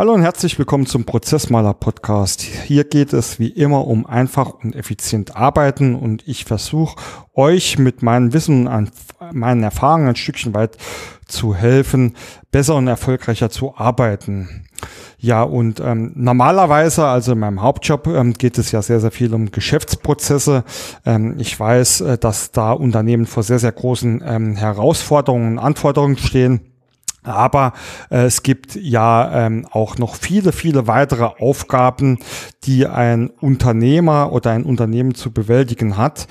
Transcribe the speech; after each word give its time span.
Hallo 0.00 0.14
und 0.14 0.22
herzlich 0.22 0.58
willkommen 0.58 0.86
zum 0.86 1.04
Prozessmaler 1.04 1.74
Podcast. 1.74 2.40
Hier 2.40 2.84
geht 2.84 3.12
es 3.12 3.38
wie 3.38 3.48
immer 3.48 3.86
um 3.86 4.06
einfach 4.06 4.54
und 4.64 4.74
effizient 4.74 5.36
arbeiten 5.36 5.94
und 5.94 6.26
ich 6.26 6.46
versuche 6.46 6.96
euch 7.34 7.78
mit 7.78 8.02
meinem 8.02 8.32
Wissen 8.32 8.66
und 8.66 8.92
meinen 9.30 9.62
Erfahrungen 9.62 10.08
ein 10.08 10.16
Stückchen 10.16 10.54
weit 10.54 10.78
zu 11.26 11.54
helfen, 11.54 12.16
besser 12.50 12.76
und 12.76 12.88
erfolgreicher 12.88 13.50
zu 13.50 13.76
arbeiten. 13.76 14.64
Ja, 15.18 15.42
und 15.42 15.80
ähm, 15.80 16.12
normalerweise, 16.14 17.06
also 17.06 17.32
in 17.32 17.40
meinem 17.40 17.60
Hauptjob, 17.60 18.06
ähm, 18.06 18.32
geht 18.32 18.56
es 18.56 18.72
ja 18.72 18.80
sehr, 18.80 19.00
sehr 19.00 19.10
viel 19.10 19.34
um 19.34 19.50
Geschäftsprozesse. 19.50 20.64
Ähm, 21.04 21.34
ich 21.38 21.60
weiß, 21.60 22.00
äh, 22.00 22.16
dass 22.16 22.52
da 22.52 22.72
Unternehmen 22.72 23.26
vor 23.26 23.42
sehr, 23.42 23.58
sehr 23.58 23.72
großen 23.72 24.22
ähm, 24.24 24.56
Herausforderungen 24.56 25.52
und 25.52 25.58
Anforderungen 25.58 26.16
stehen. 26.16 26.69
Aber 27.22 27.72
äh, 28.10 28.24
es 28.24 28.42
gibt 28.42 28.76
ja 28.76 29.46
ähm, 29.46 29.66
auch 29.70 29.98
noch 29.98 30.14
viele, 30.14 30.52
viele 30.52 30.86
weitere 30.86 31.24
Aufgaben, 31.24 32.18
die 32.64 32.86
ein 32.86 33.30
Unternehmer 33.40 34.32
oder 34.32 34.52
ein 34.52 34.64
Unternehmen 34.64 35.14
zu 35.14 35.32
bewältigen 35.32 35.96
hat. 35.96 36.26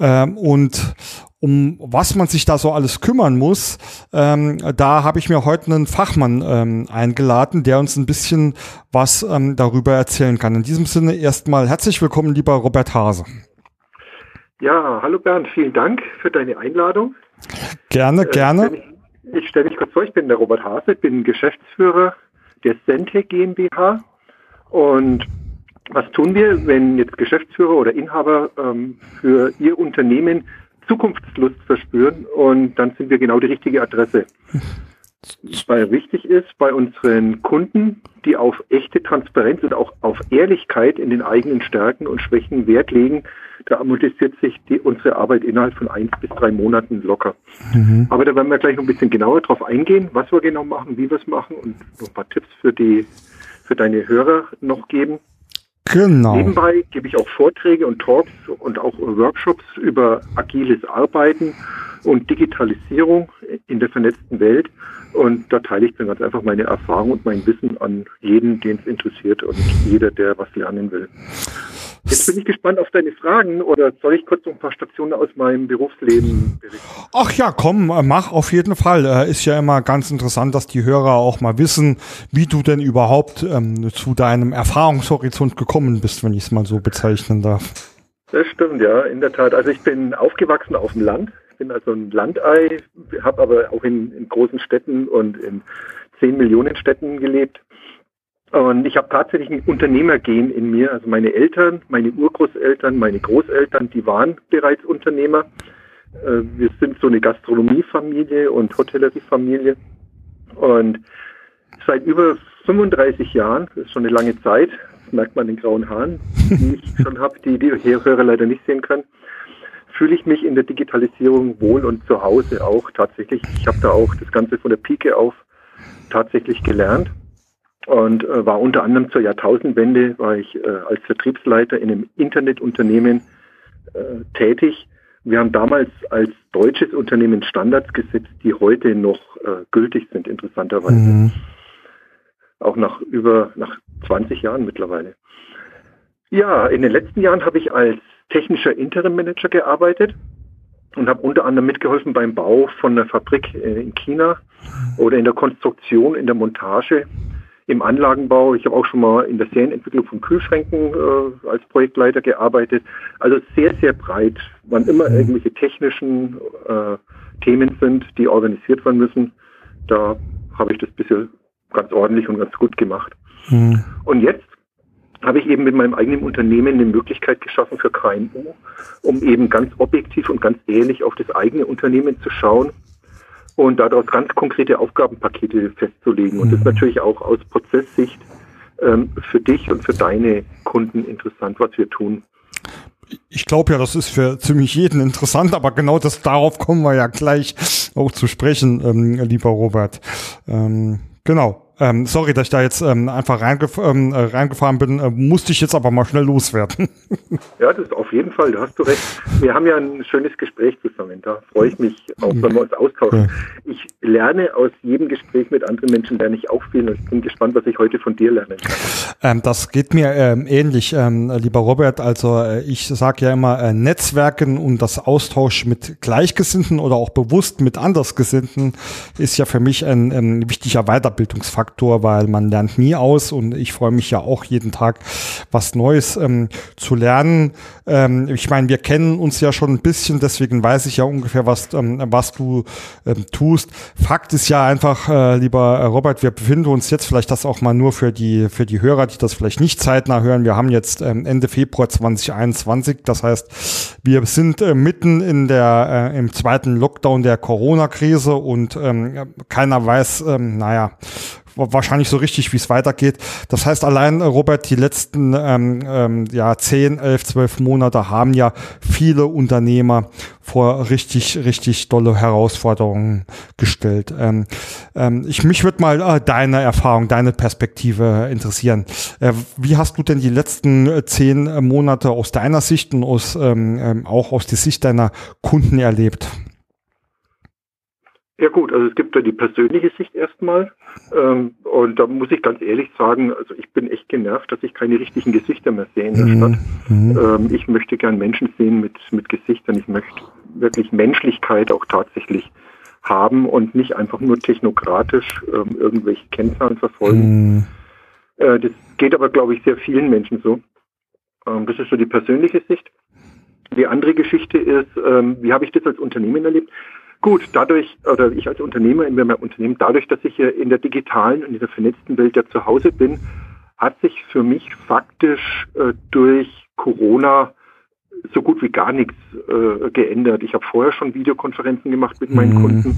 Ähm, 0.00 0.36
und 0.36 0.94
um 1.42 1.76
was 1.80 2.14
man 2.14 2.28
sich 2.28 2.44
da 2.44 2.56
so 2.56 2.72
alles 2.72 3.00
kümmern 3.00 3.36
muss, 3.36 3.78
ähm, 4.12 4.58
da 4.76 5.02
habe 5.02 5.18
ich 5.18 5.28
mir 5.28 5.44
heute 5.44 5.72
einen 5.72 5.86
Fachmann 5.86 6.42
ähm, 6.46 6.86
eingeladen, 6.90 7.64
der 7.64 7.80
uns 7.80 7.96
ein 7.96 8.06
bisschen 8.06 8.54
was 8.92 9.24
ähm, 9.24 9.56
darüber 9.56 9.92
erzählen 9.92 10.38
kann. 10.38 10.54
In 10.54 10.62
diesem 10.62 10.86
Sinne 10.86 11.14
erstmal 11.14 11.68
herzlich 11.68 12.00
willkommen, 12.00 12.32
lieber 12.32 12.54
Robert 12.54 12.94
Hase. 12.94 13.24
Ja, 14.60 15.00
hallo 15.02 15.18
Bernd, 15.18 15.48
vielen 15.52 15.72
Dank 15.72 16.00
für 16.20 16.30
deine 16.30 16.56
Einladung. 16.56 17.16
Gerne, 17.88 18.22
äh, 18.22 18.30
gerne. 18.30 18.91
Ich, 19.24 19.34
ich 19.34 19.48
stelle 19.48 19.68
mich 19.68 19.76
kurz 19.76 19.92
vor, 19.92 20.02
ich 20.02 20.12
bin 20.12 20.28
der 20.28 20.36
Robert 20.36 20.64
Hase, 20.64 20.94
bin 20.94 21.24
Geschäftsführer 21.24 22.14
der 22.64 22.76
Sente 22.86 23.22
GmbH 23.22 24.02
und 24.70 25.26
was 25.90 26.10
tun 26.12 26.34
wir, 26.34 26.66
wenn 26.66 26.96
jetzt 26.96 27.18
Geschäftsführer 27.18 27.74
oder 27.74 27.92
Inhaber 27.92 28.50
ähm, 28.56 28.98
für 29.20 29.52
ihr 29.58 29.78
Unternehmen 29.78 30.44
Zukunftslust 30.88 31.60
verspüren 31.66 32.26
und 32.34 32.76
dann 32.76 32.94
sind 32.96 33.10
wir 33.10 33.18
genau 33.18 33.40
die 33.40 33.46
richtige 33.46 33.82
Adresse. 33.82 34.26
Weil 35.66 35.90
wichtig 35.90 36.24
ist 36.24 36.56
bei 36.58 36.72
unseren 36.72 37.42
Kunden, 37.42 38.02
die 38.24 38.36
auf 38.36 38.62
echte 38.70 39.02
Transparenz 39.02 39.62
und 39.62 39.74
auch 39.74 39.92
auf 40.00 40.18
Ehrlichkeit 40.30 40.98
in 40.98 41.10
den 41.10 41.22
eigenen 41.22 41.62
Stärken 41.62 42.06
und 42.06 42.20
Schwächen 42.20 42.66
Wert 42.66 42.90
legen, 42.90 43.22
da 43.66 43.80
amortisiert 43.80 44.34
sich 44.40 44.60
die, 44.68 44.80
unsere 44.80 45.16
Arbeit 45.16 45.44
innerhalb 45.44 45.74
von 45.74 45.88
eins 45.88 46.10
bis 46.20 46.30
drei 46.30 46.50
Monaten 46.50 47.02
locker. 47.02 47.34
Mhm. 47.74 48.06
Aber 48.10 48.24
da 48.24 48.34
werden 48.34 48.50
wir 48.50 48.58
gleich 48.58 48.76
noch 48.76 48.84
ein 48.84 48.86
bisschen 48.86 49.10
genauer 49.10 49.40
drauf 49.40 49.62
eingehen, 49.64 50.08
was 50.12 50.30
wir 50.32 50.40
genau 50.40 50.64
machen, 50.64 50.96
wie 50.96 51.10
wir 51.10 51.18
es 51.18 51.26
machen 51.26 51.56
und 51.56 51.76
noch 52.00 52.08
ein 52.08 52.14
paar 52.14 52.28
Tipps 52.28 52.48
für 52.60 52.72
die, 52.72 53.06
für 53.64 53.76
deine 53.76 54.06
Hörer 54.06 54.44
noch 54.60 54.88
geben. 54.88 55.18
Genau. 55.92 56.36
Nebenbei 56.36 56.84
gebe 56.90 57.08
ich 57.08 57.16
auch 57.16 57.28
Vorträge 57.28 57.86
und 57.86 58.00
Talks 58.00 58.30
und 58.60 58.78
auch 58.78 58.94
Workshops 58.98 59.64
über 59.76 60.22
agiles 60.36 60.82
Arbeiten 60.84 61.54
und 62.04 62.28
Digitalisierung 62.30 63.30
in 63.66 63.80
der 63.80 63.88
vernetzten 63.88 64.40
Welt. 64.40 64.70
Und 65.12 65.52
da 65.52 65.58
teile 65.58 65.86
ich 65.86 65.96
dann 65.96 66.06
ganz 66.06 66.22
einfach 66.22 66.42
meine 66.42 66.62
Erfahrung 66.62 67.12
und 67.12 67.24
mein 67.24 67.46
Wissen 67.46 67.76
an 67.78 68.04
jeden, 68.20 68.60
den 68.60 68.78
es 68.78 68.86
interessiert 68.86 69.42
und 69.42 69.56
jeder, 69.84 70.10
der 70.10 70.38
was 70.38 70.48
lernen 70.54 70.90
will. 70.90 71.08
Jetzt 72.04 72.26
bin 72.26 72.38
ich 72.38 72.44
gespannt 72.44 72.80
auf 72.80 72.90
deine 72.90 73.12
Fragen 73.12 73.62
oder 73.62 73.92
soll 74.02 74.14
ich 74.14 74.26
kurz 74.26 74.44
noch 74.44 74.54
ein 74.54 74.58
paar 74.58 74.72
Stationen 74.72 75.12
aus 75.12 75.28
meinem 75.36 75.68
Berufsleben 75.68 76.58
berichten? 76.60 76.88
Ach 77.14 77.30
ja, 77.32 77.52
komm, 77.52 77.90
äh, 77.90 78.02
mach 78.02 78.32
auf 78.32 78.52
jeden 78.52 78.74
Fall. 78.74 79.04
Äh, 79.04 79.30
ist 79.30 79.44
ja 79.44 79.58
immer 79.58 79.82
ganz 79.82 80.10
interessant, 80.10 80.54
dass 80.54 80.66
die 80.66 80.84
Hörer 80.84 81.12
auch 81.12 81.40
mal 81.40 81.58
wissen, 81.58 81.98
wie 82.32 82.46
du 82.46 82.62
denn 82.62 82.80
überhaupt 82.80 83.44
ähm, 83.44 83.90
zu 83.90 84.14
deinem 84.14 84.52
Erfahrungshorizont 84.52 85.56
gekommen 85.56 86.00
bist, 86.00 86.24
wenn 86.24 86.34
ich 86.34 86.44
es 86.44 86.50
mal 86.50 86.66
so 86.66 86.80
bezeichnen 86.80 87.40
darf. 87.40 87.92
Das 88.32 88.46
stimmt, 88.48 88.82
ja, 88.82 89.02
in 89.02 89.20
der 89.20 89.32
Tat. 89.32 89.54
Also 89.54 89.70
ich 89.70 89.80
bin 89.82 90.12
aufgewachsen 90.14 90.74
auf 90.74 90.94
dem 90.94 91.02
Land. 91.02 91.30
Ich 91.52 91.58
bin 91.58 91.70
also 91.70 91.92
ein 91.92 92.10
Landei, 92.10 92.78
habe 93.22 93.42
aber 93.42 93.72
auch 93.72 93.84
in, 93.84 94.10
in 94.12 94.28
großen 94.28 94.58
Städten 94.58 95.06
und 95.06 95.36
in 95.36 95.62
zehn 96.18 96.36
Millionen 96.36 96.74
Städten 96.74 97.20
gelebt 97.20 97.60
und 98.52 98.86
ich 98.86 98.98
habe 98.98 99.08
tatsächlich 99.08 99.50
ein 99.50 99.62
Unternehmergehen 99.64 100.50
in 100.50 100.70
mir. 100.70 100.92
Also 100.92 101.08
meine 101.08 101.32
Eltern, 101.32 101.80
meine 101.88 102.10
Urgroßeltern, 102.10 102.98
meine 102.98 103.18
Großeltern, 103.18 103.88
die 103.88 104.04
waren 104.04 104.36
bereits 104.50 104.84
Unternehmer. 104.84 105.46
Äh, 106.22 106.42
wir 106.58 106.68
sind 106.78 106.98
so 107.00 107.06
eine 107.06 107.20
Gastronomiefamilie 107.20 108.52
und 108.52 108.76
Hotelleriefamilie. 108.76 109.76
Und 110.54 111.00
seit 111.86 112.04
über 112.04 112.36
35 112.66 113.32
Jahren, 113.32 113.68
das 113.74 113.86
ist 113.86 113.92
schon 113.92 114.04
eine 114.04 114.14
lange 114.14 114.38
Zeit, 114.42 114.68
merkt 115.12 115.34
man 115.34 115.46
den 115.46 115.56
grauen 115.56 115.88
Haaren, 115.88 116.20
die 116.50 116.74
ich 116.82 117.02
schon 117.02 117.18
habe, 117.18 117.38
die 117.42 117.58
die 117.58 117.70
Hörer 117.72 118.22
leider 118.22 118.44
nicht 118.44 118.64
sehen 118.66 118.82
können, 118.82 119.04
fühle 119.96 120.14
ich 120.14 120.26
mich 120.26 120.44
in 120.44 120.54
der 120.54 120.64
Digitalisierung 120.64 121.58
wohl 121.58 121.86
und 121.86 122.06
zu 122.06 122.22
Hause 122.22 122.62
auch 122.62 122.90
tatsächlich. 122.90 123.40
Ich 123.56 123.66
habe 123.66 123.78
da 123.80 123.90
auch 123.90 124.14
das 124.14 124.30
Ganze 124.30 124.58
von 124.58 124.70
der 124.70 124.76
Pike 124.76 125.16
auf 125.16 125.34
tatsächlich 126.10 126.62
gelernt 126.62 127.10
und 127.86 128.24
äh, 128.24 128.46
war 128.46 128.60
unter 128.60 128.82
anderem 128.82 129.10
zur 129.10 129.20
Jahrtausendwende 129.20 130.18
war 130.18 130.36
ich 130.36 130.54
äh, 130.54 130.68
als 130.88 131.00
Vertriebsleiter 131.04 131.78
in 131.78 131.90
einem 131.90 132.10
Internetunternehmen 132.16 133.22
äh, 133.94 134.24
tätig. 134.34 134.88
Wir 135.24 135.38
haben 135.38 135.52
damals 135.52 135.90
als 136.10 136.30
deutsches 136.52 136.92
Unternehmen 136.92 137.42
Standards 137.42 137.92
gesetzt, 137.92 138.30
die 138.42 138.54
heute 138.54 138.94
noch 138.94 139.20
äh, 139.44 139.64
gültig 139.70 140.08
sind, 140.12 140.26
interessanterweise. 140.26 140.94
Mhm. 140.94 141.32
Auch 142.58 142.76
nach 142.76 143.00
über 143.00 143.52
nach 143.56 143.78
20 144.06 144.42
Jahren 144.42 144.64
mittlerweile. 144.64 145.14
Ja, 146.30 146.66
in 146.66 146.82
den 146.82 146.92
letzten 146.92 147.20
Jahren 147.20 147.44
habe 147.44 147.58
ich 147.58 147.72
als 147.72 147.98
technischer 148.30 148.76
Interim 148.76 149.14
Manager 149.14 149.48
gearbeitet 149.48 150.14
und 150.96 151.08
habe 151.08 151.22
unter 151.22 151.44
anderem 151.44 151.66
mitgeholfen 151.66 152.12
beim 152.12 152.34
Bau 152.34 152.68
von 152.80 152.92
einer 152.92 153.06
Fabrik 153.06 153.54
äh, 153.54 153.80
in 153.80 153.94
China 153.94 154.38
oder 154.98 155.18
in 155.18 155.24
der 155.24 155.34
Konstruktion, 155.34 156.14
in 156.14 156.26
der 156.26 156.34
Montage 156.34 157.06
im 157.66 157.82
Anlagenbau. 157.82 158.54
Ich 158.54 158.64
habe 158.64 158.74
auch 158.74 158.86
schon 158.86 159.00
mal 159.00 159.24
in 159.24 159.38
der 159.38 159.46
Serienentwicklung 159.48 160.04
von 160.06 160.20
Kühlschränken 160.20 160.92
äh, 160.94 161.48
als 161.48 161.62
Projektleiter 161.68 162.20
gearbeitet. 162.20 162.82
Also 163.20 163.38
sehr, 163.54 163.74
sehr 163.80 163.92
breit, 163.92 164.38
wann 164.64 164.86
immer 164.86 165.08
mhm. 165.08 165.16
irgendwelche 165.16 165.52
technischen 165.52 166.40
äh, 166.66 166.96
Themen 167.42 167.76
sind, 167.80 168.06
die 168.18 168.28
organisiert 168.28 168.84
werden 168.84 168.98
müssen. 168.98 169.32
Da 169.88 170.16
habe 170.58 170.72
ich 170.72 170.78
das 170.78 170.90
bisher 170.90 171.28
ganz 171.72 171.92
ordentlich 171.92 172.28
und 172.28 172.38
ganz 172.38 172.52
gut 172.54 172.76
gemacht. 172.76 173.12
Mhm. 173.48 173.82
Und 174.04 174.20
jetzt 174.22 174.44
habe 175.22 175.38
ich 175.38 175.46
eben 175.46 175.64
mit 175.64 175.74
meinem 175.74 175.94
eigenen 175.94 176.22
Unternehmen 176.22 176.74
eine 176.74 176.84
Möglichkeit 176.84 177.40
geschaffen 177.40 177.78
für 177.78 177.90
KMU, 177.90 178.54
um 179.02 179.22
eben 179.22 179.48
ganz 179.48 179.72
objektiv 179.78 180.28
und 180.28 180.40
ganz 180.40 180.58
ehrlich 180.66 181.04
auf 181.04 181.14
das 181.14 181.30
eigene 181.30 181.64
Unternehmen 181.64 182.20
zu 182.22 182.30
schauen 182.30 182.72
und 183.56 183.78
daraus 183.78 184.06
ganz 184.06 184.28
konkrete 184.34 184.78
Aufgabenpakete 184.78 185.70
festzulegen. 185.76 186.40
Und 186.40 186.50
das 186.52 186.60
ist 186.60 186.64
mhm. 186.64 186.72
natürlich 186.72 187.00
auch 187.00 187.20
aus 187.20 187.38
Prozesssicht 187.50 188.18
ähm, 188.80 189.10
für 189.30 189.40
dich 189.40 189.70
und 189.70 189.84
für 189.84 189.92
deine 189.92 190.44
Kunden 190.64 191.04
interessant, 191.04 191.58
was 191.60 191.70
wir 191.76 191.88
tun. 191.88 192.22
Ich 193.28 193.44
glaube 193.44 193.72
ja, 193.72 193.78
das 193.78 193.94
ist 193.94 194.08
für 194.08 194.38
ziemlich 194.38 194.74
jeden 194.74 195.00
interessant, 195.00 195.54
aber 195.54 195.72
genau 195.72 195.98
das 195.98 196.22
darauf 196.22 196.58
kommen 196.58 196.82
wir 196.82 196.94
ja 196.94 197.08
gleich 197.08 197.54
auch 197.94 198.10
zu 198.10 198.26
sprechen, 198.26 198.82
ähm, 198.84 199.14
lieber 199.28 199.50
Robert. 199.50 200.00
Ähm, 200.48 201.00
genau. 201.24 201.61
Ähm, 201.82 202.06
sorry, 202.06 202.32
dass 202.32 202.44
ich 202.44 202.50
da 202.50 202.62
jetzt 202.62 202.80
ähm, 202.80 203.08
einfach 203.08 203.40
reingef 203.40 203.76
ähm, 203.76 204.12
äh, 204.12 204.18
reingefahren 204.26 204.78
bin, 204.78 205.00
äh, 205.00 205.10
musste 205.10 205.50
ich 205.50 205.60
jetzt 205.60 205.74
aber 205.74 205.90
mal 205.90 206.04
schnell 206.04 206.22
loswerden. 206.22 206.88
ja, 207.58 207.72
das 207.72 207.86
ist 207.86 207.92
auf 207.92 208.12
jeden 208.12 208.30
Fall, 208.30 208.52
da 208.52 208.60
hast 208.60 208.78
du 208.78 208.84
recht. 208.84 209.02
Wir 209.40 209.52
haben 209.52 209.66
ja 209.66 209.76
ein 209.76 210.04
schönes 210.04 210.36
Gespräch 210.36 210.78
zusammen, 210.80 211.20
da 211.22 211.40
freue 211.52 211.70
ich 211.70 211.80
mich 211.80 211.96
auch, 212.20 212.32
wenn 212.34 212.54
wir 212.54 212.60
uns 212.60 212.72
austauschen. 212.72 213.28
Ja. 213.64 213.72
Ich 213.72 213.84
lerne 214.00 214.54
aus 214.54 214.70
jedem 214.82 215.08
Gespräch 215.08 215.50
mit 215.50 215.68
anderen 215.68 215.90
Menschen, 215.90 216.18
lerne 216.18 216.36
ich 216.36 216.48
auch 216.50 216.62
viel 216.70 216.88
und 216.88 217.00
ich 217.00 217.10
bin 217.10 217.20
gespannt, 217.20 217.56
was 217.56 217.66
ich 217.66 217.76
heute 217.78 217.98
von 217.98 218.14
dir 218.14 218.30
lernen 218.30 218.58
kann. 218.58 218.76
Ähm, 219.20 219.42
das 219.42 219.68
geht 219.68 219.92
mir 219.92 220.12
ähm, 220.12 220.46
ähnlich, 220.46 220.92
ähm, 220.92 221.32
lieber 221.36 221.60
Robert. 221.60 222.00
Also 222.00 222.44
äh, 222.44 222.60
ich 222.60 222.86
sage 222.86 223.24
ja 223.24 223.32
immer, 223.32 223.60
äh, 223.60 223.72
Netzwerken 223.72 224.56
und 224.56 224.80
das 224.82 225.00
Austausch 225.00 225.66
mit 225.66 226.00
Gleichgesinnten 226.00 226.78
oder 226.78 226.94
auch 226.94 227.10
bewusst 227.10 227.60
mit 227.60 227.76
Andersgesinnten 227.76 228.74
ist 229.18 229.36
ja 229.36 229.46
für 229.46 229.58
mich 229.58 229.84
ein, 229.84 230.12
ein 230.12 230.48
wichtiger 230.48 230.84
Weiterbildungsfaktor. 230.84 231.71
Faktor, 231.72 232.02
weil 232.02 232.26
man 232.26 232.50
lernt 232.50 232.76
nie 232.76 232.94
aus 232.94 233.32
und 233.32 233.56
ich 233.56 233.72
freue 233.72 233.92
mich 233.92 234.10
ja 234.10 234.18
auch 234.18 234.44
jeden 234.44 234.72
Tag 234.72 234.98
was 235.50 235.74
Neues 235.74 236.18
ähm, 236.18 236.50
zu 236.76 236.94
lernen. 236.94 237.52
Ähm, 237.86 238.28
ich 238.28 238.50
meine, 238.50 238.68
wir 238.68 238.76
kennen 238.76 239.18
uns 239.18 239.40
ja 239.40 239.52
schon 239.52 239.70
ein 239.70 239.78
bisschen, 239.78 240.20
deswegen 240.20 240.62
weiß 240.62 240.84
ich 240.84 240.98
ja 240.98 241.04
ungefähr, 241.04 241.46
was, 241.46 241.72
ähm, 241.72 242.02
was 242.08 242.32
du 242.32 242.64
ähm, 243.06 243.24
tust. 243.32 243.70
Fakt 243.94 244.34
ist 244.34 244.50
ja 244.50 244.66
einfach, 244.66 245.08
äh, 245.08 245.38
lieber 245.38 245.82
Robert, 245.86 246.22
wir 246.22 246.30
befinden 246.30 246.66
uns 246.66 246.90
jetzt 246.90 247.06
vielleicht 247.06 247.30
das 247.30 247.46
auch 247.46 247.62
mal 247.62 247.72
nur 247.72 247.92
für 247.92 248.12
die, 248.12 248.50
für 248.50 248.66
die 248.66 248.82
Hörer, 248.82 249.06
die 249.06 249.16
das 249.16 249.32
vielleicht 249.32 249.60
nicht 249.60 249.80
zeitnah 249.80 250.20
hören. 250.20 250.44
Wir 250.44 250.54
haben 250.54 250.68
jetzt 250.68 251.00
ähm, 251.00 251.24
Ende 251.24 251.48
Februar 251.48 251.88
2021, 251.88 252.98
das 253.04 253.22
heißt, 253.22 253.96
wir 254.02 254.26
sind 254.26 254.60
äh, 254.60 254.74
mitten 254.74 255.22
in 255.22 255.48
der, 255.48 256.10
äh, 256.12 256.18
im 256.18 256.34
zweiten 256.34 256.76
Lockdown 256.76 257.22
der 257.22 257.38
Corona-Krise 257.38 258.34
und 258.34 258.76
ähm, 258.76 259.34
keiner 259.48 259.86
weiß, 259.86 260.24
naja, 260.38 260.92
wahrscheinlich 261.56 262.08
so 262.08 262.16
richtig, 262.16 262.52
wie 262.52 262.56
es 262.56 262.70
weitergeht. 262.70 263.18
Das 263.48 263.66
heißt, 263.66 263.84
allein, 263.84 264.20
äh, 264.20 264.24
Robert, 264.24 264.68
die 264.70 264.76
letzten 264.76 265.34
ähm, 265.34 265.80
ähm, 265.86 266.24
ja, 266.32 266.56
10, 266.56 266.98
11, 266.98 267.24
12 267.24 267.60
Monate 267.60 268.10
haben 268.10 268.34
ja 268.34 268.52
viele 268.80 269.26
Unternehmer 269.26 270.08
vor 270.40 270.90
richtig, 270.90 271.38
richtig 271.44 271.88
dolle 271.88 272.16
Herausforderungen 272.16 273.24
gestellt. 273.56 274.12
Ähm, 274.18 274.46
ähm, 274.94 275.24
ich 275.26 275.44
mich 275.44 275.64
würde 275.64 275.80
mal 275.80 276.00
äh, 276.00 276.20
deine 276.20 276.60
Erfahrung, 276.60 277.08
deine 277.08 277.32
Perspektive 277.32 278.28
interessieren. 278.30 278.84
Äh, 279.20 279.32
wie 279.56 279.76
hast 279.76 279.96
du 279.98 280.02
denn 280.02 280.20
die 280.20 280.28
letzten 280.28 280.86
äh, 280.86 281.04
zehn 281.04 281.64
Monate 281.64 282.10
aus 282.10 282.32
deiner 282.32 282.60
Sicht 282.60 282.92
und 282.92 283.04
aus, 283.04 283.36
ähm, 283.36 283.78
ähm 283.78 284.06
auch 284.06 284.32
aus 284.32 284.46
der 284.46 284.58
Sicht 284.58 284.84
deiner 284.84 285.12
Kunden 285.42 285.78
erlebt? 285.78 286.28
Ja 288.42 288.48
gut, 288.48 288.72
also 288.72 288.86
es 288.86 288.96
gibt 288.96 289.14
da 289.14 289.20
die 289.20 289.30
persönliche 289.30 289.92
Sicht 289.96 290.16
erstmal. 290.16 290.72
Ähm, 291.16 291.54
und 291.62 291.96
da 292.00 292.08
muss 292.08 292.32
ich 292.32 292.42
ganz 292.42 292.60
ehrlich 292.60 292.90
sagen, 292.98 293.32
also 293.32 293.54
ich 293.54 293.70
bin 293.70 293.88
echt 293.88 294.08
genervt, 294.08 294.50
dass 294.50 294.60
ich 294.64 294.74
keine 294.74 294.98
richtigen 294.98 295.30
Gesichter 295.30 295.70
mehr 295.70 295.86
sehe 295.94 296.08
in 296.08 296.14
der 296.14 296.26
mhm. 296.26 296.36
Stadt. 296.36 296.58
Mhm. 296.88 297.18
Ähm, 297.18 297.54
ich 297.54 297.68
möchte 297.68 297.96
gern 297.96 298.18
Menschen 298.18 298.52
sehen 298.58 298.80
mit, 298.80 298.98
mit 299.12 299.28
Gesichtern. 299.28 299.78
Ich 299.78 299.86
möchte 299.86 300.22
wirklich 300.54 300.90
Menschlichkeit 300.90 301.70
auch 301.70 301.84
tatsächlich 301.84 302.50
haben 303.04 303.48
und 303.48 303.76
nicht 303.76 303.94
einfach 303.94 304.18
nur 304.18 304.36
technokratisch 304.40 305.40
ähm, 305.46 305.76
irgendwelche 305.78 306.26
Kennzahlen 306.32 306.78
verfolgen. 306.78 307.54
Mhm. 307.54 307.66
Äh, 308.38 308.58
das 308.58 308.72
geht 308.96 309.14
aber, 309.14 309.28
glaube 309.28 309.54
ich, 309.54 309.62
sehr 309.62 309.76
vielen 309.76 310.10
Menschen 310.10 310.42
so. 310.42 310.58
Ähm, 311.46 311.66
das 311.66 311.78
ist 311.78 311.90
so 311.90 311.96
die 311.96 312.06
persönliche 312.06 312.60
Sicht. 312.66 312.90
Die 313.76 313.86
andere 313.86 314.14
Geschichte 314.14 314.58
ist, 314.58 314.90
ähm, 314.96 315.36
wie 315.40 315.52
habe 315.52 315.64
ich 315.64 315.70
das 315.70 315.86
als 315.86 316.00
Unternehmen 316.00 316.44
erlebt? 316.44 316.70
Gut, 317.22 317.48
dadurch, 317.52 317.96
oder 318.04 318.32
ich 318.32 318.48
als 318.48 318.60
Unternehmer 318.60 319.06
in 319.06 319.14
meinem 319.14 319.36
Unternehmen, 319.36 319.76
dadurch, 319.78 320.08
dass 320.08 320.18
ich 320.24 320.34
hier 320.34 320.54
in 320.56 320.68
der 320.68 320.78
digitalen 320.78 321.44
und 321.44 321.54
in 321.54 321.60
der 321.60 321.68
vernetzten 321.68 322.18
Welt 322.18 322.34
ja 322.36 322.44
zu 322.44 322.66
Hause 322.66 322.90
bin, 322.90 323.20
hat 323.78 324.00
sich 324.00 324.24
für 324.24 324.42
mich 324.42 324.74
faktisch 324.74 325.68
äh, 325.74 325.94
durch 326.10 326.48
Corona 326.76 327.54
so 328.34 328.42
gut 328.42 328.60
wie 328.60 328.70
gar 328.70 328.92
nichts 328.92 329.14
äh, 329.48 329.90
geändert. 329.90 330.42
Ich 330.42 330.52
habe 330.54 330.64
vorher 330.68 330.92
schon 330.92 331.14
Videokonferenzen 331.14 331.90
gemacht 331.90 332.20
mit 332.20 332.30
meinen 332.30 332.54
mhm. 332.54 332.60
Kunden. 332.60 332.96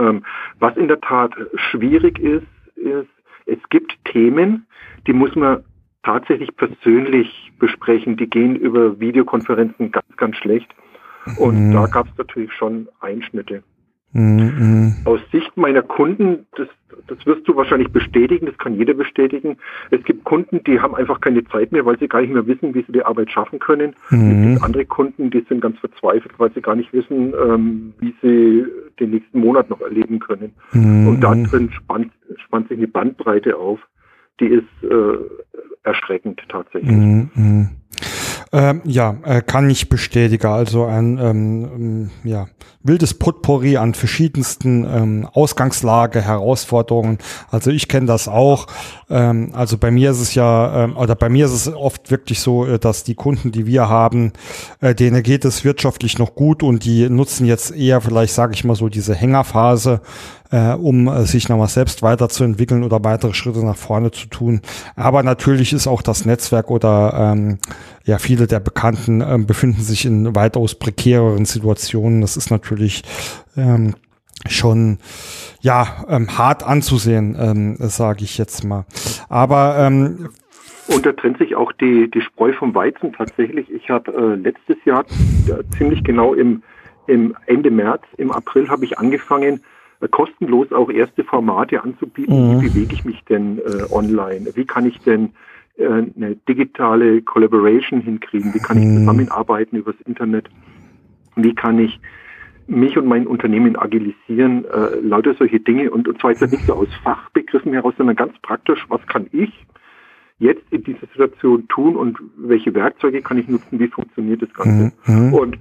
Ähm, 0.00 0.24
was 0.58 0.76
in 0.76 0.88
der 0.88 1.00
Tat 1.00 1.32
schwierig 1.70 2.18
ist, 2.18 2.46
ist, 2.74 3.08
es 3.46 3.58
gibt 3.70 3.96
Themen, 4.04 4.66
die 5.06 5.12
muss 5.12 5.34
man 5.36 5.64
tatsächlich 6.02 6.56
persönlich 6.56 7.52
besprechen. 7.58 8.16
Die 8.16 8.28
gehen 8.28 8.56
über 8.56 8.98
Videokonferenzen 8.98 9.92
ganz, 9.92 10.16
ganz 10.16 10.36
schlecht. 10.36 10.74
Und 11.38 11.68
mhm. 11.68 11.72
da 11.72 11.86
gab 11.86 12.06
es 12.08 12.18
natürlich 12.18 12.52
schon 12.52 12.88
Einschnitte. 13.00 13.62
Mhm. 14.14 14.94
Aus 15.06 15.18
Sicht 15.32 15.56
meiner 15.56 15.82
Kunden, 15.82 16.46
das, 16.56 16.68
das 17.08 17.26
wirst 17.26 17.48
du 17.48 17.56
wahrscheinlich 17.56 17.90
bestätigen, 17.90 18.46
das 18.46 18.56
kann 18.58 18.76
jeder 18.76 18.94
bestätigen. 18.94 19.56
Es 19.90 20.04
gibt 20.04 20.22
Kunden, 20.22 20.62
die 20.62 20.78
haben 20.78 20.94
einfach 20.94 21.20
keine 21.20 21.44
Zeit 21.46 21.72
mehr, 21.72 21.84
weil 21.84 21.98
sie 21.98 22.06
gar 22.06 22.20
nicht 22.20 22.32
mehr 22.32 22.46
wissen, 22.46 22.74
wie 22.76 22.82
sie 22.82 22.92
die 22.92 23.04
Arbeit 23.04 23.32
schaffen 23.32 23.58
können. 23.58 23.96
Mhm. 24.10 24.30
Es 24.30 24.50
gibt 24.50 24.62
andere 24.62 24.84
Kunden, 24.84 25.30
die 25.30 25.44
sind 25.48 25.60
ganz 25.60 25.80
verzweifelt, 25.80 26.38
weil 26.38 26.52
sie 26.52 26.60
gar 26.60 26.76
nicht 26.76 26.92
wissen, 26.92 27.34
ähm, 27.34 27.92
wie 27.98 28.14
sie 28.22 28.64
den 29.00 29.10
nächsten 29.10 29.40
Monat 29.40 29.68
noch 29.68 29.80
erleben 29.80 30.20
können. 30.20 30.52
Mhm. 30.72 31.08
Und 31.08 31.20
da 31.20 31.34
drin 31.34 31.72
spannt, 31.72 32.12
spannt 32.36 32.68
sich 32.68 32.78
eine 32.78 32.86
Bandbreite 32.86 33.56
auf, 33.56 33.80
die 34.38 34.46
ist 34.46 34.64
äh, 34.82 35.16
erschreckend 35.82 36.40
tatsächlich. 36.48 36.90
Mhm. 36.90 37.70
Ähm, 38.54 38.82
ja, 38.84 39.16
äh, 39.24 39.42
kann 39.42 39.68
ich 39.68 39.88
bestätigen. 39.88 40.46
Also 40.46 40.84
ein 40.84 41.18
ähm, 41.18 41.70
ähm, 41.74 42.10
ja, 42.22 42.46
wildes 42.84 43.14
Potpourri 43.14 43.78
an 43.78 43.94
verschiedensten 43.94 44.84
ähm, 44.84 45.28
Ausgangslage, 45.32 46.20
Herausforderungen. 46.20 47.18
Also 47.50 47.72
ich 47.72 47.88
kenne 47.88 48.06
das 48.06 48.28
auch. 48.28 48.68
Ähm, 49.10 49.50
also 49.54 49.76
bei 49.76 49.90
mir 49.90 50.12
ist 50.12 50.20
es 50.20 50.36
ja, 50.36 50.84
ähm, 50.84 50.96
oder 50.96 51.16
bei 51.16 51.28
mir 51.28 51.46
ist 51.46 51.52
es 51.52 51.74
oft 51.74 52.12
wirklich 52.12 52.38
so, 52.38 52.64
äh, 52.64 52.78
dass 52.78 53.02
die 53.02 53.16
Kunden, 53.16 53.50
die 53.50 53.66
wir 53.66 53.88
haben, 53.88 54.32
äh, 54.80 54.94
denen 54.94 55.24
geht 55.24 55.44
es 55.44 55.64
wirtschaftlich 55.64 56.20
noch 56.20 56.36
gut 56.36 56.62
und 56.62 56.84
die 56.84 57.08
nutzen 57.10 57.46
jetzt 57.46 57.74
eher 57.74 58.00
vielleicht, 58.00 58.34
sage 58.34 58.54
ich 58.54 58.62
mal 58.62 58.76
so, 58.76 58.88
diese 58.88 59.16
Hängerphase, 59.16 60.00
äh, 60.54 60.74
um 60.74 61.08
äh, 61.08 61.24
sich 61.24 61.48
nochmal 61.48 61.66
selbst 61.66 62.02
weiterzuentwickeln 62.02 62.84
oder 62.84 63.02
weitere 63.02 63.34
Schritte 63.34 63.64
nach 63.64 63.76
vorne 63.76 64.12
zu 64.12 64.28
tun. 64.28 64.60
Aber 64.94 65.24
natürlich 65.24 65.72
ist 65.72 65.88
auch 65.88 66.00
das 66.00 66.26
Netzwerk 66.26 66.70
oder 66.70 67.32
ähm, 67.34 67.58
ja, 68.04 68.18
viele 68.18 68.46
der 68.46 68.60
Bekannten 68.60 69.20
ähm, 69.20 69.46
befinden 69.46 69.80
sich 69.80 70.04
in 70.04 70.36
weitaus 70.36 70.76
prekäreren 70.76 71.44
Situationen. 71.44 72.20
Das 72.20 72.36
ist 72.36 72.52
natürlich 72.52 73.02
ähm, 73.56 73.94
schon 74.48 74.98
ja 75.60 76.04
ähm, 76.08 76.38
hart 76.38 76.62
anzusehen, 76.62 77.36
ähm, 77.36 77.76
sage 77.80 78.22
ich 78.22 78.38
jetzt 78.38 78.62
mal. 78.62 78.84
Aber 79.28 79.76
ähm, 79.80 80.28
und 80.86 81.04
da 81.04 81.12
trennt 81.12 81.38
sich 81.38 81.56
auch 81.56 81.72
die, 81.72 82.08
die 82.10 82.20
Spreu 82.20 82.52
vom 82.52 82.76
Weizen 82.76 83.12
tatsächlich. 83.12 83.68
Ich 83.72 83.90
habe 83.90 84.12
äh, 84.12 84.34
letztes 84.36 84.76
Jahr, 84.84 85.04
äh, 85.48 85.64
ziemlich 85.78 86.04
genau 86.04 86.34
im, 86.34 86.62
im 87.08 87.34
Ende 87.46 87.72
März, 87.72 88.02
im 88.18 88.30
April 88.30 88.68
habe 88.68 88.84
ich 88.84 88.98
angefangen, 88.98 89.54
äh, 89.54 89.73
kostenlos 90.08 90.72
auch 90.72 90.90
erste 90.90 91.24
Formate 91.24 91.82
anzubieten. 91.82 92.56
Mhm. 92.56 92.60
Wie 92.60 92.68
bewege 92.68 92.94
ich 92.94 93.04
mich 93.04 93.24
denn 93.24 93.58
äh, 93.58 93.92
online? 93.92 94.50
Wie 94.54 94.64
kann 94.64 94.86
ich 94.86 94.98
denn 95.00 95.30
äh, 95.76 95.86
eine 95.86 96.36
digitale 96.48 97.22
Collaboration 97.22 98.00
hinkriegen? 98.00 98.54
Wie 98.54 98.58
kann 98.58 98.78
ich 98.78 98.84
mhm. 98.84 98.98
zusammenarbeiten 98.98 99.76
übers 99.76 99.96
Internet? 100.06 100.48
Wie 101.36 101.54
kann 101.54 101.78
ich 101.78 102.00
mich 102.66 102.96
und 102.96 103.06
mein 103.06 103.26
Unternehmen 103.26 103.76
agilisieren? 103.76 104.64
Äh, 104.64 105.00
lauter 105.00 105.34
solche 105.34 105.60
Dinge. 105.60 105.90
Und, 105.90 106.08
und 106.08 106.20
zwar 106.20 106.30
jetzt 106.32 106.50
nicht 106.50 106.66
so 106.66 106.74
aus 106.74 106.88
Fachbegriffen 107.02 107.72
heraus, 107.72 107.94
sondern 107.96 108.16
ganz 108.16 108.34
praktisch, 108.42 108.84
was 108.88 109.04
kann 109.06 109.26
ich 109.32 109.52
jetzt 110.38 110.64
in 110.70 110.82
dieser 110.84 111.06
Situation 111.06 111.68
tun 111.68 111.96
und 111.96 112.18
welche 112.36 112.74
Werkzeuge 112.74 113.22
kann 113.22 113.38
ich 113.38 113.48
nutzen? 113.48 113.78
Wie 113.78 113.88
funktioniert 113.88 114.42
das 114.42 114.52
Ganze? 114.52 114.92
Mhm. 115.06 115.34
Und 115.34 115.58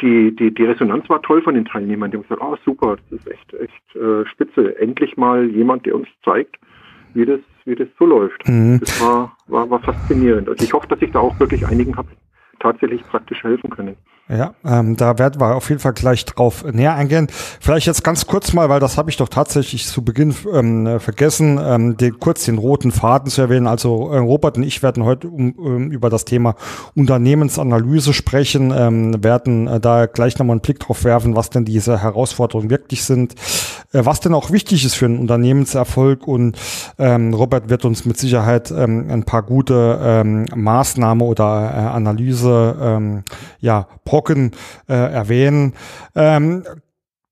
die, 0.00 0.34
die, 0.34 0.52
die 0.52 0.64
Resonanz 0.64 1.08
war 1.08 1.22
toll 1.22 1.42
von 1.42 1.54
den 1.54 1.64
Teilnehmern. 1.64 2.10
Die 2.10 2.16
haben 2.16 2.22
gesagt, 2.24 2.42
ah 2.42 2.56
super, 2.64 2.96
das 2.96 3.20
ist 3.20 3.30
echt, 3.30 3.54
echt 3.54 3.96
äh, 3.96 4.26
spitze. 4.26 4.78
Endlich 4.78 5.16
mal 5.16 5.46
jemand, 5.46 5.86
der 5.86 5.94
uns 5.94 6.08
zeigt, 6.24 6.56
wie 7.14 7.24
das, 7.24 7.40
wie 7.64 7.74
das 7.74 7.88
so 7.98 8.04
läuft. 8.04 8.46
Mhm. 8.48 8.78
Das 8.80 9.00
war, 9.00 9.36
war, 9.46 9.68
war 9.70 9.80
faszinierend. 9.80 10.48
Also 10.48 10.64
ich 10.64 10.72
hoffe, 10.72 10.86
dass 10.88 11.00
ich 11.00 11.10
da 11.12 11.20
auch 11.20 11.38
wirklich 11.40 11.66
einigen 11.66 11.96
habe 11.96 12.08
tatsächlich 12.60 13.02
praktisch 13.08 13.42
helfen 13.42 13.70
können. 13.70 13.96
Ja, 14.28 14.54
ähm, 14.64 14.96
da 14.96 15.20
werden 15.20 15.40
wir 15.40 15.54
auf 15.54 15.68
jeden 15.68 15.80
Fall 15.80 15.92
gleich 15.92 16.24
drauf 16.24 16.64
näher 16.64 16.94
eingehen. 16.96 17.28
Vielleicht 17.30 17.86
jetzt 17.86 18.02
ganz 18.02 18.26
kurz 18.26 18.52
mal, 18.52 18.68
weil 18.68 18.80
das 18.80 18.98
habe 18.98 19.08
ich 19.08 19.16
doch 19.16 19.28
tatsächlich 19.28 19.86
zu 19.86 20.04
Beginn 20.04 20.34
ähm, 20.52 20.98
vergessen, 20.98 21.60
ähm, 21.62 21.96
den, 21.96 22.18
kurz 22.18 22.44
den 22.44 22.58
roten 22.58 22.90
Faden 22.90 23.30
zu 23.30 23.40
erwähnen. 23.40 23.68
Also 23.68 24.10
äh, 24.10 24.18
Robert 24.18 24.56
und 24.56 24.64
ich 24.64 24.82
werden 24.82 25.04
heute 25.04 25.28
um, 25.28 25.52
um, 25.52 25.90
über 25.92 26.10
das 26.10 26.24
Thema 26.24 26.56
Unternehmensanalyse 26.96 28.12
sprechen, 28.12 28.74
ähm, 28.76 29.22
werden 29.22 29.68
äh, 29.68 29.78
da 29.78 30.06
gleich 30.06 30.36
nochmal 30.38 30.54
einen 30.54 30.60
Blick 30.60 30.80
drauf 30.80 31.04
werfen, 31.04 31.36
was 31.36 31.50
denn 31.50 31.64
diese 31.64 32.02
Herausforderungen 32.02 32.68
wirklich 32.68 33.04
sind, 33.04 33.36
was 33.92 34.20
denn 34.20 34.34
auch 34.34 34.50
wichtig 34.50 34.84
ist 34.84 34.94
für 34.94 35.06
einen 35.06 35.18
Unternehmenserfolg 35.18 36.26
und 36.26 36.58
ähm, 36.98 37.34
Robert 37.34 37.68
wird 37.68 37.84
uns 37.84 38.04
mit 38.04 38.18
Sicherheit 38.18 38.70
ähm, 38.70 39.06
ein 39.10 39.24
paar 39.24 39.42
gute 39.42 39.98
ähm, 40.02 40.46
Maßnahmen 40.54 41.26
oder 41.26 41.70
äh, 41.72 41.78
Analyse 41.78 42.76
ähm, 42.80 43.24
ja 43.60 43.88
Brocken 44.04 44.52
äh, 44.88 44.94
erwähnen. 44.94 45.74
Ähm, 46.14 46.64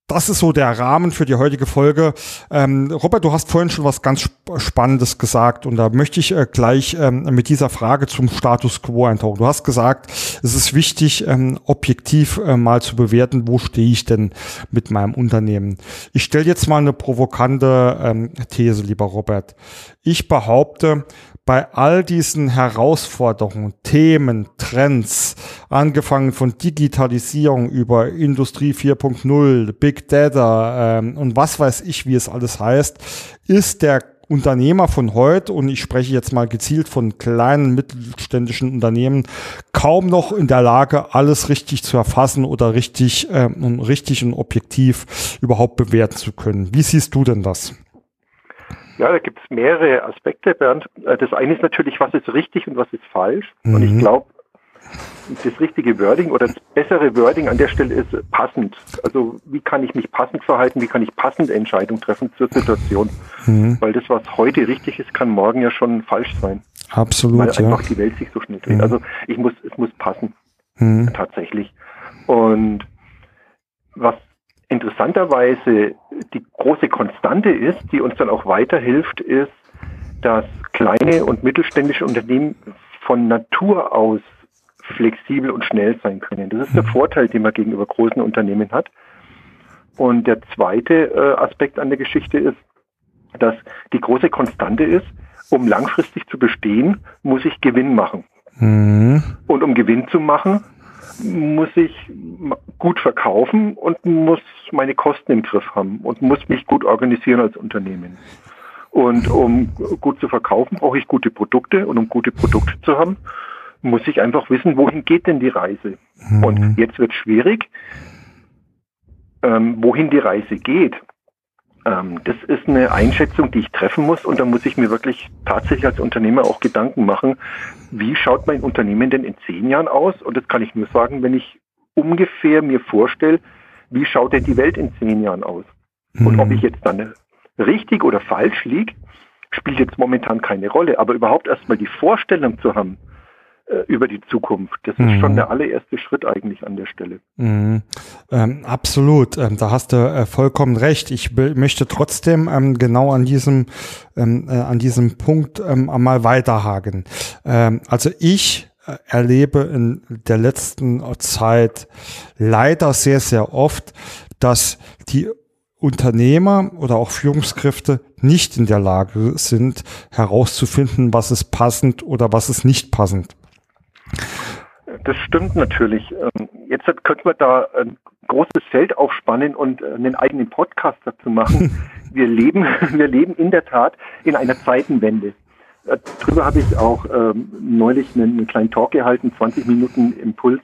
das 0.07 0.29
ist 0.29 0.41
so 0.41 0.53
der 0.53 0.79
Rahmen 0.79 1.13
für 1.13 1.25
die 1.25 1.37
heutige 1.37 1.65
Folge. 1.65 2.13
Ähm, 2.51 2.91
Robert, 2.91 3.25
du 3.25 3.33
hast 3.33 3.51
vorhin 3.51 3.71
schon 3.71 3.85
was 3.85 4.03
ganz 4.03 4.29
Spannendes 4.59 5.17
gesagt 5.17 5.65
und 5.65 5.77
da 5.77 5.89
möchte 5.89 6.21
ich 6.21 6.33
äh, 6.33 6.47
gleich 6.51 6.95
ähm, 7.01 7.23
mit 7.31 7.49
dieser 7.49 7.71
Frage 7.71 8.07
zum 8.07 8.29
Status 8.29 8.83
quo 8.83 9.07
eintauchen. 9.07 9.39
Du 9.39 9.47
hast 9.47 9.65
gesagt, 9.65 10.11
es 10.43 10.55
ist 10.55 10.75
wichtig, 10.75 11.27
ähm, 11.27 11.59
objektiv 11.65 12.39
äh, 12.45 12.59
mal 12.59 12.83
zu 12.83 12.97
bewerten, 12.97 13.49
wo 13.49 13.59
stehe 13.59 13.91
ich 13.91 14.05
denn 14.05 14.33
mit 14.71 14.91
meinem 14.91 15.15
Unternehmen. 15.15 15.79
Ich 16.13 16.25
stelle 16.25 16.45
jetzt 16.45 16.69
mal 16.69 16.79
eine 16.79 16.93
provokante 16.93 17.99
ähm, 18.03 18.31
These, 18.51 18.83
lieber 18.83 19.07
Robert. 19.07 19.57
Ich 20.03 20.29
behaupte, 20.29 21.07
bei 21.47 21.71
all 21.75 22.03
diesen 22.03 22.49
Herausforderungen, 22.49 23.75
Themen, 23.83 24.49
Trends, 24.57 25.37
angefangen 25.69 26.33
von 26.33 26.57
Digitalisierung 26.57 27.69
über 27.69 28.09
Industrie 28.09 28.73
4.0, 28.73 29.73
Big 29.73 29.94
Data 30.03 30.99
ähm, 30.99 31.17
und 31.17 31.37
was 31.37 31.59
weiß 31.59 31.83
ich, 31.83 32.07
wie 32.07 32.15
es 32.15 32.29
alles 32.29 32.61
heißt, 32.61 33.41
ist 33.47 33.83
der 33.83 34.01
Unternehmer 34.29 34.89
von 34.89 35.15
heute, 35.15 35.53
und 35.53 35.69
ich 35.69 35.81
spreche 35.81 36.13
jetzt 36.13 36.33
mal 36.33 36.49
gezielt 36.49 36.89
von 36.89 37.19
kleinen 37.19 37.75
mittelständischen 37.75 38.73
Unternehmen, 38.73 39.25
kaum 39.73 40.07
noch 40.07 40.33
in 40.33 40.47
der 40.47 40.63
Lage, 40.63 41.15
alles 41.15 41.49
richtig 41.49 41.83
zu 41.83 41.97
erfassen 41.97 42.45
oder 42.45 42.75
richtig, 42.75 43.29
ähm, 43.31 43.81
richtig 43.81 44.25
und 44.25 44.35
objektiv 44.35 45.39
überhaupt 45.43 45.77
bewerten 45.77 46.17
zu 46.17 46.33
können. 46.33 46.75
Wie 46.75 46.83
siehst 46.83 47.15
du 47.15 47.25
denn 47.25 47.43
das? 47.43 47.75
Ja, 48.97 49.11
da 49.11 49.19
gibt 49.19 49.41
es 49.43 49.51
mehrere 49.51 50.05
Aspekte, 50.05 50.55
Bernd. 50.55 50.87
Äh, 51.05 51.17
das 51.19 51.33
eine 51.33 51.55
ist 51.55 51.63
natürlich, 51.63 51.99
was 52.01 52.15
ist 52.15 52.29
richtig 52.33 52.67
und 52.69 52.77
was 52.77 52.87
ist 52.93 53.05
falsch. 53.13 53.53
Mhm. 53.65 53.75
Und 53.75 53.83
ich 53.83 53.91
mhm. 53.91 53.99
glaube, 53.99 54.27
das 55.43 55.61
richtige 55.61 55.99
Wording 55.99 56.31
oder 56.31 56.47
das 56.47 56.61
bessere 56.75 57.17
Wording 57.17 57.49
an 57.49 57.57
der 57.57 57.69
Stelle 57.69 57.95
ist 57.95 58.31
passend. 58.31 58.77
Also 59.03 59.37
wie 59.47 59.61
kann 59.61 59.83
ich 59.83 59.95
mich 59.95 60.11
passend 60.11 60.45
verhalten, 60.45 60.81
wie 60.81 60.87
kann 60.87 61.03
ich 61.03 61.15
passende 61.17 61.55
Entscheidungen 61.55 62.01
treffen 62.01 62.31
zur 62.37 62.49
Situation. 62.49 63.09
Mhm. 63.47 63.79
Weil 63.81 63.93
das, 63.93 64.05
was 64.09 64.23
heute 64.37 64.67
richtig 64.69 64.99
ist, 64.99 65.15
kann 65.15 65.31
morgen 65.31 65.63
ja 65.63 65.71
schon 65.71 66.03
falsch 66.03 66.35
sein. 66.41 66.63
Absolut. 66.91 67.39
Weil 67.39 67.49
einfach 67.49 67.83
ja. 67.83 67.89
die 67.89 67.99
Welt 67.99 68.17
sich 68.19 68.29
so 68.35 68.41
schnell 68.41 68.61
dreht. 68.61 68.77
Mhm. 68.77 68.83
Also 68.83 69.01
ich 69.27 69.39
muss, 69.39 69.53
es 69.65 69.77
muss 69.79 69.91
passen. 69.99 70.35
Mhm. 70.77 71.11
Tatsächlich. 71.15 71.73
Und 72.27 72.85
was 73.95 74.17
interessanterweise 74.69 75.95
die 76.33 76.45
große 76.53 76.89
Konstante 76.89 77.51
ist, 77.51 77.81
die 77.93 78.01
uns 78.01 78.15
dann 78.17 78.29
auch 78.29 78.47
weiterhilft, 78.47 79.21
ist, 79.21 79.53
dass 80.21 80.45
kleine 80.73 81.25
und 81.25 81.45
mittelständische 81.45 82.05
Unternehmen 82.05 82.57
von 83.07 83.29
Natur 83.29 83.93
aus 83.93 84.21
flexibel 84.97 85.51
und 85.51 85.65
schnell 85.65 85.99
sein 86.03 86.21
können. 86.21 86.51
Das 86.51 86.69
ist 86.69 86.77
der. 86.77 86.85
Vorteil, 86.85 87.29
den 87.29 87.43
man 87.43 87.53
gegenüber 87.53 87.87
großen 87.87 88.21
Unternehmen 88.21 88.71
hat. 88.71 88.91
Und 89.97 90.27
der 90.27 90.41
zweite 90.55 91.13
äh, 91.15 91.35
Aspekt 91.43 91.79
an 91.79 91.89
der 91.89 91.99
Geschichte 91.99 92.39
ist, 92.39 92.57
dass 93.39 93.55
die 93.93 94.01
große 94.01 94.31
Konstante 94.31 94.85
ist, 94.85 95.07
um 95.51 95.67
langfristig 95.67 96.27
zu 96.29 96.39
bestehen, 96.39 97.01
muss 97.23 97.45
ich 97.45 97.61
Gewinn 97.61 97.95
machen. 97.95 98.25
Mhm. 98.57 99.23
Und 99.47 99.63
um 99.63 99.75
Gewinn 99.75 100.09
zu 100.09 100.21
machen, 100.21 100.65
muss 101.23 101.69
ich 101.75 101.95
gut 102.79 102.99
verkaufen 103.01 103.75
und 103.75 104.05
muss 104.05 104.41
meine 104.73 104.95
Kosten 104.95 105.33
im 105.33 105.43
Griff 105.43 105.75
haben 105.75 105.99
und 106.03 106.23
muss 106.23 106.49
mich 106.49 106.67
gut 106.67 106.85
organisieren 106.85 107.41
als 107.41 107.57
Unternehmen. 107.57 108.19
Und 108.91 109.29
um 109.29 109.75
gut 110.01 110.21
zu 110.21 110.29
verkaufen, 110.29 110.79
brauche 110.79 110.99
ich 110.99 111.09
gute 111.09 111.31
Produkte 111.31 111.87
und 111.87 111.99
um 111.99 112.09
gute 112.09 112.31
Produkte 112.31 112.81
zu 112.83 112.97
haben, 112.97 113.17
muss 113.85 114.07
ich 114.07 114.21
einfach 114.21 114.51
wissen, 114.51 114.77
wohin 114.77 115.05
geht 115.05 115.27
denn 115.27 115.41
die 115.41 115.49
Reise? 115.49 115.99
Mhm. 116.17 116.45
Und 116.45 116.79
jetzt 116.79 116.99
wird 116.99 117.13
schwierig, 117.13 117.69
ähm, 119.43 119.77
wohin 119.83 120.11
die 120.11 120.19
Reise 120.19 120.57
geht. 120.57 120.95
Ähm, 121.85 122.21
das 122.25 122.37
ist 122.49 122.67
eine 122.67 122.93
Einschätzung, 122.93 123.51
die 123.51 123.61
ich 123.61 123.71
treffen 123.71 124.07
muss 124.07 124.25
und 124.25 124.41
da 124.41 124.45
muss 124.47 124.65
ich 124.65 124.77
mir 124.79 124.91
wirklich 124.91 125.29
tatsächlich 125.45 125.85
als 125.85 126.01
Unternehmer 126.01 126.43
auch 126.43 126.61
Gedanken 126.61 127.05
machen, 127.05 127.37
wie 127.91 128.17
schaut 128.17 128.47
mein 128.47 128.63
Unternehmen 128.63 129.11
denn 129.11 129.25
in 129.25 129.37
zehn 129.47 129.69
Jahren 129.69 129.89
aus? 129.89 130.21
Und 130.23 130.37
das 130.37 130.49
kann 130.49 130.63
ich 130.63 130.75
nur 130.75 130.89
sagen, 130.93 131.23
wenn 131.23 131.35
ich 131.35 131.61
ungefähr 131.95 132.63
mir 132.63 132.81
vorstelle, 132.81 133.39
wie 133.91 134.07
schaut 134.07 134.33
denn 134.33 134.45
die 134.45 134.57
Welt 134.57 134.79
in 134.79 134.93
zehn 134.99 135.23
Jahren 135.23 135.45
aus? 135.45 135.65
Mhm. 136.15 136.27
Und 136.27 136.41
ob 136.41 136.51
ich 136.51 136.63
jetzt 136.63 136.85
dann 136.85 137.13
richtig 137.59 138.03
oder 138.03 138.21
falsch 138.21 138.65
liege, 138.65 138.95
spielt 139.51 139.79
jetzt 139.79 139.99
momentan 139.99 140.41
keine 140.41 140.69
Rolle. 140.69 140.99
Aber 140.99 141.13
überhaupt 141.13 141.47
erstmal 141.47 141.77
die 141.77 141.87
Vorstellung 141.87 142.59
zu 142.61 142.75
haben, 142.75 142.97
über 143.89 144.09
die 144.09 144.21
Zukunft. 144.29 144.79
Das 144.85 144.95
ist 144.99 145.05
mhm. 145.05 145.21
schon 145.21 145.37
der 145.37 145.51
allererste 145.51 145.97
Schritt 145.97 146.25
eigentlich 146.27 146.67
an 146.67 146.77
der 146.77 146.87
Stelle. 146.87 147.21
Mhm. 147.37 147.83
Ähm, 148.31 148.65
absolut, 148.65 149.39
ähm, 149.39 149.57
da 149.57 149.71
hast 149.71 149.93
du 149.93 149.97
äh, 149.97 150.27
vollkommen 150.27 150.77
recht. 150.77 151.11
Ich 151.11 151.35
möchte 151.35 151.87
trotzdem 151.87 152.49
ähm, 152.53 152.77
genau 152.79 153.13
an 153.13 153.25
diesem 153.25 153.67
ähm, 154.17 154.49
äh, 154.49 154.53
an 154.53 154.79
diesem 154.79 155.17
Punkt 155.17 155.61
ähm, 155.61 155.89
einmal 155.89 156.25
weiterhaken. 156.25 157.05
Ähm, 157.45 157.81
also 157.89 158.11
ich 158.19 158.69
äh, 158.87 158.97
erlebe 159.07 159.61
in 159.61 160.03
der 160.09 160.39
letzten 160.39 161.03
Zeit 161.19 161.89
leider 162.37 162.93
sehr 162.93 163.21
sehr 163.21 163.55
oft, 163.55 163.95
dass 164.41 164.79
die 165.09 165.29
Unternehmer 165.79 166.71
oder 166.79 166.97
auch 166.97 167.11
Führungskräfte 167.11 168.01
nicht 168.17 168.57
in 168.57 168.67
der 168.67 168.79
Lage 168.79 169.35
sind, 169.37 169.85
herauszufinden, 170.11 171.13
was 171.13 171.31
ist 171.31 171.51
passend 171.51 172.03
oder 172.03 172.33
was 172.33 172.49
ist 172.49 172.65
nicht 172.65 172.91
passend. 172.91 173.37
Das 175.05 175.17
stimmt 175.19 175.57
natürlich. 175.57 176.13
Ähm, 176.13 176.49
jetzt 176.69 176.85
könnten 177.05 177.25
wir 177.25 177.35
da 177.35 177.67
ein 177.79 177.97
großes 178.29 178.63
Feld 178.71 178.97
aufspannen 178.97 179.55
und 179.55 179.83
äh, 179.83 179.95
einen 179.95 180.15
eigenen 180.15 180.51
Podcast 180.51 180.99
dazu 181.05 181.31
machen. 181.31 181.71
Wir 182.13 182.29
leben, 182.29 182.65
wir 182.93 183.09
leben 183.09 183.35
in 183.35 183.51
der 183.51 183.65
Tat 183.65 183.97
in 184.23 184.37
einer 184.37 184.55
Zeitenwende. 184.55 185.35
Äh, 185.85 185.99
darüber 186.21 186.45
habe 186.45 186.61
ich 186.61 186.79
auch 186.79 187.07
ähm, 187.13 187.49
neulich 187.61 188.15
einen, 188.15 188.39
einen 188.39 188.47
kleinen 188.47 188.71
Talk 188.71 188.93
gehalten, 188.93 189.33
20 189.37 189.67
Minuten 189.67 190.13
Impuls 190.13 190.61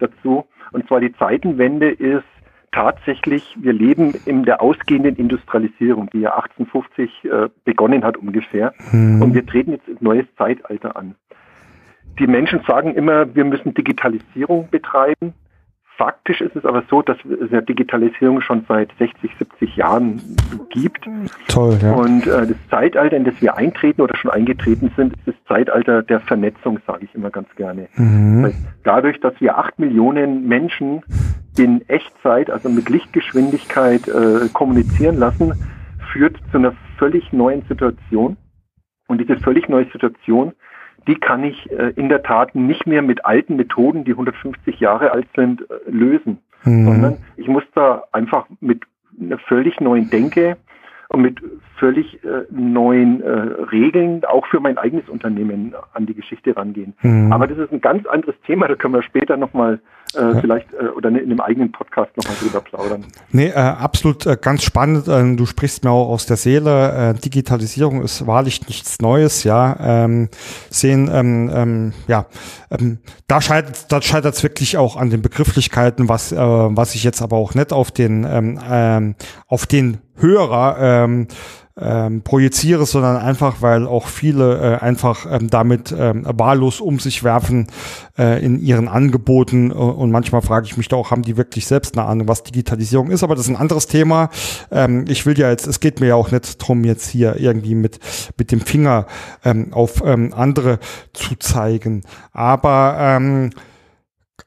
dazu. 0.00 0.46
Und 0.72 0.88
zwar 0.88 0.98
die 0.98 1.12
Zeitenwende 1.12 1.88
ist 1.88 2.24
tatsächlich, 2.72 3.56
wir 3.60 3.72
leben 3.72 4.12
in 4.24 4.44
der 4.44 4.60
ausgehenden 4.60 5.14
Industrialisierung, 5.14 6.10
die 6.10 6.22
ja 6.22 6.34
1850 6.34 7.24
äh, 7.24 7.48
begonnen 7.64 8.02
hat 8.02 8.16
ungefähr. 8.16 8.74
Hm. 8.90 9.22
Und 9.22 9.34
wir 9.34 9.46
treten 9.46 9.70
jetzt 9.70 9.86
ein 9.86 9.98
neues 10.00 10.26
Zeitalter 10.36 10.96
an. 10.96 11.14
Die 12.18 12.26
Menschen 12.26 12.60
sagen 12.66 12.94
immer, 12.94 13.34
wir 13.34 13.44
müssen 13.44 13.74
Digitalisierung 13.74 14.68
betreiben. 14.70 15.34
Faktisch 15.96 16.40
ist 16.40 16.54
es 16.54 16.64
aber 16.64 16.84
so, 16.88 17.02
dass 17.02 17.16
es 17.24 17.50
ja 17.50 17.60
Digitalisierung 17.60 18.40
schon 18.40 18.64
seit 18.68 18.90
60, 18.98 19.32
70 19.36 19.76
Jahren 19.76 20.22
gibt. 20.70 21.08
Toll, 21.48 21.76
ja. 21.82 21.92
Und 21.92 22.24
äh, 22.28 22.46
das 22.46 22.56
Zeitalter, 22.70 23.16
in 23.16 23.24
das 23.24 23.34
wir 23.42 23.56
eintreten 23.56 24.02
oder 24.02 24.16
schon 24.16 24.30
eingetreten 24.30 24.92
sind, 24.96 25.14
ist 25.14 25.26
das 25.26 25.34
Zeitalter 25.48 26.04
der 26.04 26.20
Vernetzung, 26.20 26.78
sage 26.86 27.04
ich 27.04 27.14
immer 27.16 27.30
ganz 27.30 27.48
gerne. 27.56 27.88
Mhm. 27.96 28.42
Das 28.44 28.52
heißt, 28.52 28.66
dadurch, 28.84 29.18
dass 29.18 29.40
wir 29.40 29.58
acht 29.58 29.80
Millionen 29.80 30.46
Menschen 30.46 31.02
in 31.58 31.82
Echtzeit, 31.88 32.48
also 32.48 32.68
mit 32.68 32.88
Lichtgeschwindigkeit 32.88 34.06
äh, 34.06 34.48
kommunizieren 34.52 35.16
lassen, 35.16 35.52
führt 36.12 36.36
zu 36.52 36.58
einer 36.58 36.74
völlig 36.98 37.32
neuen 37.32 37.62
Situation. 37.62 38.36
Und 39.08 39.20
diese 39.20 39.36
völlig 39.38 39.68
neue 39.68 39.86
Situation 39.90 40.52
die 41.06 41.16
kann 41.16 41.44
ich 41.44 41.70
äh, 41.70 41.92
in 41.96 42.08
der 42.08 42.22
Tat 42.22 42.54
nicht 42.54 42.86
mehr 42.86 43.02
mit 43.02 43.24
alten 43.24 43.56
Methoden, 43.56 44.04
die 44.04 44.12
150 44.12 44.80
Jahre 44.80 45.12
alt 45.12 45.26
sind, 45.36 45.62
äh, 45.62 45.90
lösen, 45.90 46.38
mhm. 46.64 46.84
sondern 46.84 47.18
ich 47.36 47.48
muss 47.48 47.64
da 47.74 48.04
einfach 48.12 48.46
mit 48.60 48.82
einer 49.20 49.38
völlig 49.38 49.80
neuen 49.80 50.10
Denke 50.10 50.56
und 51.08 51.22
mit 51.22 51.38
völlig 51.78 52.22
äh, 52.24 52.44
neuen 52.50 53.22
äh, 53.22 53.30
Regeln 53.30 54.24
auch 54.24 54.46
für 54.46 54.60
mein 54.60 54.76
eigenes 54.78 55.08
Unternehmen 55.08 55.74
an 55.94 56.06
die 56.06 56.14
Geschichte 56.14 56.56
rangehen. 56.56 56.94
Mhm. 57.02 57.32
Aber 57.32 57.46
das 57.46 57.58
ist 57.58 57.72
ein 57.72 57.80
ganz 57.80 58.06
anderes 58.06 58.34
Thema, 58.46 58.68
da 58.68 58.74
können 58.74 58.94
wir 58.94 59.02
später 59.02 59.36
nochmal 59.36 59.80
äh, 60.14 60.20
ja. 60.20 60.40
vielleicht 60.40 60.72
äh, 60.74 60.88
oder 60.88 61.08
in 61.10 61.16
einem 61.18 61.40
eigenen 61.40 61.72
Podcast 61.72 62.16
nochmal 62.16 62.36
drüber 62.40 62.60
plaudern. 62.60 63.04
Nee, 63.30 63.48
äh, 63.48 63.54
absolut 63.54 64.26
äh, 64.26 64.36
ganz 64.40 64.64
spannend. 64.64 65.08
Äh, 65.08 65.36
du 65.36 65.46
sprichst 65.46 65.84
mir 65.84 65.90
auch 65.90 66.08
aus 66.08 66.26
der 66.26 66.36
Seele. 66.36 67.14
Äh, 67.14 67.14
Digitalisierung 67.14 68.02
ist 68.02 68.26
wahrlich 68.26 68.66
nichts 68.66 69.00
Neues, 69.00 69.44
ja. 69.44 69.76
Ähm, 69.80 70.28
sehen, 70.70 71.10
ähm, 71.12 71.50
ähm, 71.52 71.92
ja, 72.06 72.26
ähm, 72.70 72.98
da 73.26 73.40
scheitert 73.40 73.92
da 73.92 74.00
scheitert 74.02 74.34
es 74.34 74.42
wirklich 74.42 74.76
auch 74.76 74.96
an 74.96 75.10
den 75.10 75.22
Begrifflichkeiten, 75.22 76.08
was, 76.08 76.32
äh, 76.32 76.36
was 76.38 76.94
ich 76.94 77.04
jetzt 77.04 77.22
aber 77.22 77.36
auch 77.36 77.54
nicht 77.54 77.72
auf 77.72 77.90
den, 77.90 78.24
ähm, 78.24 78.58
ähm, 78.68 79.14
auf 79.46 79.66
den 79.66 79.98
Hörer 80.20 80.76
ähm, 80.80 81.28
ähm, 81.80 82.22
projiziere, 82.22 82.86
sondern 82.86 83.16
einfach, 83.16 83.62
weil 83.62 83.86
auch 83.86 84.08
viele 84.08 84.58
äh, 84.58 84.78
einfach 84.82 85.26
ähm, 85.30 85.48
damit 85.48 85.94
ähm, 85.96 86.24
wahllos 86.26 86.80
um 86.80 86.98
sich 86.98 87.22
werfen 87.22 87.68
äh, 88.18 88.44
in 88.44 88.60
ihren 88.60 88.88
Angeboten. 88.88 89.70
Und 89.70 90.10
manchmal 90.10 90.42
frage 90.42 90.66
ich 90.66 90.76
mich 90.76 90.88
da 90.88 90.96
auch, 90.96 91.10
haben 91.10 91.22
die 91.22 91.36
wirklich 91.36 91.66
selbst 91.66 91.96
eine 91.96 92.06
Ahnung, 92.06 92.28
was 92.28 92.42
Digitalisierung 92.42 93.10
ist? 93.10 93.22
Aber 93.22 93.34
das 93.34 93.44
ist 93.44 93.50
ein 93.50 93.56
anderes 93.56 93.86
Thema. 93.86 94.30
Ähm, 94.70 95.04
ich 95.08 95.24
will 95.26 95.38
ja 95.38 95.50
jetzt, 95.50 95.66
es 95.66 95.80
geht 95.80 96.00
mir 96.00 96.08
ja 96.08 96.14
auch 96.16 96.30
nicht 96.30 96.58
drum, 96.58 96.84
jetzt 96.84 97.08
hier 97.08 97.36
irgendwie 97.36 97.74
mit, 97.74 98.00
mit 98.36 98.50
dem 98.50 98.60
Finger 98.60 99.06
ähm, 99.44 99.72
auf 99.72 100.02
ähm, 100.04 100.32
andere 100.34 100.80
zu 101.12 101.36
zeigen. 101.36 102.02
Aber 102.32 102.96
ähm, 102.98 103.50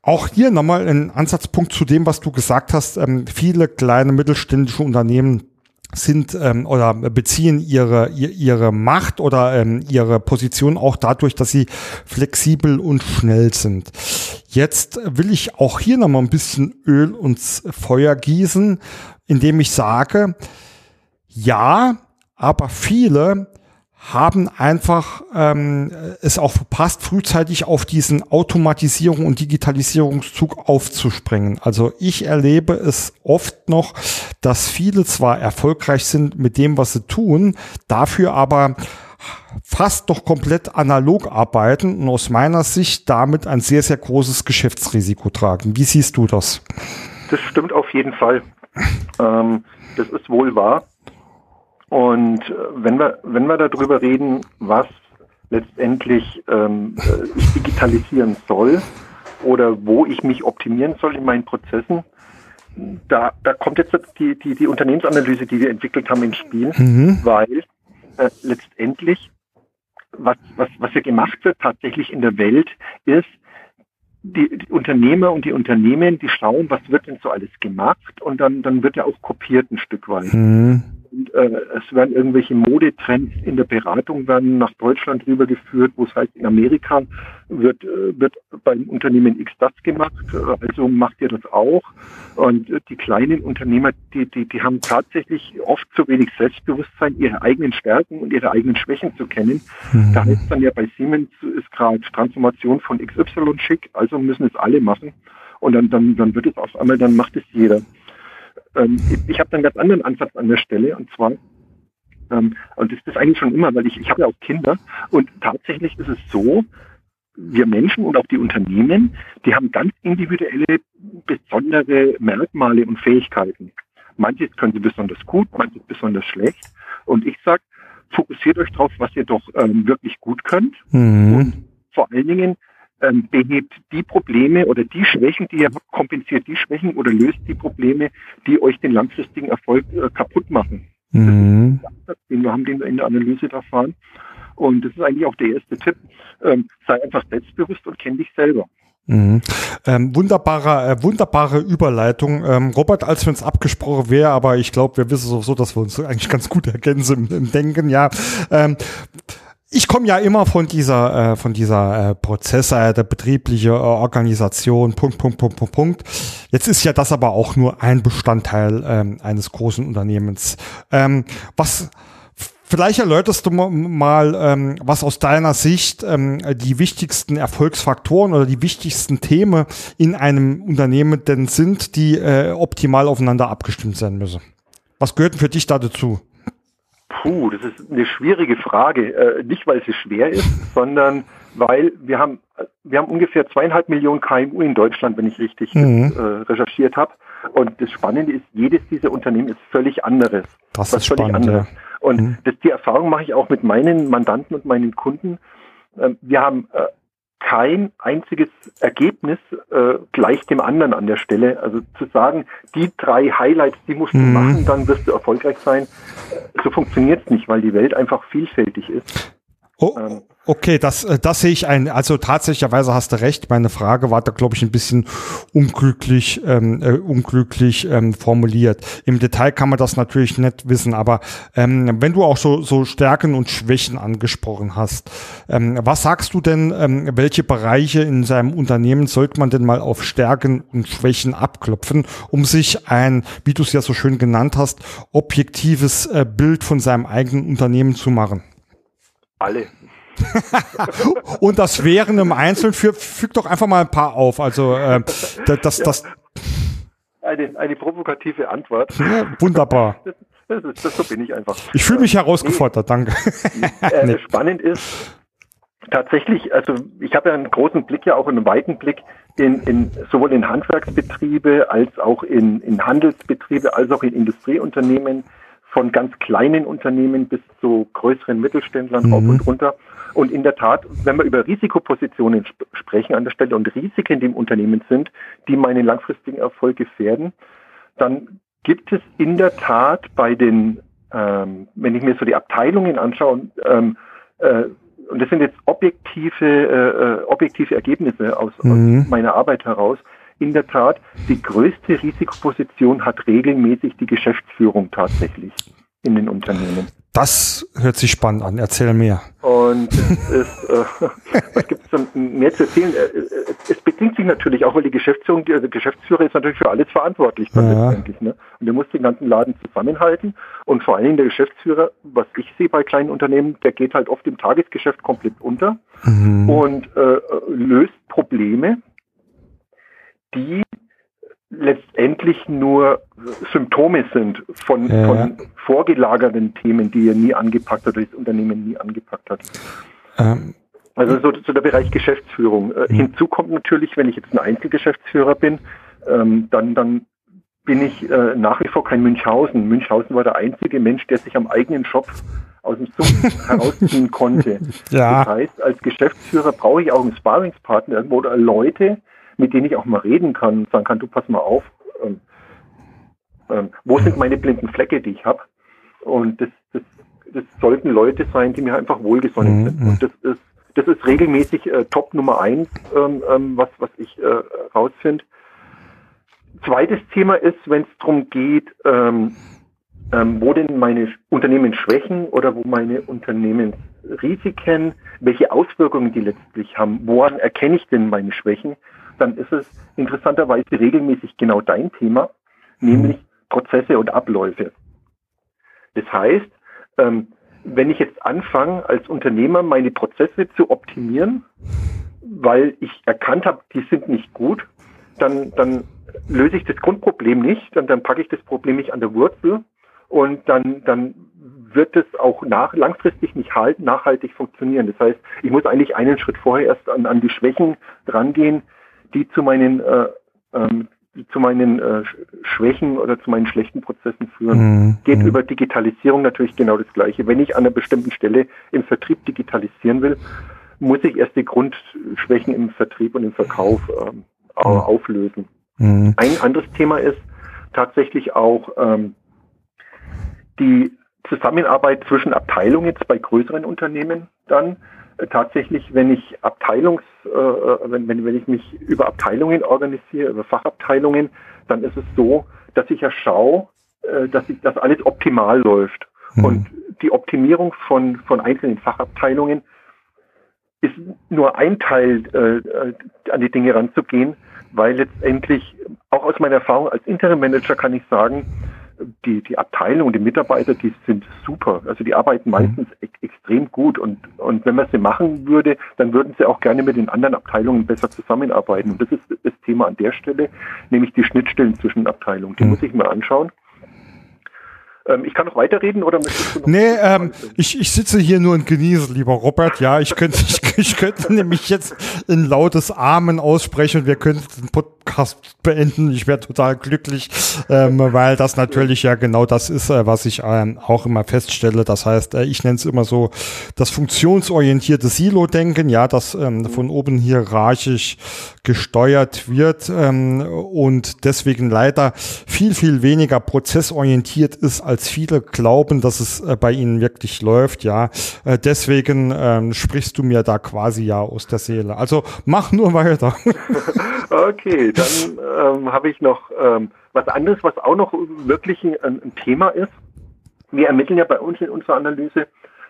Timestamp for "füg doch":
252.94-253.46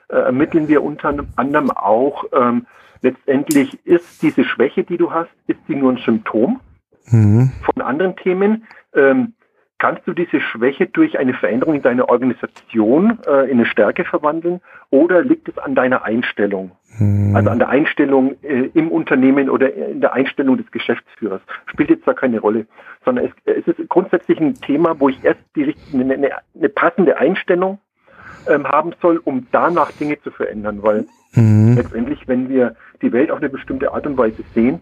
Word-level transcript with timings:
äh, 0.10 0.16
ermitteln 0.16 0.68
wir 0.68 0.84
unter 0.84 1.14
anderem 1.36 1.72
auch 1.72 2.26
ähm, 2.34 2.66
letztendlich 3.02 3.86
ist 3.86 4.22
diese 4.22 4.44
Schwäche, 4.44 4.84
die 4.84 4.98
du 4.98 5.12
hast, 5.12 5.32
ist 5.48 5.60
sie 5.68 5.76
nur 5.76 5.94
ein 5.94 5.98
Symptom 5.98 6.60
mhm. 7.08 7.52
von 7.64 7.82
anderen 7.82 8.16
Themen. 8.16 8.66
Ähm, 8.94 9.34
kannst 9.82 10.06
du 10.06 10.14
diese 10.14 10.40
Schwäche 10.40 10.86
durch 10.86 11.18
eine 11.18 11.34
Veränderung 11.34 11.74
in 11.74 11.82
deiner 11.82 12.08
Organisation 12.08 13.18
äh, 13.26 13.50
in 13.50 13.58
eine 13.58 13.66
Stärke 13.66 14.06
verwandeln 14.06 14.62
oder 14.92 15.24
liegt 15.24 15.50
es 15.50 15.58
an 15.58 15.74
deiner 15.74 16.04
Einstellung? 16.04 16.74
Mhm. 17.00 17.36
Also 17.36 17.50
an 17.50 17.58
der 17.58 17.70
Einstellung 17.70 18.36
äh, 18.44 18.70
im 18.76 18.92
Unternehmen 18.92 19.50
oder 19.50 19.74
in 19.74 20.00
der 20.00 20.14
Einstellung 20.14 20.58
des 20.58 20.70
Geschäftsführers. 20.70 21.42
Spielt 21.66 21.90
jetzt 21.90 22.08
da 22.08 22.14
keine 22.14 22.40
Rolle, 22.40 22.68
sondern 23.04 23.26
es, 23.26 23.32
es 23.66 23.76
ist 23.76 23.90
grundsätzlich 23.90 24.40
ein 24.40 24.54
Thema, 24.54 25.00
wo 25.00 25.10
ich 25.10 25.24
erst 25.24 25.42
die, 25.56 25.74
eine, 25.94 26.14
eine, 26.14 26.30
eine 26.56 26.70
passende 26.70 27.18
Einstellung 27.18 27.80
ähm, 28.48 28.68
haben 28.68 28.92
soll, 29.02 29.20
um 29.24 29.48
danach 29.52 29.92
Dinge 29.94 30.22
zu 30.22 30.30
verändern, 30.30 30.84
weil 30.84 31.06
mhm. 31.34 31.74
letztendlich, 31.76 32.28
wenn 32.28 32.50
wir 32.50 32.76
die 33.02 33.12
Welt 33.12 33.32
auf 33.32 33.40
eine 33.40 33.50
bestimmte 33.50 33.92
Art 33.92 34.06
und 34.06 34.16
Weise 34.16 34.44
sehen, 34.54 34.80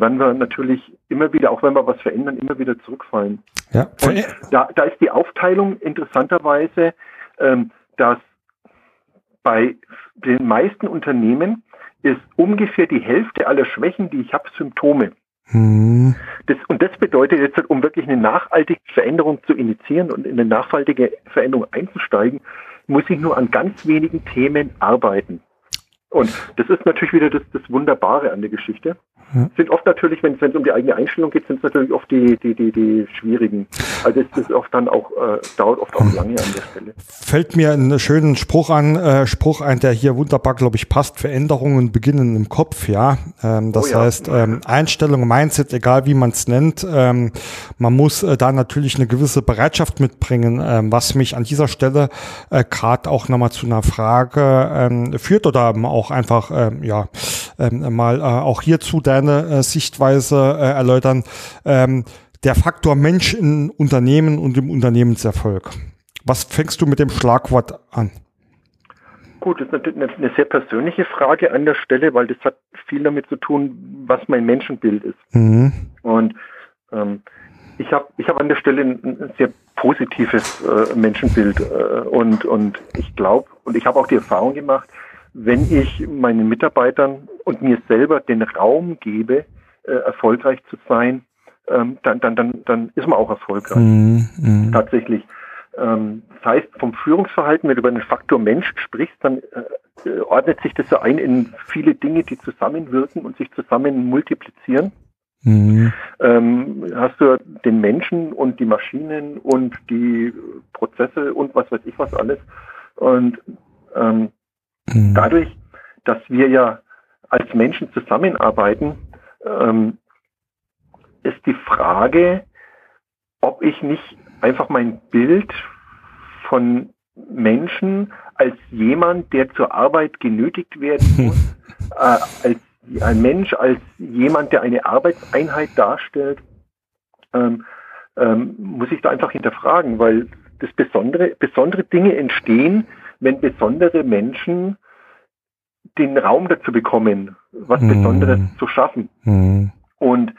werden 0.00 0.18
wir 0.18 0.32
natürlich 0.34 0.80
immer 1.08 1.32
wieder, 1.32 1.50
auch 1.50 1.62
wenn 1.62 1.74
wir 1.74 1.86
was 1.86 2.00
verändern, 2.00 2.38
immer 2.38 2.58
wieder 2.58 2.78
zurückfallen. 2.80 3.42
Ja. 3.72 3.88
Und 4.02 4.26
da, 4.50 4.68
da 4.74 4.84
ist 4.84 5.00
die 5.00 5.10
Aufteilung 5.10 5.78
interessanterweise, 5.78 6.94
ähm, 7.38 7.70
dass 7.96 8.18
bei 9.42 9.76
den 10.14 10.46
meisten 10.46 10.88
Unternehmen 10.88 11.62
ist 12.02 12.20
ungefähr 12.36 12.86
die 12.86 13.00
Hälfte 13.00 13.46
aller 13.46 13.64
Schwächen, 13.64 14.10
die 14.10 14.20
ich 14.20 14.32
habe, 14.32 14.48
Symptome. 14.56 15.12
Mhm. 15.50 16.14
Das, 16.46 16.56
und 16.68 16.82
das 16.82 16.90
bedeutet 16.98 17.40
jetzt, 17.40 17.58
um 17.70 17.82
wirklich 17.82 18.06
eine 18.06 18.16
nachhaltige 18.16 18.80
Veränderung 18.92 19.42
zu 19.46 19.54
initiieren 19.54 20.10
und 20.10 20.26
in 20.26 20.32
eine 20.38 20.44
nachhaltige 20.44 21.12
Veränderung 21.32 21.66
einzusteigen, 21.72 22.40
muss 22.86 23.04
ich 23.08 23.18
nur 23.18 23.36
an 23.36 23.50
ganz 23.50 23.86
wenigen 23.86 24.24
Themen 24.24 24.70
arbeiten. 24.78 25.40
Und 26.10 26.30
das 26.56 26.68
ist 26.68 26.86
natürlich 26.86 27.12
wieder 27.12 27.30
das, 27.30 27.42
das 27.52 27.62
Wunderbare 27.68 28.32
an 28.32 28.40
der 28.40 28.50
Geschichte. 28.50 28.96
Ja. 29.34 29.50
Sind 29.56 29.70
oft 29.70 29.84
natürlich, 29.84 30.22
wenn 30.22 30.34
es 30.40 30.54
um 30.54 30.64
die 30.64 30.72
eigene 30.72 30.94
Einstellung 30.96 31.30
geht, 31.30 31.46
sind 31.46 31.58
es 31.58 31.62
natürlich 31.62 31.92
oft 31.92 32.10
die, 32.10 32.38
die, 32.38 32.54
die, 32.54 32.72
die 32.72 33.06
schwierigen. 33.18 33.66
Also 34.04 34.20
es 34.20 34.38
ist 34.38 34.50
oft 34.52 34.72
dann 34.72 34.88
auch, 34.88 35.10
äh, 35.12 35.38
dauert 35.56 35.80
oft 35.80 35.94
auch 35.96 36.00
hm. 36.00 36.14
lange 36.14 36.30
an 36.30 36.52
der 36.54 36.62
Stelle. 36.62 36.94
Fällt 36.98 37.56
mir 37.56 37.72
einen 37.72 37.98
schönen 37.98 38.36
Spruch 38.36 38.70
an, 38.70 38.96
äh, 38.96 39.26
Spruch 39.26 39.60
ein, 39.60 39.80
der 39.80 39.92
hier 39.92 40.16
wunderbar, 40.16 40.54
glaube 40.54 40.76
ich, 40.76 40.88
passt. 40.88 41.20
Veränderungen 41.20 41.92
beginnen 41.92 42.36
im 42.36 42.48
Kopf, 42.48 42.88
ja. 42.88 43.18
Ähm, 43.42 43.72
das 43.72 43.88
oh, 43.88 43.92
ja. 43.92 44.00
heißt, 44.00 44.28
ähm, 44.28 44.60
Einstellung, 44.64 45.26
Mindset, 45.28 45.72
egal 45.72 46.06
wie 46.06 46.14
man 46.14 46.30
es 46.30 46.48
nennt, 46.48 46.86
ähm, 46.90 47.32
man 47.76 47.94
muss 47.94 48.22
äh, 48.22 48.36
da 48.36 48.52
natürlich 48.52 48.96
eine 48.96 49.06
gewisse 49.06 49.42
Bereitschaft 49.42 50.00
mitbringen, 50.00 50.62
ähm, 50.64 50.90
was 50.90 51.14
mich 51.14 51.36
an 51.36 51.44
dieser 51.44 51.68
Stelle 51.68 52.08
äh, 52.50 52.64
gerade 52.68 53.10
auch 53.10 53.28
nochmal 53.28 53.50
zu 53.50 53.66
einer 53.66 53.82
Frage 53.82 54.70
ähm, 54.72 55.18
führt 55.18 55.46
oder 55.46 55.74
auch 55.84 56.10
einfach, 56.10 56.50
ähm, 56.52 56.82
ja, 56.82 57.08
ähm, 57.58 57.94
mal 57.94 58.20
äh, 58.20 58.22
auch 58.22 58.62
hierzu 58.62 59.00
deine 59.00 59.46
äh, 59.48 59.62
Sichtweise 59.62 60.56
äh, 60.58 60.70
erläutern. 60.72 61.24
Ähm, 61.64 62.04
der 62.44 62.54
Faktor 62.54 62.94
Mensch 62.94 63.34
in 63.34 63.70
Unternehmen 63.70 64.38
und 64.38 64.56
im 64.56 64.70
Unternehmenserfolg. 64.70 65.70
Was 66.24 66.44
fängst 66.44 66.80
du 66.80 66.86
mit 66.86 66.98
dem 66.98 67.10
Schlagwort 67.10 67.80
an? 67.90 68.10
Gut, 69.40 69.60
das 69.60 69.68
ist 69.68 69.96
eine, 69.96 70.08
eine, 70.08 70.30
sehr 70.34 70.44
persönliche 70.44 71.04
Frage 71.04 71.52
an 71.52 71.64
der 71.64 71.74
Stelle, 71.74 72.12
weil 72.12 72.26
das 72.26 72.38
hat 72.40 72.56
viel 72.86 73.02
damit 73.02 73.28
zu 73.28 73.36
tun, 73.36 74.04
was 74.06 74.20
mein 74.26 74.44
Menschenbild 74.44 75.04
ist. 75.04 75.18
Mhm. 75.30 75.72
Und 76.02 76.34
ähm, 76.92 77.22
ich 77.78 77.92
habe 77.92 78.08
ich 78.16 78.28
hab 78.28 78.40
an 78.40 78.48
der 78.48 78.56
Stelle 78.56 78.82
ein, 78.82 79.00
ein 79.04 79.32
sehr 79.38 79.50
positives 79.76 80.62
äh, 80.62 80.94
Menschenbild 80.96 81.60
äh, 81.60 82.00
und, 82.08 82.44
und 82.44 82.80
ich 82.96 83.14
glaube 83.14 83.48
und 83.64 83.76
ich 83.76 83.86
habe 83.86 83.98
auch 83.98 84.08
die 84.08 84.16
Erfahrung 84.16 84.54
gemacht, 84.54 84.88
wenn 85.34 85.70
ich 85.70 86.06
meinen 86.08 86.48
Mitarbeitern 86.48 87.28
und 87.48 87.62
mir 87.62 87.78
selber 87.88 88.20
den 88.20 88.42
Raum 88.42 88.98
gebe, 89.00 89.46
äh, 89.84 89.92
erfolgreich 89.92 90.60
zu 90.68 90.76
sein, 90.86 91.22
ähm, 91.68 91.96
dann, 92.02 92.20
dann, 92.20 92.36
dann, 92.36 92.62
dann 92.66 92.92
ist 92.94 93.08
man 93.08 93.18
auch 93.18 93.30
erfolgreich. 93.30 93.78
Mhm. 93.78 94.28
mhm. 94.36 94.70
Tatsächlich. 94.70 95.26
Ähm, 95.78 96.22
das 96.34 96.44
heißt, 96.44 96.68
vom 96.78 96.92
Führungsverhalten, 96.92 97.66
wenn 97.66 97.76
du 97.76 97.80
über 97.80 97.90
den 97.90 98.02
Faktor 98.02 98.38
Mensch 98.38 98.70
sprichst, 98.76 99.16
dann 99.20 99.38
äh, 99.38 100.20
ordnet 100.20 100.60
sich 100.60 100.74
das 100.74 100.90
so 100.90 100.98
ein 100.98 101.16
in 101.16 101.54
viele 101.66 101.94
Dinge, 101.94 102.22
die 102.22 102.38
zusammenwirken 102.38 103.22
und 103.22 103.38
sich 103.38 103.50
zusammen 103.52 104.04
multiplizieren. 104.10 104.92
Mhm. 105.44 105.92
Ähm, 106.20 106.84
hast 106.94 107.18
du 107.18 107.38
den 107.64 107.80
Menschen 107.80 108.34
und 108.34 108.60
die 108.60 108.66
Maschinen 108.66 109.38
und 109.38 109.74
die 109.88 110.34
Prozesse 110.74 111.32
und 111.32 111.54
was 111.54 111.72
weiß 111.72 111.80
ich 111.86 111.98
was 111.98 112.12
alles. 112.12 112.38
Und 112.96 113.38
ähm, 113.94 114.32
mhm. 114.92 115.14
dadurch, 115.14 115.56
dass 116.04 116.18
wir 116.28 116.48
ja 116.48 116.80
als 117.28 117.52
Menschen 117.54 117.92
zusammenarbeiten, 117.92 118.98
ähm, 119.44 119.98
ist 121.22 121.44
die 121.46 121.54
Frage, 121.54 122.44
ob 123.40 123.62
ich 123.62 123.82
nicht 123.82 124.16
einfach 124.40 124.68
mein 124.68 125.00
Bild 125.10 125.52
von 126.48 126.90
Menschen 127.14 128.12
als 128.34 128.56
jemand, 128.70 129.32
der 129.32 129.52
zur 129.54 129.74
Arbeit 129.74 130.20
genötigt 130.20 130.80
werden 130.80 131.06
muss, 131.16 131.56
äh, 131.96 132.48
als 132.48 132.58
ein 133.02 133.20
Mensch, 133.20 133.52
als 133.52 133.80
jemand, 133.98 134.52
der 134.52 134.62
eine 134.62 134.86
Arbeitseinheit 134.86 135.70
darstellt, 135.76 136.38
ähm, 137.34 137.64
ähm, 138.16 138.54
muss 138.58 138.90
ich 138.90 139.02
da 139.02 139.10
einfach 139.10 139.32
hinterfragen, 139.32 139.98
weil 139.98 140.28
das 140.60 140.72
besondere, 140.72 141.36
besondere 141.38 141.84
Dinge 141.84 142.16
entstehen, 142.16 142.86
wenn 143.20 143.40
besondere 143.40 144.02
Menschen 144.04 144.76
den 145.98 146.16
Raum 146.16 146.48
dazu 146.48 146.72
bekommen, 146.72 147.36
was 147.52 147.80
hm. 147.80 147.88
Besonderes 147.88 148.40
zu 148.58 148.66
schaffen. 148.66 149.08
Hm. 149.24 149.70
Und 149.98 150.32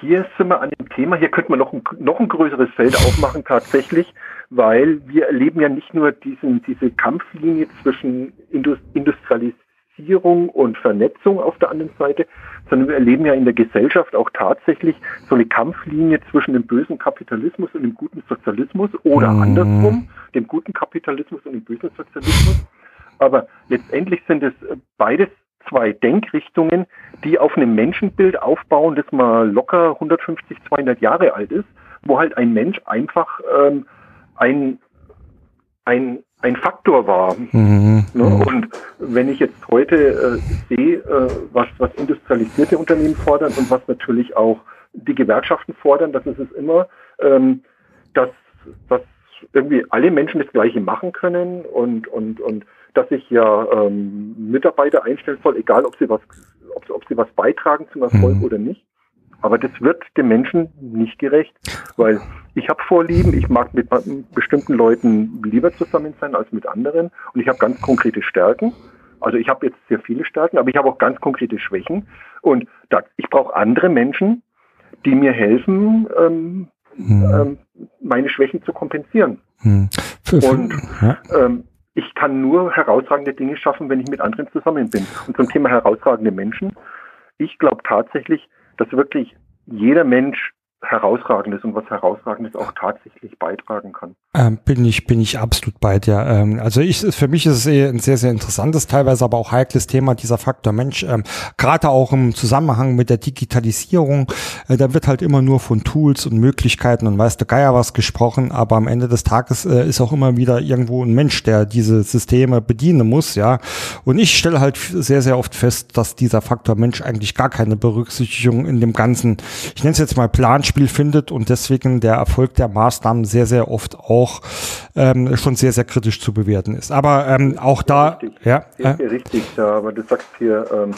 hier 0.00 0.26
sind 0.38 0.48
wir 0.48 0.60
an 0.60 0.70
dem 0.78 0.88
Thema, 0.90 1.16
hier 1.16 1.30
könnte 1.30 1.50
man 1.50 1.58
noch 1.58 1.72
ein, 1.72 1.82
noch 1.98 2.20
ein 2.20 2.28
größeres 2.28 2.70
Feld 2.70 2.94
aufmachen 2.94 3.44
tatsächlich, 3.44 4.12
weil 4.50 5.00
wir 5.06 5.26
erleben 5.26 5.60
ja 5.60 5.68
nicht 5.68 5.92
nur 5.94 6.12
diesen, 6.12 6.62
diese 6.62 6.90
Kampflinie 6.90 7.66
zwischen 7.82 8.32
Industrialisierung 8.50 10.48
und 10.48 10.78
Vernetzung 10.78 11.40
auf 11.40 11.58
der 11.58 11.70
anderen 11.70 11.92
Seite, 11.98 12.26
sondern 12.68 12.88
wir 12.88 12.94
erleben 12.94 13.26
ja 13.26 13.34
in 13.34 13.44
der 13.44 13.54
Gesellschaft 13.54 14.14
auch 14.14 14.30
tatsächlich 14.32 14.96
so 15.28 15.34
eine 15.34 15.46
Kampflinie 15.46 16.20
zwischen 16.30 16.54
dem 16.54 16.66
bösen 16.66 16.98
Kapitalismus 16.98 17.70
und 17.74 17.82
dem 17.82 17.94
guten 17.94 18.22
Sozialismus 18.28 18.90
oder 19.02 19.32
mhm. 19.32 19.42
andersrum, 19.42 20.08
dem 20.34 20.46
guten 20.46 20.72
Kapitalismus 20.72 21.40
und 21.44 21.52
dem 21.52 21.64
bösen 21.64 21.90
Sozialismus. 21.96 22.64
Aber 23.20 23.46
letztendlich 23.68 24.20
sind 24.26 24.42
es 24.42 24.54
beides 24.96 25.28
zwei 25.68 25.92
Denkrichtungen, 25.92 26.86
die 27.22 27.38
auf 27.38 27.56
einem 27.56 27.74
Menschenbild 27.74 28.40
aufbauen, 28.42 28.96
das 28.96 29.04
mal 29.12 29.48
locker 29.48 29.90
150, 29.92 30.56
200 30.68 31.00
Jahre 31.00 31.34
alt 31.34 31.52
ist, 31.52 31.68
wo 32.02 32.18
halt 32.18 32.36
ein 32.36 32.52
Mensch 32.52 32.80
einfach 32.86 33.40
ähm, 33.58 33.86
ein, 34.36 34.78
ein, 35.84 36.20
ein 36.40 36.56
Faktor 36.56 37.06
war. 37.06 37.36
Mhm. 37.52 38.06
Ne? 38.14 38.24
Und 38.46 38.68
wenn 38.98 39.28
ich 39.28 39.38
jetzt 39.38 39.68
heute 39.68 39.96
äh, 39.96 40.74
sehe, 40.74 40.96
äh, 40.96 41.28
was, 41.52 41.68
was 41.76 41.94
industrialisierte 41.96 42.78
Unternehmen 42.78 43.14
fordern 43.14 43.52
und 43.56 43.70
was 43.70 43.86
natürlich 43.86 44.34
auch 44.36 44.60
die 44.94 45.14
Gewerkschaften 45.14 45.74
fordern, 45.74 46.12
das 46.12 46.26
ist 46.26 46.38
es 46.38 46.50
immer, 46.52 46.88
ähm, 47.20 47.62
dass, 48.14 48.30
dass 48.88 49.02
irgendwie 49.52 49.84
alle 49.90 50.10
Menschen 50.10 50.40
das 50.40 50.50
Gleiche 50.52 50.80
machen 50.80 51.12
können 51.12 51.64
und, 51.66 52.08
und, 52.08 52.40
und 52.40 52.64
dass 52.94 53.10
ich 53.10 53.28
ja 53.30 53.66
ähm, 53.72 54.34
Mitarbeiter 54.50 55.04
einstellen 55.04 55.38
soll, 55.42 55.56
egal 55.56 55.84
ob 55.84 55.96
sie 55.96 56.08
was, 56.08 56.20
ob, 56.74 56.90
ob 56.90 57.04
sie 57.08 57.16
was 57.16 57.28
beitragen 57.32 57.86
zum 57.92 58.02
Erfolg 58.02 58.36
mhm. 58.36 58.44
oder 58.44 58.58
nicht. 58.58 58.84
Aber 59.42 59.58
das 59.58 59.70
wird 59.80 60.02
dem 60.16 60.28
Menschen 60.28 60.70
nicht 60.80 61.18
gerecht, 61.18 61.54
weil 61.96 62.20
ich 62.54 62.68
habe 62.68 62.82
Vorlieben, 62.86 63.32
ich 63.32 63.48
mag 63.48 63.72
mit 63.72 63.88
bestimmten 64.34 64.74
Leuten 64.74 65.40
lieber 65.44 65.72
zusammen 65.72 66.14
sein 66.20 66.34
als 66.34 66.52
mit 66.52 66.66
anderen 66.66 67.10
und 67.32 67.40
ich 67.40 67.48
habe 67.48 67.58
ganz 67.58 67.80
konkrete 67.80 68.22
Stärken. 68.22 68.72
Also 69.20 69.38
ich 69.38 69.48
habe 69.48 69.66
jetzt 69.66 69.78
sehr 69.88 70.00
viele 70.00 70.24
Stärken, 70.24 70.58
aber 70.58 70.68
ich 70.68 70.76
habe 70.76 70.88
auch 70.88 70.98
ganz 70.98 71.20
konkrete 71.20 71.58
Schwächen 71.58 72.06
und 72.42 72.66
da, 72.90 73.02
ich 73.16 73.28
brauche 73.30 73.54
andere 73.54 73.88
Menschen, 73.88 74.42
die 75.04 75.14
mir 75.14 75.32
helfen, 75.32 76.06
ähm, 76.18 76.68
hm. 76.96 77.24
ähm, 77.32 77.58
meine 78.02 78.28
Schwächen 78.28 78.62
zu 78.64 78.72
kompensieren. 78.72 79.40
Hm. 79.58 79.88
Für, 80.24 80.40
für, 80.40 80.50
und 80.50 80.74
ja. 81.00 81.18
ähm, 81.34 81.64
ich 82.00 82.14
kann 82.14 82.40
nur 82.40 82.72
herausragende 82.72 83.34
Dinge 83.34 83.56
schaffen, 83.58 83.90
wenn 83.90 84.00
ich 84.00 84.08
mit 84.08 84.20
anderen 84.22 84.48
zusammen 84.52 84.88
bin. 84.88 85.06
Und 85.26 85.36
zum 85.36 85.48
Thema 85.48 85.68
herausragende 85.68 86.30
Menschen, 86.30 86.72
ich 87.36 87.58
glaube 87.58 87.82
tatsächlich, 87.84 88.48
dass 88.78 88.90
wirklich 88.92 89.36
jeder 89.66 90.04
Mensch 90.04 90.52
herausragend 90.82 91.54
ist 91.54 91.64
und 91.64 91.74
was 91.74 91.84
herausragendes 91.90 92.54
auch 92.56 92.72
tatsächlich 92.72 93.38
beitragen 93.38 93.92
kann. 93.92 94.16
Ähm, 94.34 94.58
bin 94.64 94.84
ich 94.84 95.06
bin 95.06 95.20
ich 95.20 95.38
absolut 95.38 95.78
bei 95.78 95.98
dir. 95.98 96.24
Ähm, 96.26 96.58
also 96.58 96.80
ich 96.80 97.00
für 97.00 97.28
mich 97.28 97.44
ist 97.44 97.66
es 97.66 97.66
ein 97.66 97.98
sehr 97.98 98.16
sehr 98.16 98.30
interessantes, 98.30 98.86
teilweise 98.86 99.24
aber 99.24 99.36
auch 99.36 99.52
heikles 99.52 99.86
Thema 99.86 100.14
dieser 100.14 100.38
Faktor 100.38 100.72
Mensch. 100.72 101.02
Ähm, 101.02 101.24
Gerade 101.58 101.90
auch 101.90 102.12
im 102.12 102.34
Zusammenhang 102.34 102.96
mit 102.96 103.10
der 103.10 103.18
Digitalisierung, 103.18 104.32
äh, 104.68 104.78
da 104.78 104.94
wird 104.94 105.06
halt 105.06 105.20
immer 105.20 105.42
nur 105.42 105.60
von 105.60 105.84
Tools 105.84 106.26
und 106.26 106.38
Möglichkeiten 106.38 107.06
und 107.06 107.18
weißt 107.18 107.40
du 107.40 107.44
Geier 107.44 107.74
was 107.74 107.92
gesprochen, 107.92 108.50
aber 108.50 108.76
am 108.76 108.88
Ende 108.88 109.06
des 109.06 109.22
Tages 109.22 109.66
äh, 109.66 109.86
ist 109.86 110.00
auch 110.00 110.12
immer 110.12 110.38
wieder 110.38 110.60
irgendwo 110.60 111.04
ein 111.04 111.12
Mensch, 111.12 111.42
der 111.42 111.66
diese 111.66 112.02
Systeme 112.04 112.62
bedienen 112.62 113.06
muss, 113.06 113.34
ja. 113.34 113.58
Und 114.04 114.18
ich 114.18 114.36
stelle 114.36 114.60
halt 114.60 114.78
sehr 114.78 115.20
sehr 115.20 115.36
oft 115.36 115.54
fest, 115.54 115.98
dass 115.98 116.16
dieser 116.16 116.40
Faktor 116.40 116.74
Mensch 116.76 117.02
eigentlich 117.02 117.34
gar 117.34 117.50
keine 117.50 117.76
Berücksichtigung 117.76 118.64
in 118.64 118.80
dem 118.80 118.94
ganzen, 118.94 119.36
ich 119.76 119.84
nenne 119.84 119.92
es 119.92 119.98
jetzt 119.98 120.16
mal 120.16 120.28
Plan 120.28 120.64
Spiel 120.70 120.86
findet 120.86 121.32
und 121.32 121.48
deswegen 121.48 122.00
der 122.00 122.14
Erfolg 122.14 122.54
der 122.54 122.68
Maßnahmen 122.68 123.24
sehr, 123.24 123.46
sehr 123.46 123.68
oft 123.68 123.98
auch 123.98 124.40
ähm, 124.94 125.36
schon 125.36 125.56
sehr, 125.56 125.72
sehr 125.72 125.84
kritisch 125.84 126.20
zu 126.20 126.32
bewerten 126.32 126.74
ist. 126.76 126.92
Aber 126.92 127.26
ähm, 127.26 127.58
auch 127.58 127.82
da, 127.82 128.20
richtig. 128.22 128.44
ja. 128.44 128.64
Äh, 128.78 128.88
richtig, 129.06 129.42
da, 129.56 129.76
aber 129.78 129.92
du 129.92 130.02
sagst 130.02 130.28
hier 130.38 130.64
ähm, 130.72 130.94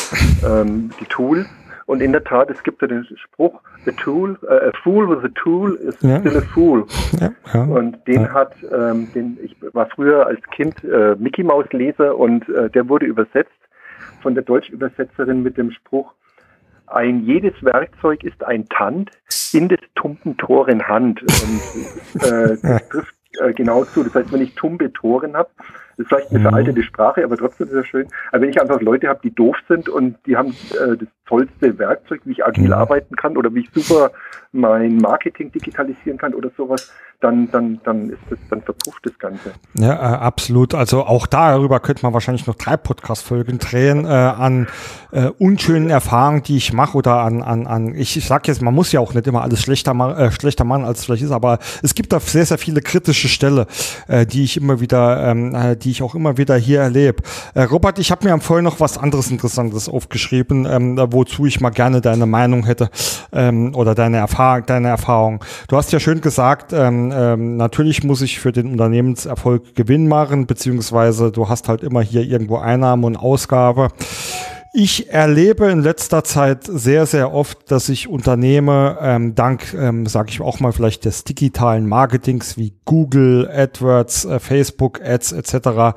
ähm, 0.46 0.90
die 1.00 1.06
Tools. 1.06 1.46
Und 1.86 2.00
in 2.00 2.12
der 2.12 2.22
Tat, 2.22 2.48
es 2.50 2.62
gibt 2.62 2.80
ja 2.80 2.88
den 2.88 3.06
Spruch, 3.16 3.60
the 3.84 3.92
tool, 3.92 4.38
uh, 4.44 4.68
a 4.68 4.72
fool 4.82 5.08
with 5.08 5.24
a 5.24 5.32
tool 5.34 5.74
is 5.74 5.96
ja. 6.00 6.20
still 6.20 6.36
a 6.36 6.40
fool. 6.40 6.86
Ja, 7.20 7.30
ja, 7.52 7.62
und 7.64 7.98
den 8.06 8.32
hat, 8.32 8.54
ähm, 8.72 9.08
den, 9.14 9.38
ich 9.42 9.56
war 9.72 9.88
früher 9.94 10.26
als 10.26 10.40
Kind 10.54 10.84
äh, 10.84 11.16
Mickey 11.18 11.42
Maus 11.42 11.66
Leser 11.72 12.16
und 12.16 12.48
äh, 12.48 12.70
der 12.70 12.88
wurde 12.88 13.06
übersetzt 13.06 13.50
von 14.22 14.34
der 14.34 14.44
Deutschübersetzerin 14.44 15.42
mit 15.42 15.56
dem 15.56 15.72
Spruch, 15.72 16.12
ein 16.86 17.24
jedes 17.24 17.54
Werkzeug 17.62 18.24
ist 18.24 18.42
ein 18.44 18.68
Tand 18.68 19.10
in 19.52 19.68
des 19.68 19.80
tumpen 19.94 20.36
Toren 20.36 20.86
Hand. 20.86 21.22
Und 21.22 22.22
äh, 22.22 22.56
das 22.62 22.88
trifft 22.88 23.14
äh, 23.40 23.52
genau 23.52 23.84
zu. 23.84 24.04
Das 24.04 24.14
heißt, 24.14 24.32
wenn 24.32 24.42
ich 24.42 24.54
tumpe 24.54 24.92
Toren 24.92 25.36
habe, 25.36 25.50
ist 25.96 26.08
vielleicht 26.08 26.30
eine 26.30 26.38
mhm. 26.38 26.44
veraltete 26.44 26.82
Sprache, 26.82 27.24
aber 27.24 27.36
trotzdem 27.36 27.68
ist 27.68 27.74
es 27.74 27.86
schön. 27.86 28.06
Aber 28.30 28.42
wenn 28.42 28.50
ich 28.50 28.60
einfach 28.60 28.80
Leute 28.80 29.08
habe, 29.08 29.20
die 29.22 29.34
doof 29.34 29.56
sind 29.68 29.88
und 29.88 30.16
die 30.26 30.36
haben 30.36 30.50
äh, 30.72 30.96
das 30.96 31.08
tollste 31.26 31.78
Werkzeug, 31.78 32.20
wie 32.24 32.32
ich 32.32 32.44
agil 32.44 32.66
mhm. 32.66 32.72
arbeiten 32.72 33.16
kann 33.16 33.36
oder 33.36 33.54
wie 33.54 33.60
ich 33.60 33.70
super 33.72 34.10
mein 34.52 34.98
Marketing 34.98 35.50
digitalisieren 35.50 36.18
kann 36.18 36.34
oder 36.34 36.50
sowas, 36.56 36.92
dann, 37.22 37.50
dann, 37.50 37.80
dann 37.84 38.10
ist 38.10 38.18
das, 38.28 38.38
dann 38.50 38.62
verpufft 38.62 39.06
das 39.06 39.18
Ganze. 39.18 39.52
Ja, 39.74 39.92
äh, 39.92 40.16
absolut. 40.18 40.74
Also 40.74 41.04
auch 41.04 41.26
darüber 41.26 41.80
könnte 41.80 42.02
man 42.02 42.12
wahrscheinlich 42.12 42.46
noch 42.46 42.56
drei 42.56 42.76
Podcast-Folgen 42.76 43.58
drehen, 43.58 44.04
äh, 44.04 44.08
an 44.08 44.66
äh, 45.12 45.28
unschönen 45.38 45.88
Erfahrungen, 45.88 46.42
die 46.42 46.56
ich 46.56 46.72
mache 46.72 46.98
oder 46.98 47.20
an, 47.20 47.42
an, 47.42 47.66
an, 47.66 47.94
ich, 47.94 48.16
ich 48.16 48.26
sag 48.26 48.48
jetzt, 48.48 48.60
man 48.60 48.74
muss 48.74 48.92
ja 48.92 49.00
auch 49.00 49.14
nicht 49.14 49.26
immer 49.26 49.42
alles 49.42 49.62
schlechter, 49.62 49.92
äh, 50.18 50.30
schlechter 50.32 50.64
machen, 50.64 50.84
als 50.84 51.00
es 51.00 51.04
vielleicht 51.06 51.22
ist, 51.22 51.30
aber 51.30 51.58
es 51.82 51.94
gibt 51.94 52.12
da 52.12 52.20
sehr, 52.20 52.44
sehr 52.44 52.58
viele 52.58 52.82
kritische 52.82 53.28
Stelle, 53.28 53.66
äh, 54.08 54.26
die 54.26 54.44
ich 54.44 54.56
immer 54.56 54.80
wieder, 54.80 55.24
ähm, 55.28 55.54
äh, 55.54 55.76
die 55.82 55.90
ich 55.90 56.02
auch 56.02 56.14
immer 56.14 56.36
wieder 56.38 56.56
hier 56.56 56.80
erlebe. 56.80 57.22
Äh, 57.54 57.62
Robert, 57.62 57.98
ich 57.98 58.10
habe 58.10 58.26
mir 58.26 58.32
am 58.32 58.40
vorhin 58.40 58.64
noch 58.64 58.80
was 58.80 58.98
anderes 58.98 59.30
Interessantes 59.30 59.88
aufgeschrieben, 59.88 60.66
ähm, 60.66 60.98
wozu 61.10 61.46
ich 61.46 61.60
mal 61.60 61.70
gerne 61.70 62.00
deine 62.00 62.26
Meinung 62.26 62.64
hätte 62.64 62.90
ähm, 63.32 63.74
oder 63.74 63.94
deine 63.94 64.18
Erfahrung, 64.18 64.66
deine 64.66 64.88
Erfahrung. 64.88 65.44
Du 65.68 65.76
hast 65.76 65.92
ja 65.92 66.00
schön 66.00 66.20
gesagt, 66.20 66.72
ähm, 66.72 67.12
ähm, 67.14 67.56
natürlich 67.56 68.04
muss 68.04 68.22
ich 68.22 68.40
für 68.40 68.52
den 68.52 68.68
Unternehmenserfolg 68.68 69.74
Gewinn 69.74 70.08
machen, 70.08 70.46
beziehungsweise 70.46 71.32
du 71.32 71.48
hast 71.48 71.68
halt 71.68 71.82
immer 71.82 72.02
hier 72.02 72.22
irgendwo 72.22 72.58
Einnahme 72.58 73.06
und 73.06 73.16
Ausgabe. 73.16 73.88
Ich 74.74 75.12
erlebe 75.12 75.70
in 75.70 75.82
letzter 75.82 76.24
Zeit 76.24 76.64
sehr, 76.64 77.04
sehr 77.04 77.34
oft, 77.34 77.70
dass 77.70 77.86
sich 77.86 78.08
Unternehmen 78.08 78.96
ähm, 79.02 79.34
dank, 79.34 79.74
ähm, 79.74 80.06
sage 80.06 80.30
ich 80.30 80.40
auch 80.40 80.60
mal, 80.60 80.72
vielleicht 80.72 81.04
des 81.04 81.24
digitalen 81.24 81.86
Marketings 81.86 82.56
wie 82.56 82.72
Google, 82.86 83.50
AdWords, 83.54 84.24
äh, 84.24 84.38
Facebook 84.40 84.98
Ads 85.04 85.32
etc. 85.32 85.54
Äh, 85.54 85.92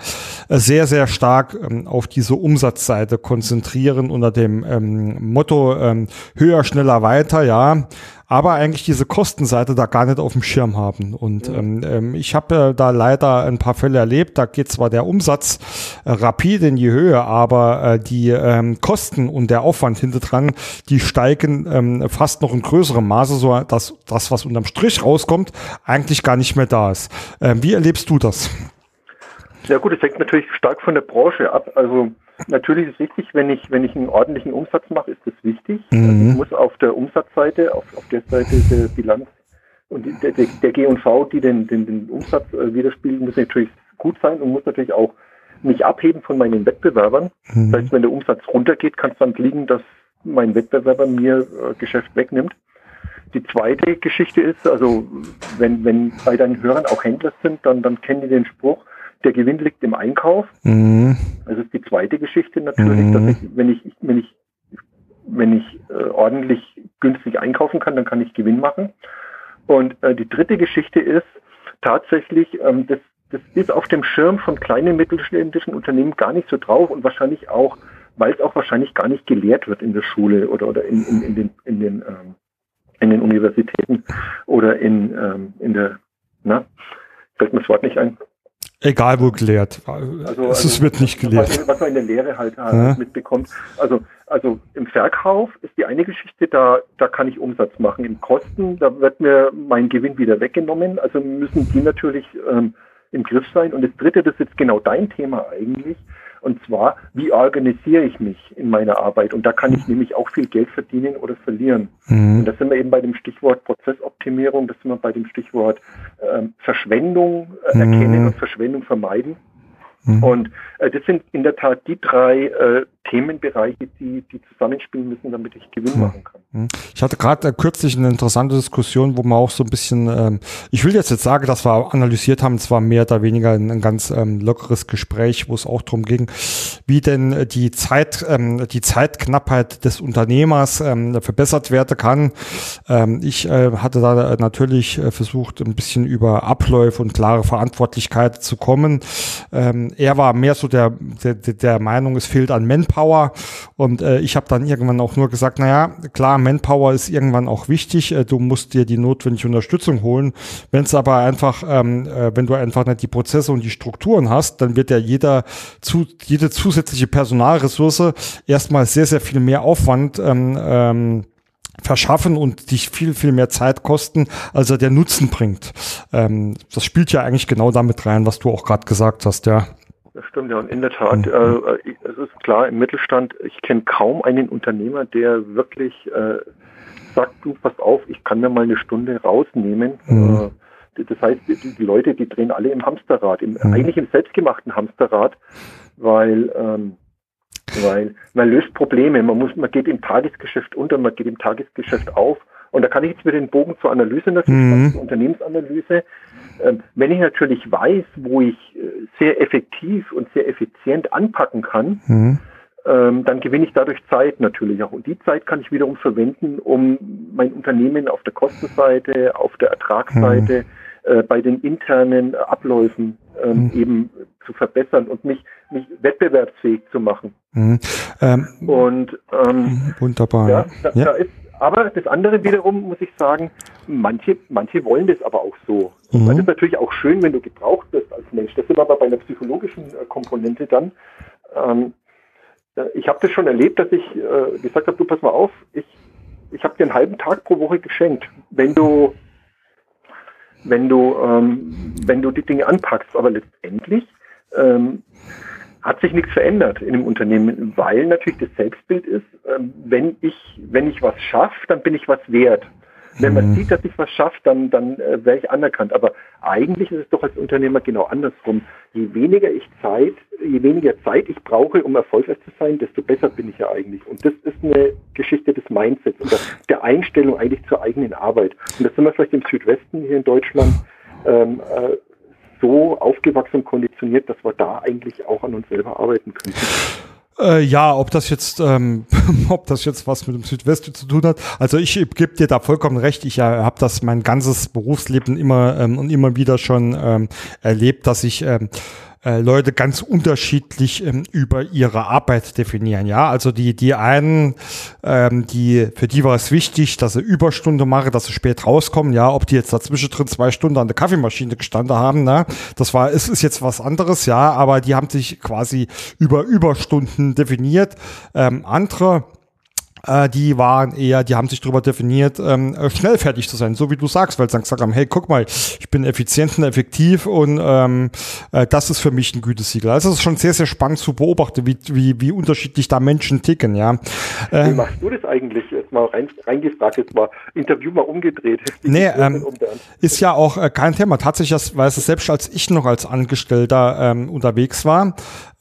sehr, 0.57 0.88
sehr 0.88 1.07
stark 1.07 1.57
ähm, 1.57 1.88
auf 1.88 2.07
diese 2.07 2.35
Umsatzseite 2.35 3.17
konzentrieren 3.17 4.11
unter 4.11 4.31
dem 4.31 4.65
ähm, 4.65 5.31
Motto 5.31 5.77
ähm, 5.77 6.09
höher, 6.35 6.65
schneller, 6.65 7.01
weiter. 7.01 7.43
Ja, 7.43 7.88
aber 8.27 8.53
eigentlich 8.53 8.83
diese 8.85 9.05
Kostenseite 9.05 9.75
da 9.75 9.85
gar 9.85 10.05
nicht 10.05 10.19
auf 10.19 10.33
dem 10.33 10.41
Schirm 10.41 10.77
haben. 10.77 11.13
Und 11.13 11.47
ähm, 11.47 11.81
ähm, 11.83 12.15
ich 12.15 12.33
habe 12.33 12.69
äh, 12.71 12.73
da 12.73 12.89
leider 12.89 13.43
ein 13.43 13.57
paar 13.57 13.73
Fälle 13.73 13.99
erlebt, 13.99 14.38
da 14.38 14.45
geht 14.45 14.71
zwar 14.71 14.89
der 14.89 15.05
Umsatz 15.05 15.59
äh, 16.05 16.11
rapide 16.11 16.67
in 16.67 16.75
die 16.75 16.89
Höhe, 16.89 17.21
aber 17.21 17.83
äh, 17.83 17.99
die 17.99 18.29
ähm, 18.29 18.81
Kosten 18.81 19.29
und 19.29 19.51
der 19.51 19.61
Aufwand 19.61 19.99
hinter 19.99 20.19
dran, 20.19 20.53
die 20.89 20.99
steigen 20.99 21.67
ähm, 21.71 22.09
fast 22.09 22.41
noch 22.41 22.53
in 22.53 22.61
größerem 22.61 23.07
Maße, 23.07 23.35
so 23.35 23.59
dass 23.61 23.93
das, 24.07 24.31
was 24.31 24.45
unterm 24.45 24.65
Strich 24.65 25.03
rauskommt, 25.03 25.51
eigentlich 25.83 26.23
gar 26.23 26.35
nicht 26.35 26.55
mehr 26.55 26.67
da 26.67 26.91
ist. 26.91 27.11
Ähm, 27.41 27.61
wie 27.61 27.73
erlebst 27.73 28.09
du 28.09 28.17
das? 28.17 28.49
Ja 29.67 29.78
gut, 29.78 29.93
es 29.93 30.01
hängt 30.01 30.19
natürlich 30.19 30.49
stark 30.51 30.82
von 30.82 30.93
der 30.93 31.01
Branche 31.01 31.51
ab. 31.51 31.71
Also 31.75 32.12
natürlich 32.47 32.89
ist 32.89 32.99
wichtig, 32.99 33.28
wenn 33.34 33.49
ich, 33.49 33.71
wenn 33.71 33.84
ich 33.84 33.95
einen 33.95 34.10
ordentlichen 34.10 34.54
Umsatz 34.54 34.89
mache, 34.89 35.12
ist 35.12 35.21
das 35.25 35.34
wichtig. 35.43 35.82
Mhm. 35.91 36.10
Also 36.10 36.30
ich 36.30 36.36
muss 36.36 36.54
auf 36.54 36.78
der 36.78 36.95
Umsatzseite, 36.95 37.73
auf, 37.73 37.86
auf 37.95 38.08
der 38.10 38.21
Seite 38.28 38.56
der 38.69 38.88
Bilanz 38.89 39.28
und 39.89 40.06
der, 40.21 40.32
der, 40.32 40.45
der 40.62 40.71
G&V, 40.71 41.25
die 41.25 41.41
den, 41.41 41.67
den, 41.67 41.86
den 41.86 42.10
Umsatz 42.10 42.51
äh, 42.54 42.73
widerspiegeln, 42.73 43.25
muss 43.25 43.38
natürlich 43.38 43.69
gut 43.97 44.17
sein 44.21 44.41
und 44.41 44.51
muss 44.51 44.65
natürlich 44.65 44.93
auch 44.93 45.13
mich 45.62 45.86
abheben 45.86 46.21
von 46.21 46.38
meinen 46.38 46.65
Wettbewerbern. 46.65 47.32
Mhm. 47.54 47.71
Das 47.71 47.82
heißt, 47.82 47.91
wenn 47.91 48.01
der 48.01 48.12
Umsatz 48.12 48.41
runtergeht, 48.47 48.97
kann 48.97 49.12
es 49.12 49.17
dann 49.17 49.34
liegen, 49.34 49.67
dass 49.67 49.82
mein 50.23 50.56
Wettbewerber 50.56 51.08
mir 51.08 51.39
äh, 51.39 51.73
Geschäft 51.78 52.15
wegnimmt. 52.15 52.56
Die 53.34 53.43
zweite 53.43 53.97
Geschichte 53.97 54.41
ist, 54.41 54.67
also 54.67 55.08
wenn, 55.58 55.84
wenn 55.84 56.13
bei 56.23 56.38
deinen 56.38 56.62
Hörern 56.62 56.86
auch 56.86 57.04
Händler 57.04 57.34
sind, 57.43 57.65
dann, 57.65 57.82
dann 57.82 57.99
kennen 58.01 58.21
die 58.21 58.28
den 58.28 58.45
Spruch, 58.45 58.86
der 59.25 59.33
Gewinn 59.33 59.57
liegt 59.57 59.83
im 59.83 59.93
Einkauf. 59.93 60.47
Mhm. 60.63 61.17
Das 61.45 61.57
ist 61.57 61.73
die 61.73 61.81
zweite 61.81 62.19
Geschichte 62.19 62.61
natürlich, 62.61 63.05
mhm. 63.05 63.13
dass 63.13 63.23
ich, 63.27 63.38
wenn 63.55 63.69
ich, 63.69 63.81
wenn 64.01 64.19
ich, 64.19 64.35
wenn 65.27 65.57
ich 65.57 65.79
äh, 65.89 66.09
ordentlich 66.09 66.61
günstig 66.99 67.39
einkaufen 67.39 67.79
kann, 67.79 67.95
dann 67.95 68.05
kann 68.05 68.21
ich 68.21 68.33
Gewinn 68.33 68.59
machen. 68.59 68.93
Und 69.67 69.95
äh, 70.01 70.15
die 70.15 70.29
dritte 70.29 70.57
Geschichte 70.57 70.99
ist 70.99 71.25
tatsächlich, 71.81 72.47
ähm, 72.61 72.85
das, 72.88 72.99
das 73.31 73.41
ist 73.55 73.71
auf 73.71 73.88
dem 73.88 74.03
Schirm 74.03 74.39
von 74.39 74.59
kleinen 74.59 74.95
mittelständischen 74.95 75.73
Unternehmen 75.73 76.15
gar 76.15 76.31
nicht 76.31 76.47
so 76.49 76.57
drauf 76.57 76.89
und 76.89 77.03
wahrscheinlich 77.03 77.49
auch, 77.49 77.77
weil 78.17 78.33
es 78.33 78.41
auch 78.41 78.55
wahrscheinlich 78.55 78.93
gar 78.93 79.07
nicht 79.07 79.25
gelehrt 79.25 79.67
wird 79.67 79.81
in 79.81 79.93
der 79.93 80.03
Schule 80.03 80.47
oder, 80.49 80.67
oder 80.67 80.85
in, 80.85 81.03
in, 81.05 81.21
in 81.23 81.35
den, 81.35 81.49
in 81.65 81.79
den, 81.79 82.03
ähm, 82.07 82.35
in 82.99 83.09
den 83.09 83.21
Universitäten 83.21 84.03
oder 84.45 84.77
in, 84.79 85.13
ähm, 85.17 85.53
in 85.59 85.73
der, 85.73 85.99
na, 86.43 86.65
fällt 87.38 87.53
mir 87.53 87.59
das 87.59 87.69
Wort 87.69 87.83
nicht 87.83 87.97
ein. 87.97 88.17
Egal 88.85 89.19
wo 89.19 89.31
gelehrt. 89.31 89.81
Also, 89.87 90.49
es 90.49 90.63
also, 90.63 90.83
wird 90.83 91.01
nicht 91.01 91.19
gelehrt. 91.19 91.67
Was, 91.67 91.79
man 91.79 91.89
in 91.89 91.95
der 91.95 92.03
Lehre 92.03 92.37
halt 92.37 92.55
ja. 92.57 92.95
mitbekommt. 92.97 93.49
Also, 93.77 94.01
also 94.27 94.59
im 94.73 94.87
Verkauf 94.87 95.49
ist 95.61 95.75
die 95.77 95.85
eine 95.85 96.05
Geschichte, 96.05 96.47
da, 96.47 96.79
da 96.97 97.07
kann 97.07 97.27
ich 97.27 97.39
Umsatz 97.39 97.71
machen. 97.79 98.05
Im 98.05 98.21
Kosten, 98.21 98.77
da 98.77 98.99
wird 98.99 99.19
mir 99.19 99.51
mein 99.53 99.89
Gewinn 99.89 100.17
wieder 100.17 100.39
weggenommen. 100.39 100.99
Also 100.99 101.19
müssen 101.19 101.71
die 101.73 101.81
natürlich 101.81 102.25
ähm, 102.49 102.75
im 103.11 103.23
Griff 103.23 103.45
sein. 103.53 103.73
Und 103.73 103.81
das 103.81 103.91
dritte, 103.97 104.23
das 104.23 104.33
ist 104.35 104.41
jetzt 104.41 104.57
genau 104.57 104.79
dein 104.79 105.09
Thema 105.09 105.45
eigentlich. 105.51 105.97
Und 106.45 106.63
zwar, 106.67 106.97
wie 107.15 107.31
organisiere 107.31 108.03
ich 108.03 108.19
mich 108.19 108.38
in 108.55 108.69
meiner 108.69 108.99
Arbeit? 108.99 109.34
Und 109.34 109.47
da 109.47 109.51
kann 109.51 109.73
ich 109.73 109.88
nämlich 109.88 110.15
auch 110.15 110.29
viel 110.29 110.45
Geld 110.45 110.69
verdienen 110.69 111.15
oder 111.15 111.36
verlieren. 111.38 111.89
Mhm. 112.05 112.39
Und 112.39 112.45
da 112.45 112.53
sind 112.53 112.69
wir 112.69 112.77
eben 112.77 112.91
bei 112.91 113.01
dem 113.01 113.15
Stichwort 113.15 113.63
Prozessoptimierung, 113.63 114.67
da 114.67 114.75
sind 114.75 114.91
wir 114.91 114.97
bei 114.97 115.12
dem 115.12 115.25
Stichwort 115.25 115.81
ähm, 116.21 116.53
Verschwendung 116.60 117.47
äh, 117.63 117.79
erkennen 117.79 118.21
mhm. 118.21 118.27
und 118.27 118.36
Verschwendung 118.36 118.84
vermeiden. 118.84 119.38
Mhm. 120.05 120.23
Und 120.23 120.51
äh, 120.79 120.89
das 120.89 121.03
sind 121.05 121.23
in 121.31 121.43
der 121.43 121.55
Tat 121.55 121.81
die 121.87 121.99
drei 121.99 122.45
äh, 122.45 122.85
Themenbereiche, 123.09 123.87
die, 123.99 124.23
die 124.31 124.41
zusammenspielen 124.53 125.09
müssen, 125.09 125.31
damit 125.31 125.55
ich 125.55 125.69
Gewinn 125.71 125.93
mhm. 125.95 126.01
machen 126.01 126.23
kann. 126.23 126.41
Mhm. 126.51 126.67
Ich 126.93 127.03
hatte 127.03 127.17
gerade 127.17 127.47
äh, 127.47 127.53
kürzlich 127.53 127.97
eine 127.97 128.09
interessante 128.09 128.55
Diskussion, 128.55 129.17
wo 129.17 129.23
man 129.23 129.37
auch 129.37 129.49
so 129.49 129.63
ein 129.63 129.69
bisschen, 129.69 130.07
ähm, 130.07 130.39
ich 130.71 130.83
will 130.85 130.93
jetzt 130.93 131.11
jetzt 131.11 131.23
sagen, 131.23 131.45
dass 131.45 131.65
wir 131.65 131.93
analysiert 131.93 132.41
haben, 132.41 132.55
es 132.55 132.71
war 132.71 132.81
mehr 132.81 133.03
oder 133.03 133.21
weniger 133.21 133.51
ein, 133.51 133.69
ein 133.69 133.81
ganz 133.81 134.11
ähm, 134.11 134.39
lockeres 134.39 134.87
Gespräch, 134.87 135.49
wo 135.49 135.55
es 135.55 135.65
auch 135.65 135.81
darum 135.81 136.03
ging, 136.03 136.29
wie 136.87 137.01
denn 137.01 137.31
äh, 137.33 137.45
die 137.45 137.71
Zeit, 137.71 138.25
ähm, 138.27 138.67
die 138.67 138.81
Zeitknappheit 138.81 139.85
des 139.85 140.01
Unternehmers 140.01 140.81
ähm, 140.81 141.21
verbessert 141.21 141.71
werden 141.71 141.97
kann. 141.97 142.31
Ähm, 142.87 143.21
ich 143.23 143.47
äh, 143.47 143.71
hatte 143.71 144.01
da 144.01 144.35
natürlich 144.39 144.97
äh, 144.97 145.11
versucht, 145.11 145.61
ein 145.61 145.75
bisschen 145.75 146.05
über 146.05 146.43
Abläufe 146.43 147.01
und 147.01 147.13
klare 147.13 147.43
Verantwortlichkeit 147.43 148.41
zu 148.41 148.57
kommen. 148.57 148.99
Ähm, 149.51 149.93
er 149.97 150.17
war 150.17 150.34
mehr 150.34 150.55
so 150.55 150.67
der, 150.67 150.91
der, 151.23 151.34
der 151.36 151.79
Meinung, 151.79 152.15
es 152.15 152.25
fehlt 152.25 152.51
an 152.51 152.65
Manpower. 152.65 153.31
Und 153.75 154.01
äh, 154.01 154.19
ich 154.19 154.36
habe 154.36 154.47
dann 154.47 154.65
irgendwann 154.65 154.99
auch 155.01 155.15
nur 155.15 155.29
gesagt, 155.29 155.60
naja, 155.60 155.95
klar, 156.13 156.38
Manpower 156.38 156.93
ist 156.93 157.10
irgendwann 157.10 157.47
auch 157.47 157.69
wichtig. 157.69 158.12
Äh, 158.12 158.25
du 158.25 158.39
musst 158.39 158.73
dir 158.73 158.86
die 158.86 158.97
notwendige 158.97 159.47
Unterstützung 159.47 160.01
holen. 160.01 160.34
Wenn 160.71 160.84
es 160.84 160.93
aber 160.93 161.17
einfach, 161.17 161.63
ähm, 161.67 162.08
äh, 162.08 162.36
wenn 162.36 162.45
du 162.45 162.53
einfach 162.53 162.86
nicht 162.86 163.01
die 163.01 163.08
Prozesse 163.08 163.51
und 163.51 163.63
die 163.63 163.69
Strukturen 163.69 164.29
hast, 164.29 164.62
dann 164.62 164.75
wird 164.75 164.91
ja 164.91 164.97
jeder 164.97 165.43
zu, 165.81 166.05
jede 166.25 166.49
zusätzliche 166.49 167.08
Personalressource 167.08 168.13
erstmal 168.47 168.86
sehr, 168.86 169.05
sehr 169.05 169.21
viel 169.21 169.39
mehr 169.39 169.62
Aufwand 169.62 170.19
ähm, 170.19 170.58
ähm, 170.60 171.25
verschaffen 171.81 172.38
und 172.38 172.71
dich 172.71 172.89
viel, 172.89 173.13
viel 173.13 173.31
mehr 173.31 173.49
Zeit 173.49 173.84
kosten, 173.84 174.27
als 174.53 174.69
er 174.69 174.77
der 174.77 174.89
Nutzen 174.91 175.29
bringt. 175.29 175.71
Ähm, 176.13 176.55
das 176.73 176.84
spielt 176.84 177.12
ja 177.12 177.21
eigentlich 177.21 177.47
genau 177.47 177.71
damit 177.71 178.05
rein, 178.05 178.25
was 178.25 178.39
du 178.39 178.49
auch 178.49 178.63
gerade 178.63 178.86
gesagt 178.86 179.25
hast, 179.25 179.45
ja. 179.45 179.67
Das 180.15 180.23
stimmt 180.25 180.49
ja 180.49 180.60
und 180.60 180.71
in 180.71 180.80
der 180.80 180.91
Tat, 180.91 181.25
mhm. 181.25 181.34
äh, 181.34 182.10
es 182.10 182.17
ist 182.17 182.39
klar, 182.41 182.69
im 182.69 182.80
Mittelstand, 182.80 183.36
ich 183.43 183.62
kenne 183.62 183.82
kaum 183.82 184.21
einen 184.23 184.47
Unternehmer, 184.47 185.04
der 185.04 185.56
wirklich 185.56 185.93
äh, 186.08 186.38
sagt, 187.13 187.34
du, 187.43 187.54
pass 187.62 187.78
auf, 187.80 188.01
ich 188.08 188.23
kann 188.23 188.39
mir 188.39 188.49
mal 188.49 188.63
eine 188.63 188.78
Stunde 188.78 189.21
rausnehmen. 189.21 189.99
Mhm. 190.08 190.51
Äh, 190.97 191.04
das 191.04 191.21
heißt, 191.21 191.41
die, 191.49 191.75
die, 191.75 191.84
Leute, 191.84 192.13
die 192.13 192.30
drehen 192.30 192.51
alle 192.51 192.69
im 192.69 192.86
Hamsterrad, 192.86 193.41
im, 193.41 193.58
mhm. 193.62 193.73
eigentlich 193.73 193.97
im 193.97 194.08
selbstgemachten 194.10 194.73
Hamsterrad, 194.73 195.34
weil 195.97 196.49
ähm, 196.56 196.95
weil 197.84 198.15
man 198.34 198.49
löst 198.49 198.73
Probleme, 198.73 199.21
man 199.21 199.38
muss, 199.38 199.54
man 199.58 199.69
geht 199.69 199.89
im 199.89 199.99
Tagesgeschäft 199.99 200.75
unter, 200.75 200.97
man 200.97 201.13
geht 201.13 201.28
im 201.28 201.38
Tagesgeschäft 201.38 202.15
auf. 202.15 202.38
Und 202.71 202.84
da 202.84 202.88
kann 202.88 203.04
ich 203.04 203.12
jetzt 203.12 203.25
wieder 203.25 203.39
den 203.39 203.49
Bogen 203.49 203.75
zur 203.82 203.91
Analyse 203.91 204.32
natürlich 204.32 204.62
mhm. 204.62 204.91
zur 204.93 205.01
Unternehmensanalyse. 205.01 206.04
Ähm, 206.63 206.83
wenn 206.95 207.11
ich 207.11 207.19
natürlich 207.19 207.71
weiß, 207.71 208.05
wo 208.15 208.41
ich 208.41 208.57
äh, 208.75 209.07
sehr 209.19 209.41
effektiv 209.41 210.11
und 210.11 210.27
sehr 210.33 210.47
effizient 210.47 211.11
anpacken 211.13 211.61
kann, 211.61 212.01
mhm. 212.07 212.39
ähm, 212.85 213.25
dann 213.25 213.39
gewinne 213.39 213.65
ich 213.65 213.73
dadurch 213.73 213.99
Zeit 214.09 214.39
natürlich 214.39 214.81
auch. 214.83 214.91
Und 214.91 215.07
die 215.07 215.19
Zeit 215.19 215.45
kann 215.45 215.61
ich 215.61 215.71
wiederum 215.71 215.97
verwenden, 215.97 216.59
um 216.59 216.97
mein 217.33 217.53
Unternehmen 217.53 218.07
auf 218.07 218.21
der 218.23 218.33
Kostenseite, 218.33 219.35
auf 219.35 219.55
der 219.57 219.69
Ertragsseite, 219.69 220.65
mhm. 221.05 221.19
äh, 221.19 221.23
bei 221.23 221.41
den 221.41 221.61
internen 221.61 222.35
Abläufen 222.35 223.17
ähm, 223.43 223.65
mhm. 223.65 223.71
eben 223.73 224.09
zu 224.45 224.53
verbessern 224.53 225.07
und 225.07 225.25
mich, 225.25 225.43
mich 225.71 225.85
wettbewerbsfähig 226.01 226.81
zu 226.91 226.99
machen. 226.99 227.33
Mhm. 227.53 227.79
Ähm, 228.21 228.47
und 228.67 229.19
ähm, 229.31 229.93
wunderbar. 229.99 230.49
Ja, 230.49 230.65
da, 230.83 230.91
ja. 230.93 231.05
da 231.05 231.11
ist 231.11 231.31
aber 231.59 231.89
das 231.89 232.07
andere 232.07 232.43
wiederum 232.43 232.81
muss 232.81 232.99
ich 232.99 233.09
sagen, 233.17 233.51
manche, 233.87 234.37
manche 234.49 234.83
wollen 234.83 235.07
das 235.07 235.21
aber 235.21 235.41
auch 235.41 235.55
so. 235.67 235.93
Mhm. 236.11 236.27
Das 236.27 236.39
ist 236.39 236.47
natürlich 236.47 236.77
auch 236.77 236.91
schön, 236.91 237.21
wenn 237.23 237.31
du 237.31 237.39
gebraucht 237.39 237.87
wirst 237.91 238.11
als 238.13 238.25
Mensch. 238.31 238.53
Das 238.55 238.67
sind 238.67 238.79
aber 238.79 238.95
bei 238.95 239.05
einer 239.05 239.17
psychologischen 239.17 239.85
äh, 239.85 240.05
Komponente 240.07 240.67
dann. 240.67 240.91
Ähm, 241.55 241.93
ich 242.93 243.07
habe 243.07 243.19
das 243.21 243.31
schon 243.31 243.47
erlebt, 243.47 243.79
dass 243.79 243.91
ich 243.91 244.03
äh, 244.15 244.57
gesagt 244.59 244.87
habe, 244.87 244.97
du 244.97 245.05
pass 245.05 245.21
mal 245.21 245.29
auf, 245.29 245.51
ich, 245.73 245.85
ich 246.51 246.63
habe 246.63 246.75
dir 246.77 246.83
einen 246.83 246.93
halben 246.93 247.17
Tag 247.17 247.43
pro 247.45 247.57
Woche 247.59 247.79
geschenkt, 247.79 248.27
wenn 248.49 248.73
du 248.73 249.13
wenn 250.65 250.89
du 250.89 251.15
ähm, 251.21 251.93
wenn 252.05 252.21
du 252.21 252.31
die 252.31 252.41
Dinge 252.41 252.67
anpackst. 252.67 253.15
Aber 253.15 253.29
letztendlich 253.29 254.05
ähm, 254.55 255.03
hat 255.85 256.01
sich 256.01 256.11
nichts 256.13 256.31
verändert 256.33 256.81
in 256.81 256.93
dem 256.93 257.03
Unternehmen, 257.03 257.73
weil 257.75 258.07
natürlich 258.07 258.39
das 258.39 258.49
Selbstbild 258.57 259.05
ist, 259.05 259.25
ähm, 259.47 259.71
wenn 259.86 260.17
ich, 260.21 260.36
wenn 260.57 260.89
ich 260.89 261.01
was 261.03 261.13
schaffe, 261.21 261.55
dann 261.67 261.81
bin 261.83 261.93
ich 261.93 262.07
was 262.07 262.19
wert. 262.27 262.65
Wenn 263.19 263.33
man 263.33 263.51
mhm. 263.51 263.53
sieht, 263.53 263.71
dass 263.71 263.86
ich 263.86 263.97
was 263.97 264.09
schaffe, 264.09 264.36
dann, 264.43 264.69
dann 264.71 264.99
äh, 264.99 265.23
wäre 265.23 265.38
ich 265.38 265.49
anerkannt. 265.49 265.93
Aber 265.93 266.13
eigentlich 266.41 266.91
ist 266.91 267.03
es 267.03 267.09
doch 267.11 267.23
als 267.23 267.38
Unternehmer 267.38 267.79
genau 267.79 268.03
andersrum. 268.05 268.61
Je 268.93 269.13
weniger 269.13 269.49
ich 269.49 269.63
Zeit, 269.81 270.15
je 270.43 270.61
weniger 270.63 270.99
Zeit 271.03 271.29
ich 271.29 271.41
brauche, 271.43 271.81
um 271.83 271.95
erfolgreich 271.95 272.39
zu 272.43 272.51
sein, 272.59 272.77
desto 272.77 273.01
besser 273.01 273.29
bin 273.29 273.47
ich 273.47 273.57
ja 273.59 273.71
eigentlich. 273.71 274.05
Und 274.07 274.25
das 274.25 274.33
ist 274.43 274.57
eine 274.63 274.93
Geschichte 275.13 275.53
des 275.53 275.63
Mindsets 275.69 276.19
oder 276.19 276.38
der 276.67 276.83
Einstellung 276.83 277.38
eigentlich 277.38 277.63
zur 277.69 277.81
eigenen 277.81 278.13
Arbeit. 278.13 278.55
Und 278.79 278.86
das 278.86 278.95
sind 278.95 279.05
wir 279.05 279.13
vielleicht 279.13 279.33
im 279.33 279.43
Südwesten 279.49 280.01
hier 280.01 280.17
in 280.17 280.23
Deutschland 280.23 280.73
ähm, 281.25 281.61
äh, 281.73 281.95
so 282.66 282.97
aufgewachsen 282.99 283.57
und 283.57 283.66
konditioniert, 283.66 284.28
dass 284.30 284.38
wir 284.43 284.53
da 284.53 284.80
eigentlich 284.80 285.26
auch 285.26 285.43
an 285.43 285.53
uns 285.53 285.68
selber 285.70 285.99
arbeiten 285.99 286.34
können. 286.34 286.55
Äh, 287.38 287.61
ja, 287.61 287.93
ob 287.93 288.11
das 288.11 288.30
jetzt, 288.30 288.59
ähm, 288.61 289.05
ob 289.49 289.68
das 289.68 289.84
jetzt 289.86 290.07
was 290.07 290.26
mit 290.26 290.36
dem 290.36 290.43
Südwesten 290.43 290.93
zu 290.93 291.05
tun 291.05 291.22
hat. 291.24 291.38
Also 291.59 291.78
ich 291.78 291.93
gebe 292.16 292.34
dir 292.34 292.47
da 292.47 292.59
vollkommen 292.59 292.97
recht. 292.97 293.26
Ich 293.26 293.39
äh, 293.39 293.41
habe 293.41 293.76
das 293.80 294.01
mein 294.03 294.24
ganzes 294.24 294.70
Berufsleben 294.70 295.38
immer 295.38 295.78
ähm, 295.80 295.97
und 295.97 296.11
immer 296.11 296.36
wieder 296.38 296.57
schon 296.57 296.97
ähm, 296.99 297.28
erlebt, 297.61 298.07
dass 298.07 298.24
ich 298.24 298.41
ähm, 298.41 298.70
äh, 299.26 299.41
Leute 299.41 299.73
ganz 299.73 300.01
unterschiedlich 300.01 301.03
ähm, 301.03 301.23
über 301.32 301.63
ihre 301.63 302.05
Arbeit 302.05 302.57
definieren. 302.57 303.07
Ja, 303.07 303.30
also 303.30 303.51
die, 303.51 303.76
die 303.76 303.95
einen, 303.95 304.55
ähm, 305.03 305.47
die, 305.47 305.88
für 305.95 306.07
die 306.07 306.23
war 306.23 306.36
es 306.36 306.51
wichtig, 306.51 306.97
dass 306.97 307.13
sie 307.13 307.21
Überstunde 307.21 307.86
machen, 307.86 308.11
dass 308.11 308.26
sie 308.26 308.34
spät 308.34 308.65
rauskommen. 308.65 309.13
Ja, 309.13 309.30
ob 309.32 309.47
die 309.47 309.55
jetzt 309.55 309.73
dazwischen 309.73 310.09
drin 310.09 310.28
zwei 310.28 310.51
Stunden 310.51 310.78
an 310.78 310.88
der 310.88 310.95
Kaffeemaschine 310.95 311.55
gestanden 311.55 311.95
haben, 311.95 312.23
ne, 312.23 312.45
das 312.76 312.93
war, 312.93 313.11
es 313.11 313.28
ist 313.28 313.41
jetzt 313.41 313.61
was 313.61 313.82
anderes, 313.82 314.26
ja, 314.28 314.51
aber 314.53 314.80
die 314.80 314.95
haben 314.95 315.09
sich 315.09 315.39
quasi 315.39 315.88
über 316.19 316.43
Überstunden 316.43 317.34
definiert. 317.36 317.95
Ähm, 318.34 318.65
andere, 318.65 319.26
äh, 320.08 320.30
die 320.30 320.58
waren 320.58 320.95
eher, 320.95 321.24
die 321.24 321.36
haben 321.36 321.47
sich 321.47 321.62
darüber 321.62 321.82
definiert, 321.82 322.39
ähm, 322.39 322.76
äh, 322.76 322.89
schnell 322.89 323.18
fertig 323.18 323.49
zu 323.49 323.56
sein, 323.56 323.76
so 323.76 323.89
wie 323.89 323.97
du 323.97 324.08
sagst, 324.08 324.39
weil 324.39 324.49
sie 324.49 324.60
gesagt 324.60 324.82
haben, 324.82 324.93
hey, 324.93 325.06
guck 325.06 325.30
mal, 325.30 325.45
ich 325.45 325.89
bin 325.89 326.03
effizient 326.03 326.58
und 326.58 326.64
effektiv 326.64 327.26
und 327.26 327.60
ähm, 327.62 328.12
äh, 328.51 328.68
das 328.68 328.89
ist 328.89 328.99
für 328.99 329.12
mich 329.12 329.36
ein 329.36 329.41
Gütesiegel. 329.41 329.91
Also 329.91 330.10
es 330.10 330.16
ist 330.16 330.22
schon 330.22 330.38
sehr, 330.38 330.53
sehr 330.53 330.66
spannend 330.66 330.99
zu 330.99 331.14
beobachten, 331.14 331.66
wie, 331.66 331.78
wie, 331.88 332.20
wie 332.22 332.32
unterschiedlich 332.32 332.88
da 332.88 332.99
Menschen 332.99 333.41
ticken, 333.41 333.76
ja. 333.76 333.93
Äh, 334.51 334.72
wie 334.72 334.74
machst 334.74 334.97
du 335.01 335.10
das 335.10 335.24
eigentlich? 335.26 335.64
Jetzt 335.72 335.91
mal 335.91 336.06
rein, 336.06 336.28
reingefragt, 336.45 336.97
jetzt 336.97 337.14
mal 337.14 337.30
Interview 337.53 337.91
mal 337.91 338.01
umgedreht. 338.01 338.62
Wie 338.82 338.89
nee, 338.89 339.08
ähm, 339.08 339.45
ist 340.01 340.20
ja 340.20 340.34
auch 340.34 340.58
äh, 340.58 340.70
kein 340.70 340.93
Thema. 340.93 341.18
Tatsächlich, 341.18 341.76
weil 341.76 341.88
es 341.88 341.95
selbst 341.95 342.30
als 342.30 342.49
ich 342.53 342.70
noch 342.70 342.86
als 342.86 343.06
Angestellter 343.06 343.97
ähm, 343.99 344.30
unterwegs 344.30 344.86
war, 344.86 345.16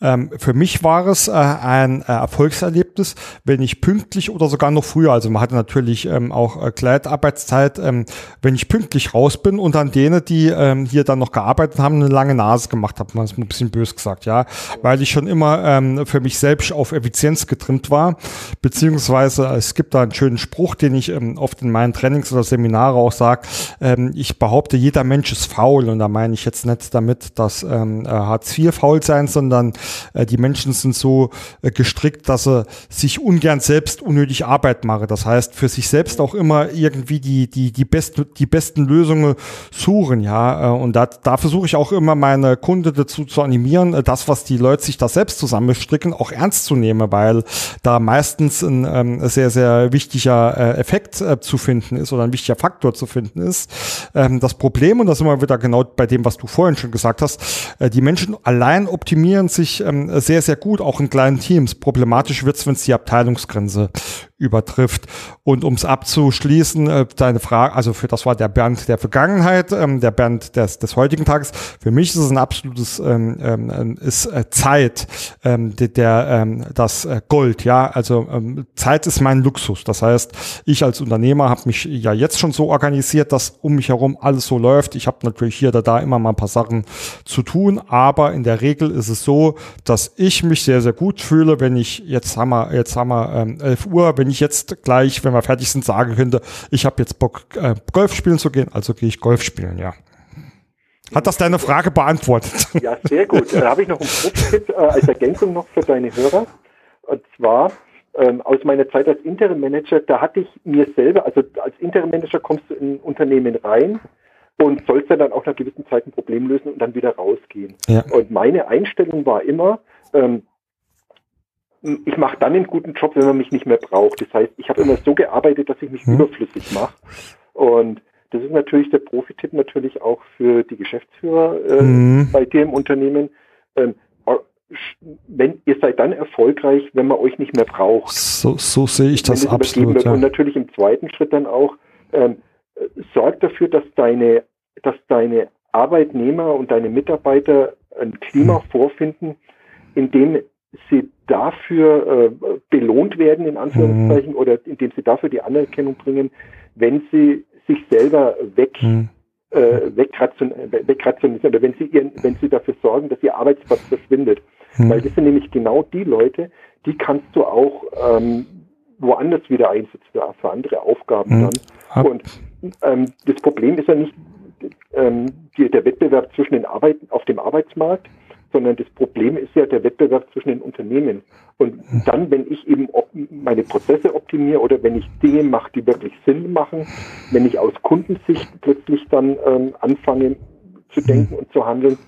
ähm, 0.05 0.31
für 0.37 0.53
mich 0.53 0.85
war 0.85 1.07
es 1.07 1.29
äh, 1.29 1.33
ein 1.33 2.03
äh, 2.03 2.13
Erfolgserlebnis, 2.13 3.15
wenn 3.45 3.63
ich 3.63 3.81
pünktlich 3.81 4.31
oder 4.31 4.49
sogar 4.49 4.71
noch 4.71 4.85
früher, 4.85 5.13
also 5.13 5.31
man 5.31 5.41
hatte 5.41 5.55
natürlich 5.55 6.05
ähm, 6.07 6.31
auch 6.31 6.63
äh, 6.63 6.71
Kleidarbeitszeit, 6.71 7.79
ähm, 7.79 8.05
wenn 8.43 8.55
ich 8.55 8.69
pünktlich 8.69 9.15
raus 9.15 9.43
bin 9.43 9.59
und 9.59 9.75
dann 9.75 9.91
denen, 9.91 10.23
die 10.25 10.49
ähm, 10.49 10.85
hier 10.85 11.05
dann 11.05 11.19
noch 11.19 11.33
gearbeitet 11.33 11.79
haben, 11.79 11.97
eine 11.97 12.09
lange 12.09 12.35
Nase 12.35 12.69
gemacht 12.69 13.01
habe, 13.01 13.11
man 13.15 13.25
ist 13.25 13.39
ein 13.39 13.47
bisschen 13.47 13.71
bös 13.71 13.97
gesagt, 13.97 14.27
ja, 14.27 14.45
weil 14.83 15.01
ich 15.01 15.11
schon 15.11 15.27
immer 15.27 15.65
ähm, 15.65 16.05
für 16.05 16.21
mich 16.21 16.39
selbst 16.39 16.71
auf 16.71 16.93
Effizienz 16.93 17.47
getrimmt 17.47 17.91
war, 17.91 18.19
beziehungsweise 18.61 19.47
es 19.47 19.75
gibt 19.75 19.95
da 19.95 20.03
einen 20.03 20.13
schönen 20.13 20.37
Spruch, 20.37 20.75
den 20.75 20.95
ich 20.95 21.09
ähm, 21.09 21.39
oft 21.39 21.63
in 21.63 21.71
meinen 21.71 21.95
Trainings 21.95 22.31
oder 22.31 22.45
Seminare 22.45 22.97
auch 22.97 23.13
sage, 23.13 23.43
ähm, 23.81 24.13
ich 24.15 24.39
behaupte, 24.39 24.77
jeder 24.77 25.03
Mensch 25.03 25.33
ist 25.33 25.51
faul. 25.51 25.89
Und 25.89 25.99
da 25.99 26.09
meine 26.09 26.35
ich 26.35 26.45
jetzt 26.45 26.67
nicht 26.67 26.95
damit, 26.95 27.39
dass 27.39 27.63
ähm, 27.63 28.07
Hartz 28.07 28.59
IV 28.59 28.75
faul 28.75 29.03
sein, 29.03 29.29
sondern 29.29 29.71
äh, 29.71 29.73
die 30.15 30.37
Menschen 30.37 30.73
sind 30.73 30.95
so 30.95 31.31
äh, 31.63 31.71
gestrickt, 31.71 32.29
dass 32.29 32.45
sie 32.45 32.65
sich 32.89 33.21
ungern 33.21 33.61
selbst 33.61 34.03
unnötig 34.03 34.45
Arbeit 34.45 34.85
machen. 34.85 35.07
Das 35.09 35.27
heißt, 35.27 35.55
für 35.55 35.69
sich 35.69 35.89
selbst 35.89 36.21
auch 36.21 36.35
immer 36.35 36.71
irgendwie 36.73 37.21
die, 37.21 37.49
die, 37.49 37.73
die, 37.73 37.85
beste, 37.85 38.25
die 38.25 38.47
besten 38.47 38.85
Lösungen 38.85 39.35
suchen, 39.73 40.21
ja. 40.21 40.69
Äh, 40.69 40.81
und 40.81 40.95
da, 40.95 41.07
da 41.07 41.37
versuche 41.37 41.67
ich 41.67 41.77
auch 41.77 41.93
immer 41.93 42.15
meine 42.15 42.57
Kunden 42.57 42.93
dazu 42.95 43.25
zu 43.25 43.43
animieren, 43.43 44.03
das, 44.05 44.29
was 44.29 44.45
die 44.45 44.57
Leute 44.57 44.85
sich 44.85 44.99
da 44.99 45.09
selbst 45.09 45.39
zusammenstricken, 45.39 46.13
auch 46.13 46.31
ernst 46.31 46.65
zu 46.65 46.77
nehmen, 46.77 47.11
weil 47.13 47.45
da 47.83 47.99
meistens 47.99 48.63
ein 48.63 48.85
ähm, 48.85 49.29
sehr, 49.29 49.51
sehr 49.51 49.93
wichtiger 49.93 50.57
äh, 50.57 50.79
Effekt 50.79 51.21
äh, 51.21 51.41
zu 51.41 51.59
finden 51.59 51.97
ist 51.97 52.13
oder 52.13 52.25
ein 52.25 52.33
wichtiger 52.33 52.57
Faktor 52.57 52.95
zu 52.95 53.07
finden 53.07 53.41
ist. 53.41 53.71
Ähm, 54.15 54.41
das 54.41 54.55
Problem, 54.55 55.01
und 55.01 55.07
das 55.07 55.21
immer 55.21 55.41
wieder 55.41 55.59
genau 55.59 55.85
bei 55.85 56.07
dem, 56.07 56.25
was 56.25 56.37
du 56.37 56.47
vorhin 56.47 56.77
schon 56.77 56.91
gesagt 56.91 57.23
hast, 57.23 57.41
äh, 57.79 57.91
die 57.91 58.01
Menschen 58.01 58.37
allein 58.43 58.87
optimieren 58.87 59.49
sich 59.49 59.84
ähm, 59.85 60.20
sehr, 60.20 60.43
sehr 60.43 60.57
gut, 60.57 60.80
auch 60.80 61.01
in 61.01 61.11
kleinen 61.11 61.39
Teams. 61.39 61.74
Problematisch 61.74 62.45
wird 62.45 62.57
es, 62.57 62.66
wenn 62.66 62.74
es 62.74 62.85
die 62.85 62.95
Abteilungsgrenze 62.95 63.91
übertrifft. 64.39 65.07
Und 65.43 65.64
um 65.64 65.74
es 65.74 65.85
abzuschließen, 65.85 66.89
äh, 66.89 67.07
deine 67.16 67.39
Frage, 67.39 67.74
also 67.74 67.93
für 67.93 68.09
das 68.09 68.26
war 68.26 68.35
der 68.35 68.49
Bernd 68.49 68.89
der 68.89 68.99
Vergangenheit, 68.99 69.72
ähm, 69.72 70.01
der 70.01 70.11
Bernd 70.11 70.57
des, 70.57 70.78
des 70.78 70.97
heutigen 70.97 71.24
Tages. 71.24 71.53
Für 71.80 71.91
mich 71.91 72.11
ist 72.11 72.16
es 72.16 72.30
ein 72.30 72.39
absolutes 72.39 72.99
ähm, 72.99 73.39
ähm, 73.41 73.99
ist 74.01 74.26
äh, 74.26 74.49
Zeit, 74.51 75.07
ähm, 75.45 75.76
der, 75.76 75.89
der 75.89 76.26
ähm, 76.30 76.66
das 76.74 77.05
äh, 77.05 77.20
Gold, 77.28 77.64
ja. 77.64 77.91
Also 77.91 78.26
ähm, 78.30 78.66
Zeit 78.74 79.07
ist 79.07 79.20
mein 79.20 79.43
Luxus. 79.43 79.85
Das 79.85 80.03
heißt, 80.03 80.32
ich 80.64 80.82
als 80.82 81.01
Unternehmer 81.01 81.49
habe 81.49 81.62
mich 81.66 81.85
ja 81.85 82.12
jetzt 82.12 82.39
schon 82.39 82.53
so 82.53 82.68
organisiert, 82.68 83.32
dass 83.32 83.51
um 83.61 83.74
mich 83.74 83.89
herum 83.89 84.18
alles 84.20 84.47
so 84.47 84.59
läuft. 84.59 84.95
Ich 84.95 85.07
habe 85.07 85.18
natürlich 85.22 85.57
hier 85.57 85.68
oder 85.68 85.82
da 85.82 85.99
immer 85.99 86.18
mal 86.18 86.30
ein 86.30 86.37
paar 86.37 86.49
Sachen 86.49 86.85
zu 87.24 87.43
tun, 87.43 87.80
aber 87.89 88.32
in 88.32 88.43
der 88.43 88.61
Regel 88.61 88.91
ist 88.91 89.09
es 89.09 89.24
so, 89.24 89.57
dass 89.85 90.12
ich 90.16 90.43
mich 90.43 90.62
sehr, 90.62 90.80
sehr 90.80 90.93
gut 90.93 91.20
fühle, 91.20 91.61
wenn 91.61 91.76
ich 91.76 92.01
jetzt 92.07 92.37
haben 92.37 92.51
wir, 92.51 92.74
jetzt 92.74 92.97
haben 92.97 93.09
wir 93.09 93.32
ähm, 93.35 93.61
11 93.61 93.87
Uhr, 93.87 94.16
wenn 94.16 94.24
ich 94.29 94.41
jetzt 94.41 94.83
gleich, 94.83 95.25
wenn 95.25 95.33
wir 95.33 95.43
fertig 95.43 95.70
sind, 95.70 95.85
sagen 95.85 96.16
könnte, 96.16 96.41
ich 96.70 96.85
habe 96.87 96.97
jetzt 96.99 97.18
Bock, 97.18 97.45
äh, 97.57 97.75
Golf 97.93 98.14
spielen 98.14 98.39
zu 98.39 98.51
gehen, 98.51 98.68
also 98.72 98.95
gehe 98.95 99.09
ich 99.09 99.20
Golf 99.20 99.43
spielen, 99.43 99.79
ja. 99.79 99.95
Hat 101.14 101.27
das 101.27 101.37
deine 101.37 101.59
Frage 101.59 101.91
beantwortet? 101.91 102.66
Ja, 102.83 102.97
sehr 103.05 103.27
gut. 103.27 103.53
Da 103.53 103.70
habe 103.70 103.83
ich 103.83 103.89
noch 103.89 104.01
einen 104.01 104.09
Pro-Tipp 104.09 104.68
äh, 104.70 104.75
als 104.75 105.07
Ergänzung 105.07 105.53
noch 105.53 105.66
für 105.68 105.81
deine 105.81 106.14
Hörer. 106.14 106.47
Und 107.03 107.22
zwar 107.37 107.72
ähm, 108.16 108.41
aus 108.43 108.59
meiner 108.64 108.89
Zeit 108.89 109.07
als 109.09 109.20
Interim 109.22 109.61
Manager, 109.61 110.01
da 110.01 110.20
hatte 110.20 110.41
ich 110.41 110.49
mir 110.64 110.87
selber, 110.97 111.25
also 111.25 111.43
als 111.62 111.75
Interim 111.79 112.11
Manager 112.11 112.41
kommst 112.41 112.64
du 112.68 112.75
in 112.75 112.95
ein 112.95 113.01
Unternehmen 113.01 113.57
rein 113.57 114.01
und 114.59 114.83
sollst 114.87 115.11
dann 115.11 115.33
auch 115.33 115.45
nach 115.47 115.57
gewissen 115.57 115.87
Zeit 115.89 116.07
ein 116.07 116.12
Problem 116.12 116.49
lösen 116.49 116.72
und 116.72 116.79
dann 116.79 116.95
wieder 116.95 117.14
rausgehen. 117.16 117.75
Ja. 117.87 118.05
Und 118.12 118.31
meine 118.31 118.68
Einstellung 118.68 119.27
war 119.27 119.43
immer, 119.43 119.81
ähm, 120.12 120.43
ich 121.85 122.16
mache 122.16 122.37
dann 122.41 122.55
einen 122.55 122.66
guten 122.66 122.95
Job, 122.95 123.14
wenn 123.14 123.26
man 123.26 123.37
mich 123.37 123.53
nicht 123.53 123.66
mehr 123.66 123.76
braucht. 123.76 124.20
Das 124.20 124.32
heißt, 124.32 124.53
ich 124.57 124.68
habe 124.68 124.82
immer 124.82 124.97
so 124.97 125.14
gearbeitet, 125.14 125.68
dass 125.68 125.76
ich 125.82 125.91
mich 125.91 126.05
hm. 126.05 126.14
überflüssig 126.14 126.72
mache. 126.72 126.95
Und 127.53 128.01
das 128.30 128.43
ist 128.43 128.51
natürlich 128.51 128.91
der 128.91 128.99
Profi-Tipp 128.99 129.53
natürlich 129.53 130.03
auch 130.03 130.20
für 130.37 130.64
die 130.64 130.76
Geschäftsführer 130.76 131.61
äh, 131.66 131.78
hm. 131.80 132.28
bei 132.32 132.45
dir 132.45 132.62
im 132.62 132.72
Unternehmen. 132.72 133.30
Ähm, 133.76 133.95
wenn 135.28 135.61
ihr 135.66 135.76
seid 135.80 135.99
dann 135.99 136.12
erfolgreich, 136.12 136.82
wenn 136.95 137.07
man 137.07 137.18
euch 137.18 137.39
nicht 137.39 137.55
mehr 137.55 137.66
braucht. 137.66 138.12
So, 138.12 138.57
so 138.57 138.87
sehe 138.87 139.11
ich 139.11 139.22
das 139.22 139.47
absolut. 139.47 140.05
Ja. 140.05 140.12
Und 140.12 140.20
natürlich 140.20 140.57
im 140.57 140.72
zweiten 140.74 141.11
Schritt 141.11 141.32
dann 141.32 141.47
auch 141.47 141.76
ähm, 142.12 142.39
sorgt 143.12 143.43
dafür, 143.43 143.68
dass 143.68 143.85
deine, 143.95 144.45
dass 144.82 144.95
deine 145.09 145.49
Arbeitnehmer 145.72 146.55
und 146.55 146.70
deine 146.70 146.89
Mitarbeiter 146.89 147.74
ein 147.99 148.18
Klima 148.20 148.62
hm. 148.62 148.70
vorfinden, 148.70 149.37
in 149.95 150.11
dem 150.11 150.41
sie 150.91 151.09
dafür 151.27 152.31
äh, 152.43 152.59
belohnt 152.70 153.18
werden, 153.18 153.47
in 153.47 153.57
Anführungszeichen, 153.57 154.33
mhm. 154.33 154.39
oder 154.39 154.59
indem 154.66 154.93
sie 154.95 155.03
dafür 155.03 155.29
die 155.29 155.41
Anerkennung 155.41 155.95
bringen, 155.95 156.31
wenn 156.75 157.03
sie 157.11 157.45
sich 157.66 157.79
selber 157.91 158.37
weg, 158.57 158.77
mhm. 158.83 159.09
äh, 159.51 159.81
wegrationalisieren 159.97 161.55
oder 161.55 161.62
wenn 161.62 161.75
sie 161.75 161.85
ihren, 161.87 162.12
wenn 162.22 162.37
sie 162.37 162.49
dafür 162.49 162.75
sorgen, 162.83 163.09
dass 163.09 163.22
ihr 163.22 163.35
Arbeitsplatz 163.35 163.81
verschwindet. 163.89 164.43
Mhm. 164.77 164.91
Weil 164.91 165.01
das 165.01 165.14
sind 165.14 165.25
nämlich 165.25 165.51
genau 165.51 165.83
die 165.93 166.05
Leute, 166.05 166.51
die 166.87 166.97
kannst 166.97 167.27
du 167.33 167.45
auch 167.45 167.85
ähm, 168.09 168.47
woanders 168.99 169.43
wieder 169.49 169.70
einsetzen 169.70 170.01
für, 170.12 170.35
für 170.41 170.51
andere 170.51 170.83
Aufgaben 170.83 171.39
mhm. 171.39 171.51
dann. 171.95 172.07
Und 172.07 172.22
ähm, 172.83 173.12
das 173.27 173.41
Problem 173.41 173.79
ist 173.79 173.89
ja 173.89 173.95
nicht 173.95 174.14
ähm, 174.95 175.27
die, 175.57 175.70
der 175.70 175.85
Wettbewerb 175.85 176.35
zwischen 176.35 176.55
den 176.55 176.64
Arbeiten 176.64 177.07
auf 177.11 177.25
dem 177.25 177.39
Arbeitsmarkt, 177.39 178.09
sondern 178.55 178.77
das 178.77 178.89
Problem 178.91 179.37
ist 179.37 179.53
ja 179.57 179.67
der 179.67 179.83
Wettbewerb 179.83 180.33
zwischen 180.33 180.49
den 180.49 180.63
Unternehmen. 180.63 181.23
Und 181.59 181.83
dann, 182.07 182.31
wenn 182.31 182.51
ich 182.51 182.67
eben 182.69 182.89
meine 183.31 183.65
Prozesse 183.65 184.15
optimiere 184.15 184.61
oder 184.61 184.81
wenn 184.85 184.97
ich 184.97 185.05
Dinge 185.21 185.43
mache, 185.43 185.73
die 185.75 185.85
wirklich 185.87 186.13
Sinn 186.25 186.53
machen, 186.53 186.87
wenn 187.33 187.47
ich 187.47 187.59
aus 187.59 187.75
Kundensicht 187.83 188.49
plötzlich 188.61 189.05
dann 189.11 189.37
ähm, 189.45 189.75
anfange 189.81 190.37
zu 190.91 191.01
denken 191.01 191.35
und 191.35 191.53
zu 191.53 191.67
handeln, 191.67 191.99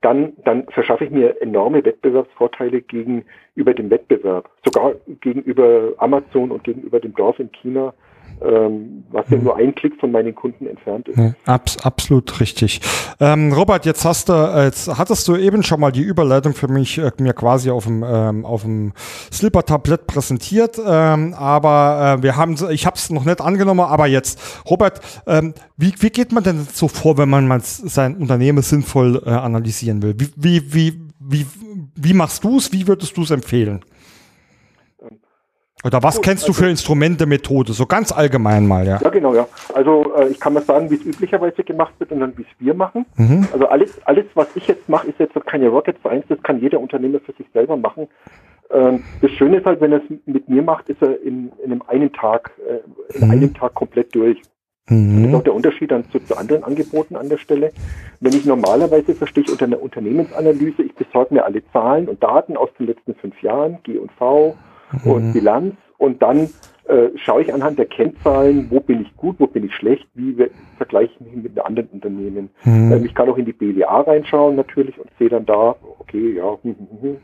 dann, 0.00 0.32
dann 0.44 0.66
verschaffe 0.66 1.04
ich 1.04 1.10
mir 1.10 1.40
enorme 1.40 1.84
Wettbewerbsvorteile 1.84 2.82
gegenüber 2.82 3.72
dem 3.74 3.88
Wettbewerb, 3.88 4.50
sogar 4.64 4.94
gegenüber 5.20 5.92
Amazon 5.98 6.50
und 6.50 6.64
gegenüber 6.64 6.98
dem 6.98 7.14
Dorf 7.14 7.38
in 7.38 7.50
China, 7.52 7.94
ähm, 8.42 9.04
was 9.10 9.28
ja 9.30 9.38
mhm. 9.38 9.44
nur 9.44 9.56
ein 9.56 9.74
Klick 9.74 9.98
von 9.98 10.10
meinen 10.12 10.34
Kunden 10.34 10.66
entfernt 10.66 11.08
ist. 11.08 11.18
Ja, 11.18 11.34
abs 11.46 11.78
absolut 11.78 12.40
richtig. 12.40 12.80
Ähm, 13.20 13.52
Robert, 13.52 13.86
jetzt 13.86 14.04
hast 14.04 14.28
du, 14.28 14.32
jetzt 14.62 14.88
hattest 14.98 15.26
du 15.28 15.36
eben 15.36 15.62
schon 15.62 15.80
mal 15.80 15.92
die 15.92 16.02
Überleitung 16.02 16.54
für 16.54 16.68
mich 16.68 16.98
äh, 16.98 17.10
mir 17.18 17.32
quasi 17.32 17.70
auf 17.70 17.84
dem 17.84 18.04
ähm, 18.06 18.44
auf 18.44 18.62
dem 18.62 18.92
Slipper-Tablett 19.32 20.06
präsentiert, 20.06 20.78
ähm, 20.84 21.34
aber 21.34 22.18
äh, 22.18 22.22
wir 22.22 22.36
haben, 22.36 22.56
ich 22.70 22.86
habe 22.86 22.96
es 22.96 23.10
noch 23.10 23.24
nicht 23.24 23.40
angenommen, 23.40 23.80
aber 23.80 24.06
jetzt, 24.06 24.40
Robert, 24.68 25.00
ähm, 25.26 25.54
wie, 25.76 25.94
wie 25.98 26.10
geht 26.10 26.32
man 26.32 26.44
denn 26.44 26.66
so 26.72 26.88
vor, 26.88 27.18
wenn 27.18 27.28
man 27.28 27.46
mal 27.46 27.60
sein 27.62 28.16
Unternehmen 28.16 28.62
sinnvoll 28.62 29.22
äh, 29.24 29.30
analysieren 29.30 30.02
will? 30.02 30.14
Wie 30.18 30.28
wie 30.36 30.74
wie 30.74 31.06
wie, 31.28 31.46
wie 31.96 32.14
machst 32.14 32.44
du 32.44 32.58
es? 32.58 32.72
Wie 32.72 32.86
würdest 32.86 33.16
du 33.16 33.22
es 33.22 33.30
empfehlen? 33.30 33.80
Oder 35.86 36.02
was 36.02 36.16
Gut, 36.16 36.24
kennst 36.24 36.48
du 36.48 36.50
also, 36.50 36.64
für 36.64 36.68
Instrumente, 36.68 37.26
Methode? 37.26 37.72
So 37.72 37.86
ganz 37.86 38.10
allgemein 38.10 38.66
mal, 38.66 38.84
ja. 38.84 38.98
Ja, 39.00 39.08
genau, 39.08 39.36
ja. 39.36 39.46
Also 39.72 40.12
äh, 40.16 40.28
ich 40.28 40.40
kann 40.40 40.52
mal 40.52 40.64
sagen, 40.64 40.90
wie 40.90 40.96
es 40.96 41.04
üblicherweise 41.04 41.62
gemacht 41.62 41.94
wird 41.98 42.10
und 42.10 42.18
dann 42.18 42.36
wie 42.36 42.42
es 42.42 42.48
wir 42.58 42.74
machen. 42.74 43.06
Mhm. 43.16 43.46
Also 43.52 43.68
alles, 43.68 44.00
alles, 44.04 44.24
was 44.34 44.48
ich 44.56 44.66
jetzt 44.66 44.88
mache, 44.88 45.06
ist 45.06 45.20
jetzt 45.20 45.34
keine 45.46 45.68
Rocket 45.68 45.96
Science, 46.00 46.24
das 46.28 46.42
kann 46.42 46.60
jeder 46.60 46.80
Unternehmer 46.80 47.20
für 47.20 47.32
sich 47.34 47.46
selber 47.52 47.76
machen. 47.76 48.08
Ähm, 48.72 49.04
das 49.22 49.30
Schöne 49.30 49.58
ist 49.58 49.66
halt, 49.66 49.80
wenn 49.80 49.92
er 49.92 49.98
es 49.98 50.18
mit 50.26 50.48
mir 50.48 50.62
macht, 50.62 50.88
ist 50.88 51.00
er 51.00 51.22
in, 51.22 51.52
in 51.64 51.70
einem 51.70 51.82
einen 51.86 52.12
Tag, 52.12 52.50
äh, 52.68 53.16
in 53.16 53.24
mhm. 53.24 53.30
einem 53.30 53.54
Tag 53.54 53.74
komplett 53.74 54.12
durch. 54.12 54.42
Mhm. 54.88 55.22
Das 55.22 55.30
ist 55.30 55.34
auch 55.36 55.44
der 55.44 55.54
Unterschied 55.54 55.92
dann 55.92 56.10
zu, 56.10 56.18
zu, 56.18 56.36
anderen 56.36 56.64
Angeboten 56.64 57.14
an 57.14 57.28
der 57.28 57.38
Stelle. 57.38 57.70
Wenn 58.18 58.32
ich 58.32 58.44
normalerweise 58.44 59.14
verstehe 59.14 59.44
ich 59.44 59.52
unter 59.52 59.66
einer 59.66 59.80
Unternehmensanalyse, 59.80 60.82
ich 60.82 60.96
besorge 60.96 61.32
mir 61.32 61.44
alle 61.44 61.62
Zahlen 61.72 62.08
und 62.08 62.20
Daten 62.24 62.56
aus 62.56 62.70
den 62.76 62.88
letzten 62.88 63.14
fünf 63.14 63.40
Jahren, 63.40 63.78
G 63.84 63.98
und 63.98 64.10
V 64.10 64.56
mhm. 64.92 65.10
und 65.10 65.32
Bilanz 65.32 65.74
und 65.98 66.22
dann 66.22 66.50
äh, 66.88 67.08
schaue 67.16 67.42
ich 67.42 67.52
anhand 67.52 67.78
der 67.78 67.86
Kennzahlen, 67.86 68.66
wo 68.70 68.80
bin 68.80 69.02
ich 69.02 69.16
gut, 69.16 69.36
wo 69.38 69.46
bin 69.46 69.64
ich 69.64 69.74
schlecht, 69.74 70.06
wie 70.14 70.36
vergleiche 70.76 71.12
ich 71.14 71.20
mich 71.20 71.42
mit 71.42 71.58
anderen 71.58 71.88
Unternehmen. 71.88 72.50
Mhm. 72.64 72.92
Ähm, 72.92 73.04
ich 73.04 73.14
kann 73.14 73.28
auch 73.28 73.38
in 73.38 73.44
die 73.44 73.52
BWA 73.52 74.02
reinschauen 74.02 74.56
natürlich 74.56 74.98
und 74.98 75.10
sehe 75.18 75.28
dann 75.28 75.46
da, 75.46 75.74
okay, 75.98 76.34
ja, 76.36 76.56
hm, 76.62 76.76
hm, 76.76 77.02
hm, 77.02 77.16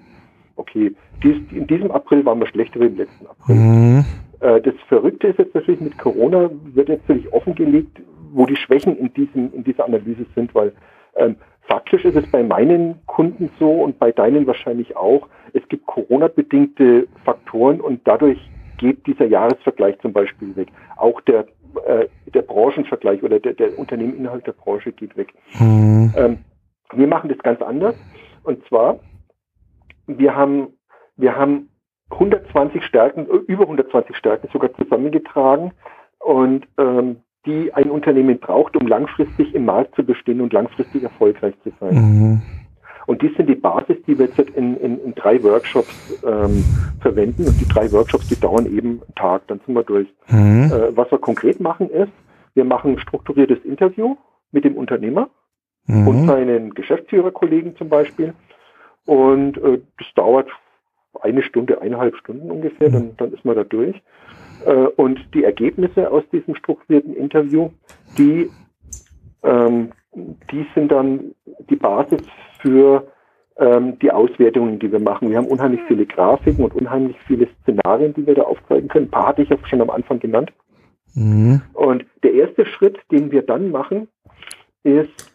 okay, 0.56 0.94
Dies, 1.22 1.36
in 1.52 1.66
diesem 1.66 1.90
April 1.92 2.24
waren 2.24 2.40
wir 2.40 2.48
schlechter 2.48 2.80
wie 2.80 2.86
im 2.86 2.96
letzten 2.96 3.26
April. 3.26 3.56
Mhm. 3.56 4.04
Äh, 4.40 4.60
das 4.60 4.74
Verrückte 4.88 5.28
ist 5.28 5.38
jetzt 5.38 5.54
natürlich 5.54 5.80
mit 5.80 5.96
Corona, 5.98 6.50
wird 6.74 6.88
jetzt 6.88 7.08
natürlich 7.08 7.32
offengelegt, 7.32 8.00
wo 8.32 8.46
die 8.46 8.56
Schwächen 8.56 8.96
in, 8.98 9.12
diesem, 9.14 9.52
in 9.54 9.62
dieser 9.62 9.84
Analyse 9.84 10.26
sind, 10.34 10.54
weil 10.54 10.72
ähm, 11.16 11.36
faktisch 11.62 12.04
ist 12.04 12.16
es 12.16 12.30
bei 12.30 12.42
meinen 12.42 13.04
Kunden 13.06 13.50
so 13.58 13.70
und 13.70 13.98
bei 13.98 14.12
deinen 14.12 14.46
wahrscheinlich 14.46 14.96
auch, 14.96 15.28
es 15.52 15.66
gibt 15.68 15.86
Corona-bedingte 15.86 17.06
Faktoren 17.24 17.80
und 17.80 18.00
dadurch 18.04 18.38
geht 18.78 19.06
dieser 19.06 19.26
Jahresvergleich 19.26 19.98
zum 20.00 20.12
Beispiel 20.12 20.56
weg. 20.56 20.68
Auch 20.96 21.20
der, 21.22 21.46
äh, 21.86 22.08
der 22.34 22.42
Branchenvergleich 22.42 23.22
oder 23.22 23.38
der, 23.38 23.54
der 23.54 23.78
Unternehmen 23.78 24.16
innerhalb 24.16 24.44
der 24.44 24.52
Branche 24.52 24.92
geht 24.92 25.16
weg. 25.16 25.32
Mhm. 25.58 26.12
Ähm, 26.16 26.38
wir 26.92 27.06
machen 27.06 27.28
das 27.28 27.38
ganz 27.38 27.62
anders. 27.62 27.94
Und 28.42 28.66
zwar, 28.66 28.98
wir 30.06 30.34
haben, 30.34 30.68
wir 31.16 31.36
haben 31.36 31.68
120 32.10 32.84
Stärken, 32.84 33.26
über 33.26 33.62
120 33.62 34.16
Stärken 34.16 34.48
sogar 34.52 34.72
zusammengetragen 34.74 35.72
und 36.18 36.66
ähm, 36.78 37.22
die 37.46 37.72
ein 37.74 37.90
Unternehmen 37.90 38.38
braucht, 38.38 38.76
um 38.76 38.86
langfristig 38.86 39.54
im 39.54 39.64
Markt 39.64 39.94
zu 39.94 40.04
bestehen 40.04 40.40
und 40.40 40.52
langfristig 40.52 41.02
erfolgreich 41.02 41.54
zu 41.64 41.72
sein. 41.80 41.94
Mhm. 41.94 42.42
Und 43.06 43.20
die 43.22 43.34
sind 43.36 43.48
die 43.48 43.56
Basis, 43.56 43.96
die 44.06 44.16
wir 44.18 44.26
jetzt 44.26 44.38
in, 44.38 44.76
in, 44.76 44.98
in 45.04 45.14
drei 45.14 45.42
Workshops 45.42 46.22
ähm, 46.24 46.64
verwenden. 47.00 47.46
Und 47.46 47.60
die 47.60 47.66
drei 47.66 47.90
Workshops, 47.90 48.28
die 48.28 48.38
dauern 48.38 48.66
eben 48.66 49.02
einen 49.02 49.14
Tag, 49.16 49.42
dann 49.48 49.60
sind 49.66 49.74
wir 49.74 49.82
durch. 49.82 50.08
Mhm. 50.28 50.70
Äh, 50.72 50.96
was 50.96 51.10
wir 51.10 51.18
konkret 51.18 51.60
machen 51.60 51.90
ist, 51.90 52.12
wir 52.54 52.64
machen 52.64 52.92
ein 52.92 52.98
strukturiertes 53.00 53.64
Interview 53.64 54.16
mit 54.52 54.64
dem 54.64 54.76
Unternehmer 54.76 55.30
mhm. 55.86 56.06
und 56.06 56.26
seinen 56.26 56.74
Geschäftsführerkollegen 56.74 57.76
zum 57.76 57.88
Beispiel. 57.88 58.34
Und 59.04 59.58
äh, 59.58 59.80
das 59.98 60.06
dauert 60.14 60.48
eine 61.20 61.42
Stunde, 61.42 61.80
eineinhalb 61.80 62.16
Stunden 62.16 62.50
ungefähr, 62.50 62.90
dann, 62.90 63.06
mhm. 63.06 63.16
dann 63.16 63.32
ist 63.32 63.44
man 63.44 63.56
da 63.56 63.64
durch. 63.64 64.00
Äh, 64.66 64.88
und 64.96 65.20
die 65.34 65.44
Ergebnisse 65.44 66.10
aus 66.10 66.24
diesem 66.32 66.54
strukturierten 66.54 67.14
Interview, 67.14 67.70
die, 68.18 68.50
ähm, 69.42 69.92
die 70.14 70.66
sind 70.74 70.92
dann 70.92 71.34
die 71.70 71.76
Basis 71.76 72.22
für 72.60 73.06
ähm, 73.56 73.98
die 73.98 74.10
Auswertungen, 74.10 74.78
die 74.78 74.90
wir 74.90 75.00
machen. 75.00 75.30
Wir 75.30 75.38
haben 75.38 75.46
unheimlich 75.46 75.80
viele 75.86 76.06
Grafiken 76.06 76.64
und 76.64 76.74
unheimlich 76.74 77.16
viele 77.26 77.48
Szenarien, 77.62 78.14
die 78.14 78.26
wir 78.26 78.34
da 78.34 78.42
aufzeigen 78.42 78.88
können. 78.88 79.06
Ein 79.06 79.10
paar 79.10 79.28
hatte 79.28 79.42
ich 79.42 79.52
auch 79.52 79.66
schon 79.66 79.80
am 79.80 79.90
Anfang 79.90 80.20
genannt. 80.20 80.52
Mhm. 81.14 81.62
Und 81.74 82.06
der 82.22 82.32
erste 82.32 82.66
Schritt, 82.66 82.98
den 83.10 83.30
wir 83.30 83.42
dann 83.42 83.70
machen, 83.70 84.08
ist, 84.84 85.32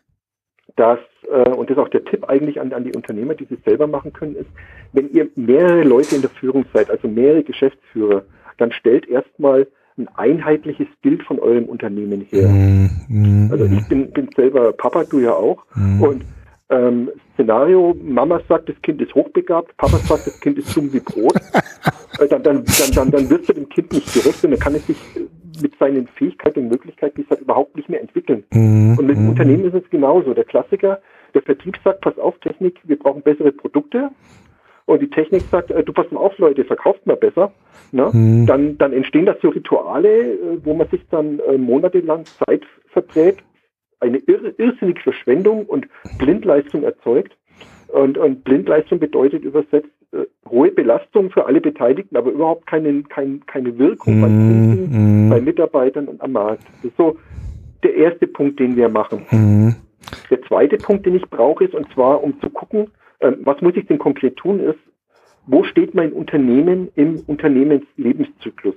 dass, 0.76 1.00
äh, 1.30 1.50
und 1.50 1.70
das 1.70 1.78
ist 1.78 1.84
auch 1.84 1.90
der 1.90 2.06
Tipp 2.06 2.30
eigentlich 2.30 2.60
an, 2.60 2.74
an 2.74 2.84
die 2.84 2.96
Unternehmer, 2.96 3.36
die 3.36 3.46
sie 3.46 3.58
selber 3.66 3.88
machen 3.88 4.14
können, 4.14 4.36
ist, 4.36 4.50
wenn 4.94 5.12
ihr 5.12 5.30
mehrere 5.36 5.84
Leute 5.84 6.16
in 6.16 6.22
der 6.22 6.30
Führung 6.30 6.66
seid, 6.74 6.90
also 6.90 7.08
mehrere 7.08 7.44
Geschäftsführer, 7.44 8.24
dann 8.58 8.72
stellt 8.72 9.08
erstmal 9.08 9.68
ein 9.98 10.08
einheitliches 10.16 10.88
Bild 11.02 11.24
von 11.24 11.40
eurem 11.40 11.66
Unternehmen 11.66 12.22
her. 12.30 12.48
Mhm. 12.48 13.50
Also 13.52 13.66
ich 13.66 13.88
bin, 13.88 14.12
bin 14.12 14.30
selber 14.36 14.72
Papa, 14.74 15.04
du 15.06 15.20
ja 15.20 15.34
auch. 15.34 15.66
Mhm. 15.76 16.02
Und 16.02 16.26
ähm, 16.70 17.10
Szenario, 17.34 17.96
Mama 18.02 18.42
sagt, 18.48 18.70
das 18.70 18.76
Kind 18.82 19.02
ist 19.02 19.16
hochbegabt, 19.16 19.76
Papa 19.78 19.98
sagt, 19.98 20.28
das 20.28 20.40
Kind 20.40 20.58
ist 20.58 20.76
dumm 20.76 20.92
wie 20.92 21.00
Brot, 21.00 21.36
äh, 22.20 22.28
dann, 22.28 22.44
dann, 22.44 22.64
dann, 22.66 22.92
dann, 22.94 23.12
dann 23.12 23.30
wirst 23.30 23.50
du 23.50 23.54
dem 23.54 23.70
Kind 23.70 23.94
nicht 23.94 24.14
gerecht 24.14 24.44
und 24.44 24.52
dann 24.52 24.60
kann 24.60 24.76
es 24.76 24.86
sich 24.86 24.98
mit 25.62 25.78
seinen 25.80 26.08
Fähigkeiten 26.08 26.60
und 26.60 26.70
Möglichkeiten 26.70 27.22
die 27.22 27.30
halt 27.30 27.42
überhaupt 27.42 27.76
nicht 27.76 27.90
mehr 27.90 28.02
entwickeln. 28.02 28.44
Mhm. 28.52 28.98
Und 28.98 29.08
mit 29.08 29.16
dem 29.16 29.24
mhm. 29.24 29.30
Unternehmen 29.30 29.66
ist 29.66 29.76
es 29.76 29.90
genauso. 29.90 30.34
Der 30.34 30.44
Klassiker, 30.44 31.00
der 31.34 31.42
Vertrieb 31.42 31.78
sagt, 31.84 32.02
pass 32.02 32.18
auf, 32.20 32.38
Technik, 32.40 32.80
wir 32.84 33.00
brauchen 33.00 33.22
bessere 33.22 33.52
Produkte. 33.52 34.10
Und 34.88 35.02
die 35.02 35.10
Technik 35.10 35.44
sagt, 35.52 35.70
äh, 35.70 35.84
du 35.84 35.92
pass 35.92 36.10
mal 36.12 36.22
auf, 36.22 36.38
Leute, 36.38 36.64
verkauft 36.64 37.06
mal 37.06 37.18
besser. 37.18 37.52
Ne? 37.92 38.10
Mhm. 38.12 38.46
Dann, 38.46 38.78
dann 38.78 38.94
entstehen 38.94 39.26
da 39.26 39.36
so 39.42 39.50
Rituale, 39.50 40.34
äh, 40.34 40.38
wo 40.64 40.74
man 40.74 40.88
sich 40.88 41.02
dann 41.12 41.40
äh, 41.40 41.58
monatelang 41.58 42.24
Zeit 42.26 42.64
verdreht, 42.88 43.38
eine 44.00 44.18
irr 44.20 44.54
irrsinnige 44.58 45.02
Verschwendung 45.02 45.66
und 45.66 45.88
Blindleistung 46.18 46.84
erzeugt. 46.84 47.36
Und, 47.90 48.18
und 48.18 48.46
Blindleistung 48.46 49.00
bedeutet 49.00 49.44
übersetzt 49.44 49.90
äh, 50.14 50.26
hohe 50.50 50.72
Belastung 50.72 51.32
für 51.32 51.46
alle 51.46 51.60
Beteiligten, 51.60 52.16
aber 52.16 52.32
überhaupt 52.32 52.66
keine, 52.66 53.04
kein, 53.04 53.46
keine 53.46 53.78
Wirkung 53.78 54.20
mm, 54.20 54.22
bei 54.22 54.28
Kunden, 54.28 55.28
mm. 55.28 55.30
bei 55.30 55.42
Mitarbeitern 55.42 56.08
und 56.08 56.22
am 56.22 56.32
Markt. 56.32 56.64
Das 56.78 56.92
ist 56.92 56.98
so 56.98 57.18
der 57.84 57.94
erste 57.94 58.26
Punkt, 58.26 58.58
den 58.62 58.78
wir 58.78 58.88
machen. 58.88 59.26
Mm. 59.32 59.76
Der 60.30 60.42
zweite 60.44 60.78
Punkt, 60.78 61.06
den 61.06 61.16
ich 61.16 61.30
brauche, 61.30 61.66
ist, 61.66 61.74
und 61.74 61.92
zwar 61.94 62.24
um 62.24 62.40
zu 62.40 62.50
gucken, 62.50 62.90
was 63.20 63.62
muss 63.62 63.76
ich 63.76 63.88
denn 63.88 63.98
konkret 63.98 64.38
tun, 64.38 64.60
ist, 64.60 64.80
wo 65.46 65.64
steht 65.64 65.96
mein 65.96 66.12
Unternehmen 66.12 66.90
im 66.96 67.22
Unternehmenslebenszyklus? 67.26 68.76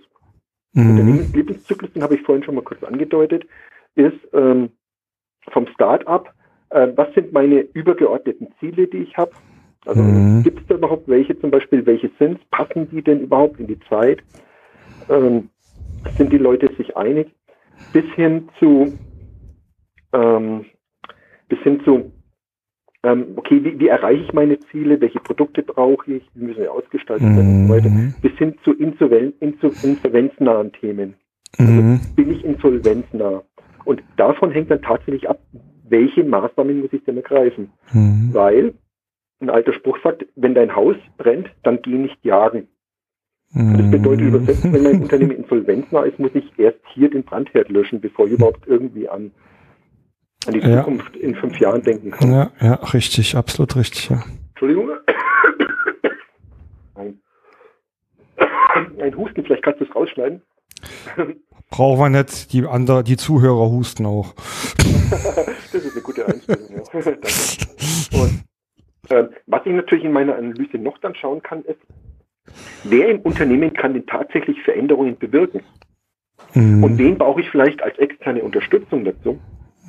Mhm. 0.72 0.90
Unternehmenslebenszyklus, 0.90 1.92
den 1.92 2.02
habe 2.02 2.14
ich 2.14 2.22
vorhin 2.22 2.44
schon 2.44 2.54
mal 2.54 2.64
kurz 2.64 2.82
angedeutet, 2.84 3.44
ist 3.96 4.16
ähm, 4.32 4.70
vom 5.50 5.66
Start-up, 5.68 6.32
äh, 6.70 6.88
was 6.94 7.12
sind 7.14 7.32
meine 7.32 7.60
übergeordneten 7.60 8.48
Ziele, 8.60 8.86
die 8.86 8.98
ich 8.98 9.16
habe? 9.16 9.32
Also 9.86 10.02
mhm. 10.02 10.42
gibt 10.42 10.60
es 10.60 10.66
da 10.68 10.74
überhaupt 10.74 11.08
welche 11.08 11.38
zum 11.40 11.50
Beispiel, 11.50 11.84
welche 11.86 12.10
sind 12.18 12.38
es? 12.38 12.44
Passen 12.50 12.88
die 12.90 13.02
denn 13.02 13.20
überhaupt 13.20 13.58
in 13.58 13.66
die 13.66 13.80
Zeit? 13.88 14.22
Ähm, 15.08 15.48
sind 16.16 16.32
die 16.32 16.38
Leute 16.38 16.72
sich 16.76 16.96
einig? 16.96 17.28
Bis 17.92 18.04
hin 18.14 18.48
zu, 18.58 18.96
ähm, 20.12 20.66
bis 21.48 21.58
hin 21.60 21.80
zu, 21.84 22.12
ähm, 23.02 23.28
okay, 23.36 23.64
wie, 23.64 23.78
wie, 23.80 23.88
erreiche 23.88 24.22
ich 24.22 24.32
meine 24.32 24.58
Ziele? 24.70 25.00
Welche 25.00 25.20
Produkte 25.20 25.62
brauche 25.62 26.12
ich? 26.12 26.22
Wie 26.34 26.44
müssen 26.44 26.60
wir 26.60 26.72
ausgestaltet 26.72 27.26
werden 27.26 27.54
mhm. 27.54 27.62
und 27.62 27.66
so 27.68 27.74
weiter? 27.74 27.88
Mhm. 27.88 28.14
Bis 28.20 28.32
hin 28.32 28.54
zu 28.62 28.74
insolven, 28.74 29.32
insolvenznahen 29.40 30.72
Themen. 30.72 31.14
Also 31.58 31.72
mhm. 31.72 32.00
bin 32.14 32.30
ich 32.30 32.44
insolvenznah? 32.44 33.42
Und 33.84 34.02
davon 34.16 34.50
hängt 34.50 34.70
dann 34.70 34.82
tatsächlich 34.82 35.28
ab, 35.28 35.40
welche 35.88 36.24
Maßnahmen 36.24 36.80
muss 36.80 36.92
ich 36.92 37.02
denn 37.04 37.16
ergreifen? 37.16 37.70
Mhm. 37.92 38.30
Weil 38.32 38.74
ein 39.40 39.50
alter 39.50 39.72
Spruch 39.72 39.98
sagt, 40.02 40.26
wenn 40.36 40.54
dein 40.54 40.76
Haus 40.76 40.96
brennt, 41.16 41.50
dann 41.62 41.80
geh 41.82 41.96
nicht 41.96 42.22
jagen. 42.22 42.68
Mhm. 43.52 43.78
Das 43.78 43.90
bedeutet 43.90 44.26
übersetzt, 44.26 44.72
wenn 44.72 44.82
mein 44.82 45.02
Unternehmen 45.02 45.32
insolvenznah 45.32 46.02
ist, 46.02 46.18
muss 46.18 46.34
ich 46.34 46.44
erst 46.58 46.78
hier 46.92 47.10
den 47.10 47.24
Brandherd 47.24 47.70
löschen, 47.70 48.00
bevor 48.00 48.26
ich 48.26 48.32
überhaupt 48.34 48.66
irgendwie 48.66 49.08
an, 49.08 49.32
an 50.46 50.54
die 50.54 50.60
ja. 50.60 50.78
Zukunft 50.78 51.16
in 51.16 51.34
fünf 51.34 51.58
Jahren 51.58 51.82
denken 51.82 52.10
kann. 52.10 52.32
Ja, 52.32 52.50
ja, 52.60 52.74
richtig, 52.74 53.36
absolut 53.36 53.76
richtig, 53.76 54.08
ja. 54.10 54.24
Entschuldigung. 54.50 54.90
Ein, 56.94 57.20
ein 59.00 59.16
Husten, 59.16 59.44
vielleicht 59.44 59.62
kannst 59.62 59.80
du 59.80 59.84
es 59.84 59.94
rausschneiden. 59.94 60.42
Brauchen 61.70 61.98
wir 62.00 62.08
nicht, 62.08 62.52
die 62.52 62.66
andere, 62.66 63.04
die 63.04 63.16
Zuhörer 63.16 63.70
husten 63.70 64.06
auch. 64.06 64.34
das 64.34 65.74
ist 65.74 65.92
eine 65.92 66.02
gute 66.02 66.26
Einstellung, 66.26 66.68
ja. 66.70 66.82
Und 68.20 68.44
äh, 69.10 69.28
was 69.46 69.64
ich 69.64 69.72
natürlich 69.72 70.04
in 70.04 70.12
meiner 70.12 70.36
Analyse 70.36 70.78
noch 70.78 70.98
dann 70.98 71.14
schauen 71.14 71.42
kann, 71.42 71.62
ist, 71.64 71.80
wer 72.84 73.08
im 73.08 73.20
Unternehmen 73.20 73.72
kann 73.72 73.94
denn 73.94 74.06
tatsächlich 74.06 74.60
Veränderungen 74.62 75.16
bewirken? 75.16 75.60
Mhm. 76.54 76.82
Und 76.82 76.98
wen 76.98 77.18
brauche 77.18 77.40
ich 77.40 77.50
vielleicht 77.50 77.82
als 77.82 77.98
externe 77.98 78.42
Unterstützung 78.42 79.04
dazu? 79.04 79.38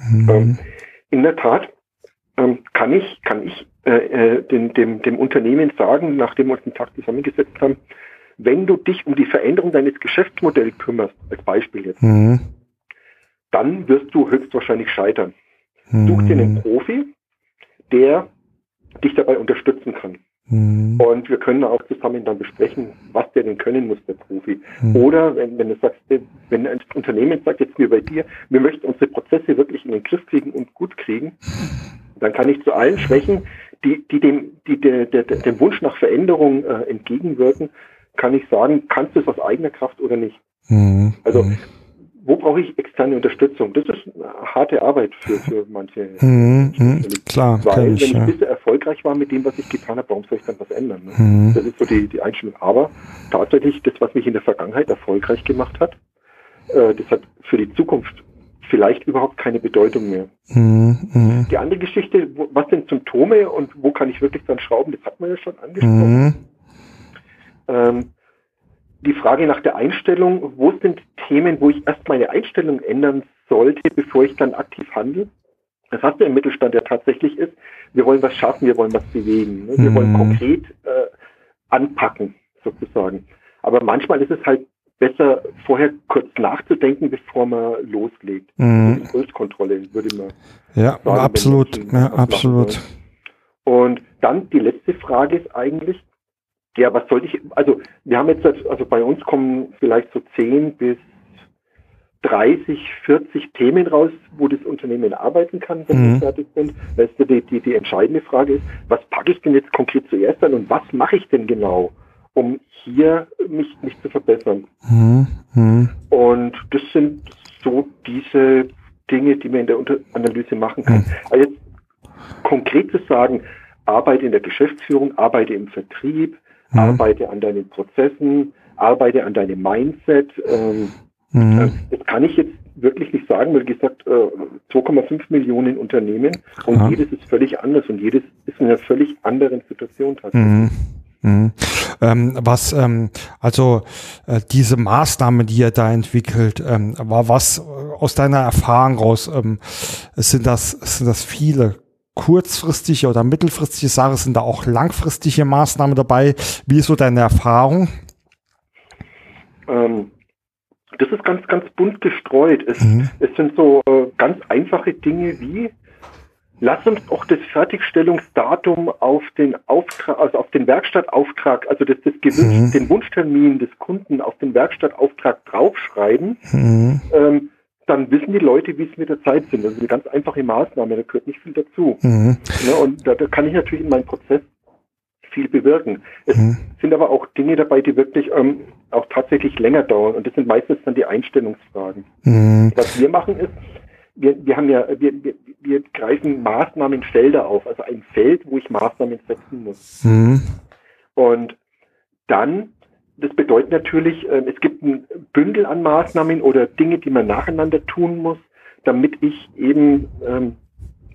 Mhm. 0.09 0.29
Ähm, 0.29 0.59
in 1.09 1.23
der 1.23 1.35
Tat 1.35 1.71
ähm, 2.37 2.59
kann 2.73 2.93
ich, 2.93 3.21
kann 3.23 3.45
ich 3.45 3.67
äh, 3.85 3.91
äh 3.91 4.41
dem, 4.43 4.73
dem, 4.73 5.01
dem 5.01 5.17
Unternehmen 5.17 5.71
sagen, 5.77 6.15
nachdem 6.15 6.47
wir 6.47 6.53
uns 6.53 6.65
einen 6.65 6.75
Tag 6.75 6.93
zusammengesetzt 6.95 7.59
haben, 7.59 7.77
wenn 8.37 8.65
du 8.65 8.77
dich 8.77 9.05
um 9.05 9.15
die 9.15 9.25
Veränderung 9.25 9.71
deines 9.71 9.99
Geschäftsmodells 9.99 10.77
kümmerst, 10.77 11.15
als 11.29 11.43
Beispiel 11.43 11.85
jetzt, 11.85 12.01
mhm. 12.01 12.39
dann 13.51 13.87
wirst 13.87 14.13
du 14.13 14.29
höchstwahrscheinlich 14.29 14.89
scheitern. 14.89 15.33
Mhm. 15.89 16.07
Such 16.07 16.21
dir 16.23 16.33
einen 16.33 16.61
Profi, 16.61 17.05
der 17.91 18.27
dich 19.03 19.13
dabei 19.15 19.37
unterstützen 19.37 19.93
kann. 19.93 20.19
Mhm. 20.51 20.99
Und 20.99 21.29
wir 21.29 21.37
können 21.37 21.63
auch 21.63 21.81
zusammen 21.87 22.23
dann 22.25 22.37
besprechen, 22.37 22.89
was 23.13 23.25
der 23.33 23.43
denn 23.43 23.57
können 23.57 23.87
muss, 23.87 23.97
der 24.07 24.13
Profi. 24.13 24.59
Mhm. 24.81 24.95
Oder 24.95 25.35
wenn, 25.35 25.57
wenn 25.57 25.69
du 25.69 25.75
sagst, 25.81 25.99
wenn 26.49 26.67
ein 26.67 26.79
Unternehmen 26.93 27.41
sagt, 27.43 27.61
jetzt 27.61 27.79
mir 27.79 27.89
bei 27.89 28.01
dir, 28.01 28.25
wir 28.49 28.59
möchten 28.59 28.85
unsere 28.85 29.07
Prozesse 29.07 29.57
wirklich 29.57 29.85
in 29.85 29.91
den 29.91 30.03
Griff 30.03 30.25
kriegen 30.27 30.51
und 30.51 30.73
gut 30.73 30.97
kriegen, 30.97 31.37
dann 32.19 32.33
kann 32.33 32.49
ich 32.49 32.61
zu 32.63 32.73
allen 32.73 32.99
Schwächen, 32.99 33.43
die, 33.83 34.05
die 34.11 34.19
dem, 34.19 34.57
die 34.67 34.79
der, 34.79 35.05
der, 35.05 35.23
dem 35.23 35.59
Wunsch 35.59 35.81
nach 35.81 35.97
Veränderung 35.97 36.63
äh, 36.65 36.83
entgegenwirken, 36.83 37.69
kann 38.17 38.33
ich 38.33 38.43
sagen, 38.49 38.83
kannst 38.89 39.15
du 39.15 39.21
es 39.21 39.27
aus 39.27 39.39
eigener 39.39 39.69
Kraft 39.69 39.99
oder 40.01 40.17
nicht. 40.17 40.39
Mhm. 40.67 41.13
Also 41.23 41.45
wo 42.31 42.37
brauche 42.37 42.61
ich 42.61 42.77
externe 42.79 43.17
Unterstützung? 43.17 43.73
Das 43.73 43.83
ist 43.83 44.15
eine 44.15 44.33
harte 44.55 44.81
Arbeit 44.81 45.13
für, 45.15 45.37
für 45.39 45.65
manche. 45.69 46.11
Mhm, 46.21 46.73
mh, 46.77 47.01
klar, 47.25 47.59
Weil, 47.65 47.87
wenn 47.87 47.93
ich 47.95 48.13
ja. 48.13 48.23
bisher 48.25 48.47
erfolgreich 48.47 49.03
war 49.03 49.17
mit 49.17 49.33
dem, 49.33 49.43
was 49.43 49.59
ich 49.59 49.67
getan 49.67 49.97
habe, 49.97 50.07
warum 50.09 50.23
soll 50.29 50.37
ich 50.37 50.45
dann 50.45 50.55
was 50.57 50.71
ändern? 50.71 51.01
Ne? 51.03 51.11
Mhm. 51.17 51.53
Das 51.53 51.65
ist 51.65 51.77
so 51.77 51.83
die, 51.83 52.07
die 52.07 52.21
Einstellung. 52.21 52.55
Aber 52.61 52.89
tatsächlich, 53.31 53.81
das, 53.83 53.95
was 53.99 54.13
mich 54.13 54.25
in 54.27 54.31
der 54.31 54.41
Vergangenheit 54.41 54.89
erfolgreich 54.89 55.43
gemacht 55.43 55.77
hat, 55.81 55.91
äh, 56.69 56.95
das 56.95 57.05
hat 57.11 57.19
für 57.41 57.57
die 57.57 57.73
Zukunft 57.73 58.23
vielleicht 58.69 59.03
überhaupt 59.07 59.35
keine 59.35 59.59
Bedeutung 59.59 60.09
mehr. 60.09 60.29
Mhm, 60.47 61.09
mh, 61.13 61.45
Die 61.51 61.57
andere 61.57 61.79
Geschichte, 61.79 62.29
wo, 62.35 62.47
was 62.53 62.69
sind 62.69 62.87
Symptome 62.87 63.49
und 63.49 63.71
wo 63.75 63.91
kann 63.91 64.09
ich 64.09 64.21
wirklich 64.21 64.43
dann 64.47 64.57
schrauben, 64.59 64.93
das 64.93 65.01
hat 65.03 65.19
man 65.19 65.31
ja 65.31 65.37
schon 65.37 65.59
angesprochen. 65.59 66.23
mhm, 66.23 66.33
Ähm, 67.67 68.05
die 69.01 69.13
Frage 69.13 69.47
nach 69.47 69.61
der 69.61 69.75
Einstellung, 69.75 70.53
wo 70.57 70.71
sind 70.81 71.01
Themen, 71.27 71.59
wo 71.59 71.69
ich 71.69 71.85
erst 71.87 72.07
meine 72.07 72.29
Einstellung 72.29 72.79
ändern 72.81 73.23
sollte, 73.49 73.81
bevor 73.95 74.23
ich 74.25 74.35
dann 74.35 74.53
aktiv 74.53 74.87
handle? 74.93 75.27
Das 75.89 76.01
was 76.03 76.15
ja 76.19 76.25
im 76.27 76.33
Mittelstand 76.33 76.73
ja 76.73 76.81
tatsächlich 76.81 77.37
ist, 77.37 77.51
wir 77.93 78.05
wollen 78.05 78.21
was 78.21 78.33
schaffen, 78.35 78.65
wir 78.67 78.77
wollen 78.77 78.93
was 78.93 79.03
bewegen. 79.05 79.65
Ne? 79.65 79.73
Wir 79.77 79.89
Mhm. 79.91 79.95
wollen 79.95 80.13
konkret 80.13 80.63
äh, 80.83 81.07
anpacken, 81.69 82.35
sozusagen. 82.63 83.25
Aber 83.61 83.83
manchmal 83.83 84.21
ist 84.21 84.31
es 84.31 84.39
halt 84.45 84.65
besser, 84.99 85.41
vorher 85.65 85.91
kurz 86.07 86.27
nachzudenken, 86.37 87.09
bevor 87.09 87.45
man 87.45 87.75
loslegt. 87.91 88.51
mhm. 88.57 89.01
Impulskontrolle, 89.01 89.81
würde 89.93 90.15
man 90.15 90.27
Ja, 90.75 90.97
wenn 91.03 91.13
absolut, 91.13 91.91
ja, 91.91 92.05
absolut. 92.13 92.79
Und 93.63 94.01
dann 94.21 94.49
die 94.51 94.59
letzte 94.59 94.93
Frage 94.93 95.37
ist 95.37 95.55
eigentlich, 95.55 96.01
ja, 96.77 96.93
was 96.93 97.07
sollte 97.09 97.27
ich, 97.27 97.39
also 97.51 97.81
wir 98.05 98.17
haben 98.17 98.29
jetzt, 98.29 98.45
also 98.45 98.85
bei 98.85 99.03
uns 99.03 99.21
kommen 99.21 99.73
vielleicht 99.79 100.11
so 100.13 100.21
10 100.35 100.77
bis 100.77 100.97
30, 102.23 102.79
40 103.05 103.51
Themen 103.53 103.87
raus, 103.87 104.11
wo 104.37 104.47
das 104.47 104.61
Unternehmen 104.61 105.13
arbeiten 105.13 105.59
kann, 105.59 105.87
wenn 105.87 105.97
Mhm. 105.97 106.13
wir 106.13 106.19
fertig 106.19 106.47
sind. 106.53 106.73
Weißt 106.95 107.13
du, 107.17 107.25
die, 107.25 107.41
die, 107.41 107.59
die 107.59 107.75
entscheidende 107.75 108.21
Frage 108.21 108.53
ist, 108.53 108.63
was 108.89 108.99
packe 109.09 109.31
ich 109.31 109.41
denn 109.41 109.53
jetzt 109.53 109.71
konkret 109.73 110.07
zuerst 110.09 110.43
an 110.43 110.53
und 110.53 110.69
was 110.69 110.83
mache 110.91 111.17
ich 111.17 111.27
denn 111.29 111.47
genau, 111.47 111.91
um 112.33 112.59
hier 112.83 113.27
mich, 113.47 113.67
mich 113.81 113.99
zu 114.01 114.09
verbessern? 114.09 114.67
Mhm, 114.89 115.27
mhm, 115.55 115.89
Und 116.09 116.53
das 116.69 116.81
sind 116.93 117.23
so 117.63 117.87
diese 118.05 118.69
Dinge, 119.09 119.37
die 119.37 119.49
man 119.49 119.61
in 119.61 119.67
der 119.67 119.79
Unter 119.79 119.97
Analyse 120.13 120.55
machen 120.55 120.85
kann. 120.85 121.05
Also 121.31 121.49
jetzt 121.49 121.59
konkret 122.43 122.91
zu 122.91 122.99
sagen, 123.09 123.41
arbeite 123.85 124.25
in 124.25 124.31
der 124.31 124.41
Geschäftsführung, 124.41 125.17
arbeite 125.17 125.53
im 125.53 125.67
Vertrieb, 125.67 126.37
Mhm. 126.71 126.79
arbeite 126.79 127.29
an 127.29 127.41
deinen 127.41 127.67
Prozessen, 127.69 128.53
arbeite 128.77 129.23
an 129.23 129.33
deinem 129.33 129.61
Mindset. 129.61 130.29
Ähm, 130.47 130.89
mhm. 131.31 131.71
Das 131.89 131.99
kann 132.05 132.23
ich 132.23 132.35
jetzt 132.37 132.51
wirklich 132.75 133.11
nicht 133.13 133.27
sagen, 133.27 133.53
weil 133.53 133.61
wie 133.67 133.73
gesagt, 133.73 134.05
äh, 134.07 134.29
2,5 134.71 135.21
Millionen 135.29 135.77
Unternehmen 135.77 136.31
und 136.65 136.75
Ja. 136.75 136.89
jedes 136.89 137.11
ist 137.11 137.23
völlig 137.25 137.59
anders 137.59 137.85
und 137.89 137.99
jedes 137.99 138.23
ist 138.45 138.59
in 138.59 138.67
einer 138.67 138.77
völlig 138.77 139.15
anderen 139.23 139.61
Situation 139.67 140.15
tatsächlich. 140.15 140.45
Mhm. 140.45 140.69
Mhm. 141.23 141.51
Ähm, 142.01 142.39
was, 142.41 142.73
ähm, 142.73 143.11
also 143.39 143.83
äh, 144.25 144.39
diese 144.51 144.75
Maßnahme, 144.75 145.45
die 145.45 145.57
ihr 145.57 145.69
da 145.69 145.93
entwickelt, 145.93 146.63
ähm, 146.67 146.95
war 146.97 147.29
was 147.29 147.59
äh, 147.59 147.61
aus 147.99 148.15
deiner 148.15 148.39
Erfahrung 148.39 148.97
raus, 148.97 149.29
ähm, 149.33 149.59
sind 150.15 150.47
das, 150.47 150.71
sind 150.71 151.05
das 151.05 151.23
viele 151.23 151.75
kurzfristige 152.13 153.07
oder 153.07 153.23
mittelfristige 153.23 153.89
Sachen, 153.89 154.17
sind 154.17 154.35
da 154.35 154.41
auch 154.41 154.65
langfristige 154.65 155.45
Maßnahmen 155.45 155.95
dabei? 155.95 156.35
Wie 156.67 156.79
ist 156.79 156.87
so 156.87 156.95
deine 156.95 157.21
Erfahrung? 157.21 157.87
Ähm, 159.67 160.11
das 160.99 161.09
ist 161.09 161.23
ganz, 161.23 161.45
ganz 161.47 161.65
bunt 161.75 162.01
gestreut. 162.01 162.63
Es, 162.67 162.81
Mhm. 162.81 163.09
es 163.19 163.29
sind 163.35 163.55
so 163.55 163.81
äh, 163.87 164.07
ganz 164.17 164.37
einfache 164.49 164.93
Dinge 164.93 165.39
wie, 165.39 165.71
lass 166.59 166.85
uns 166.85 166.99
doch 167.07 167.25
das 167.25 167.39
Fertigstellungsdatum 167.53 168.89
auf 168.99 169.23
den 169.37 169.55
Auftrag, 169.67 170.19
also 170.19 170.37
auf 170.37 170.51
den 170.51 170.67
Werkstattauftrag, 170.67 171.65
also 171.69 171.85
das, 171.85 171.97
das 172.03 172.13
gewünscht, 172.21 172.39
Mhm. 172.59 172.71
den 172.71 172.89
Wunschtermin 172.89 173.59
des 173.59 173.69
Kunden 173.79 174.21
auf 174.21 174.37
den 174.39 174.53
Werkstattauftrag 174.53 175.45
draufschreiben. 175.45 176.37
Mhm. 176.51 177.01
Ähm, 177.13 177.49
dann 177.91 178.09
wissen 178.09 178.31
die 178.31 178.39
Leute, 178.39 178.77
wie 178.77 178.83
es 178.83 178.97
mit 178.97 179.09
der 179.09 179.21
Zeit 179.23 179.45
sind. 179.51 179.65
Das 179.65 179.73
ist 179.73 179.79
eine 179.79 179.87
ganz 179.87 180.07
einfache 180.07 180.43
Maßnahme, 180.43 180.95
da 180.95 181.01
gehört 181.01 181.27
nicht 181.27 181.39
viel 181.39 181.53
dazu. 181.53 181.97
Mhm. 182.01 182.37
Ne? 182.65 182.75
Und 182.81 183.05
da, 183.05 183.15
da 183.15 183.27
kann 183.27 183.47
ich 183.47 183.53
natürlich 183.53 183.83
in 183.83 183.89
meinem 183.89 184.05
Prozess 184.05 184.41
viel 185.31 185.47
bewirken. 185.49 186.01
Es 186.25 186.37
Mhm. 186.37 186.57
sind 186.81 186.93
aber 186.93 187.09
auch 187.09 187.25
Dinge 187.37 187.55
dabei, 187.55 187.81
die 187.81 187.95
wirklich 187.95 188.29
ähm, 188.35 188.61
auch 188.91 189.05
tatsächlich 189.09 189.57
länger 189.59 189.83
dauern. 189.83 190.15
Und 190.15 190.27
das 190.27 190.33
sind 190.35 190.47
meistens 190.47 190.77
dann 190.85 190.95
die 190.95 191.05
Einstellungsfragen. 191.05 192.05
Mhm. 192.23 192.71
Was 192.75 192.99
wir 192.99 193.09
machen 193.09 193.37
ist, 193.39 193.51
wir, 194.15 194.45
wir 194.45 194.57
haben 194.57 194.69
ja, 194.69 194.87
wir, 194.99 195.23
wir, 195.23 195.35
wir 195.61 195.83
greifen 195.93 196.43
Maßnahmenfelder 196.43 197.45
auf, 197.45 197.65
also 197.67 197.83
ein 197.83 198.03
Feld, 198.13 198.41
wo 198.45 198.57
ich 198.57 198.69
Maßnahmen 198.69 199.19
setzen 199.27 199.63
muss. 199.63 200.03
Mhm. 200.03 200.41
Und 201.13 201.57
dann, 202.27 202.73
das 203.17 203.33
bedeutet 203.35 203.71
natürlich, 203.71 204.27
äh, 204.27 204.43
es 204.47 204.59
gibt 204.61 204.81
ein 204.81 205.07
Bündel 205.33 205.65
an 205.65 205.83
Maßnahmen 205.83 206.41
oder 206.41 206.67
Dinge, 206.67 206.97
die 206.97 207.09
man 207.09 207.27
nacheinander 207.27 207.85
tun 207.85 208.17
muss, 208.17 208.37
damit 208.83 209.17
ich 209.21 209.49
eben 209.55 210.07
ähm, 210.25 210.55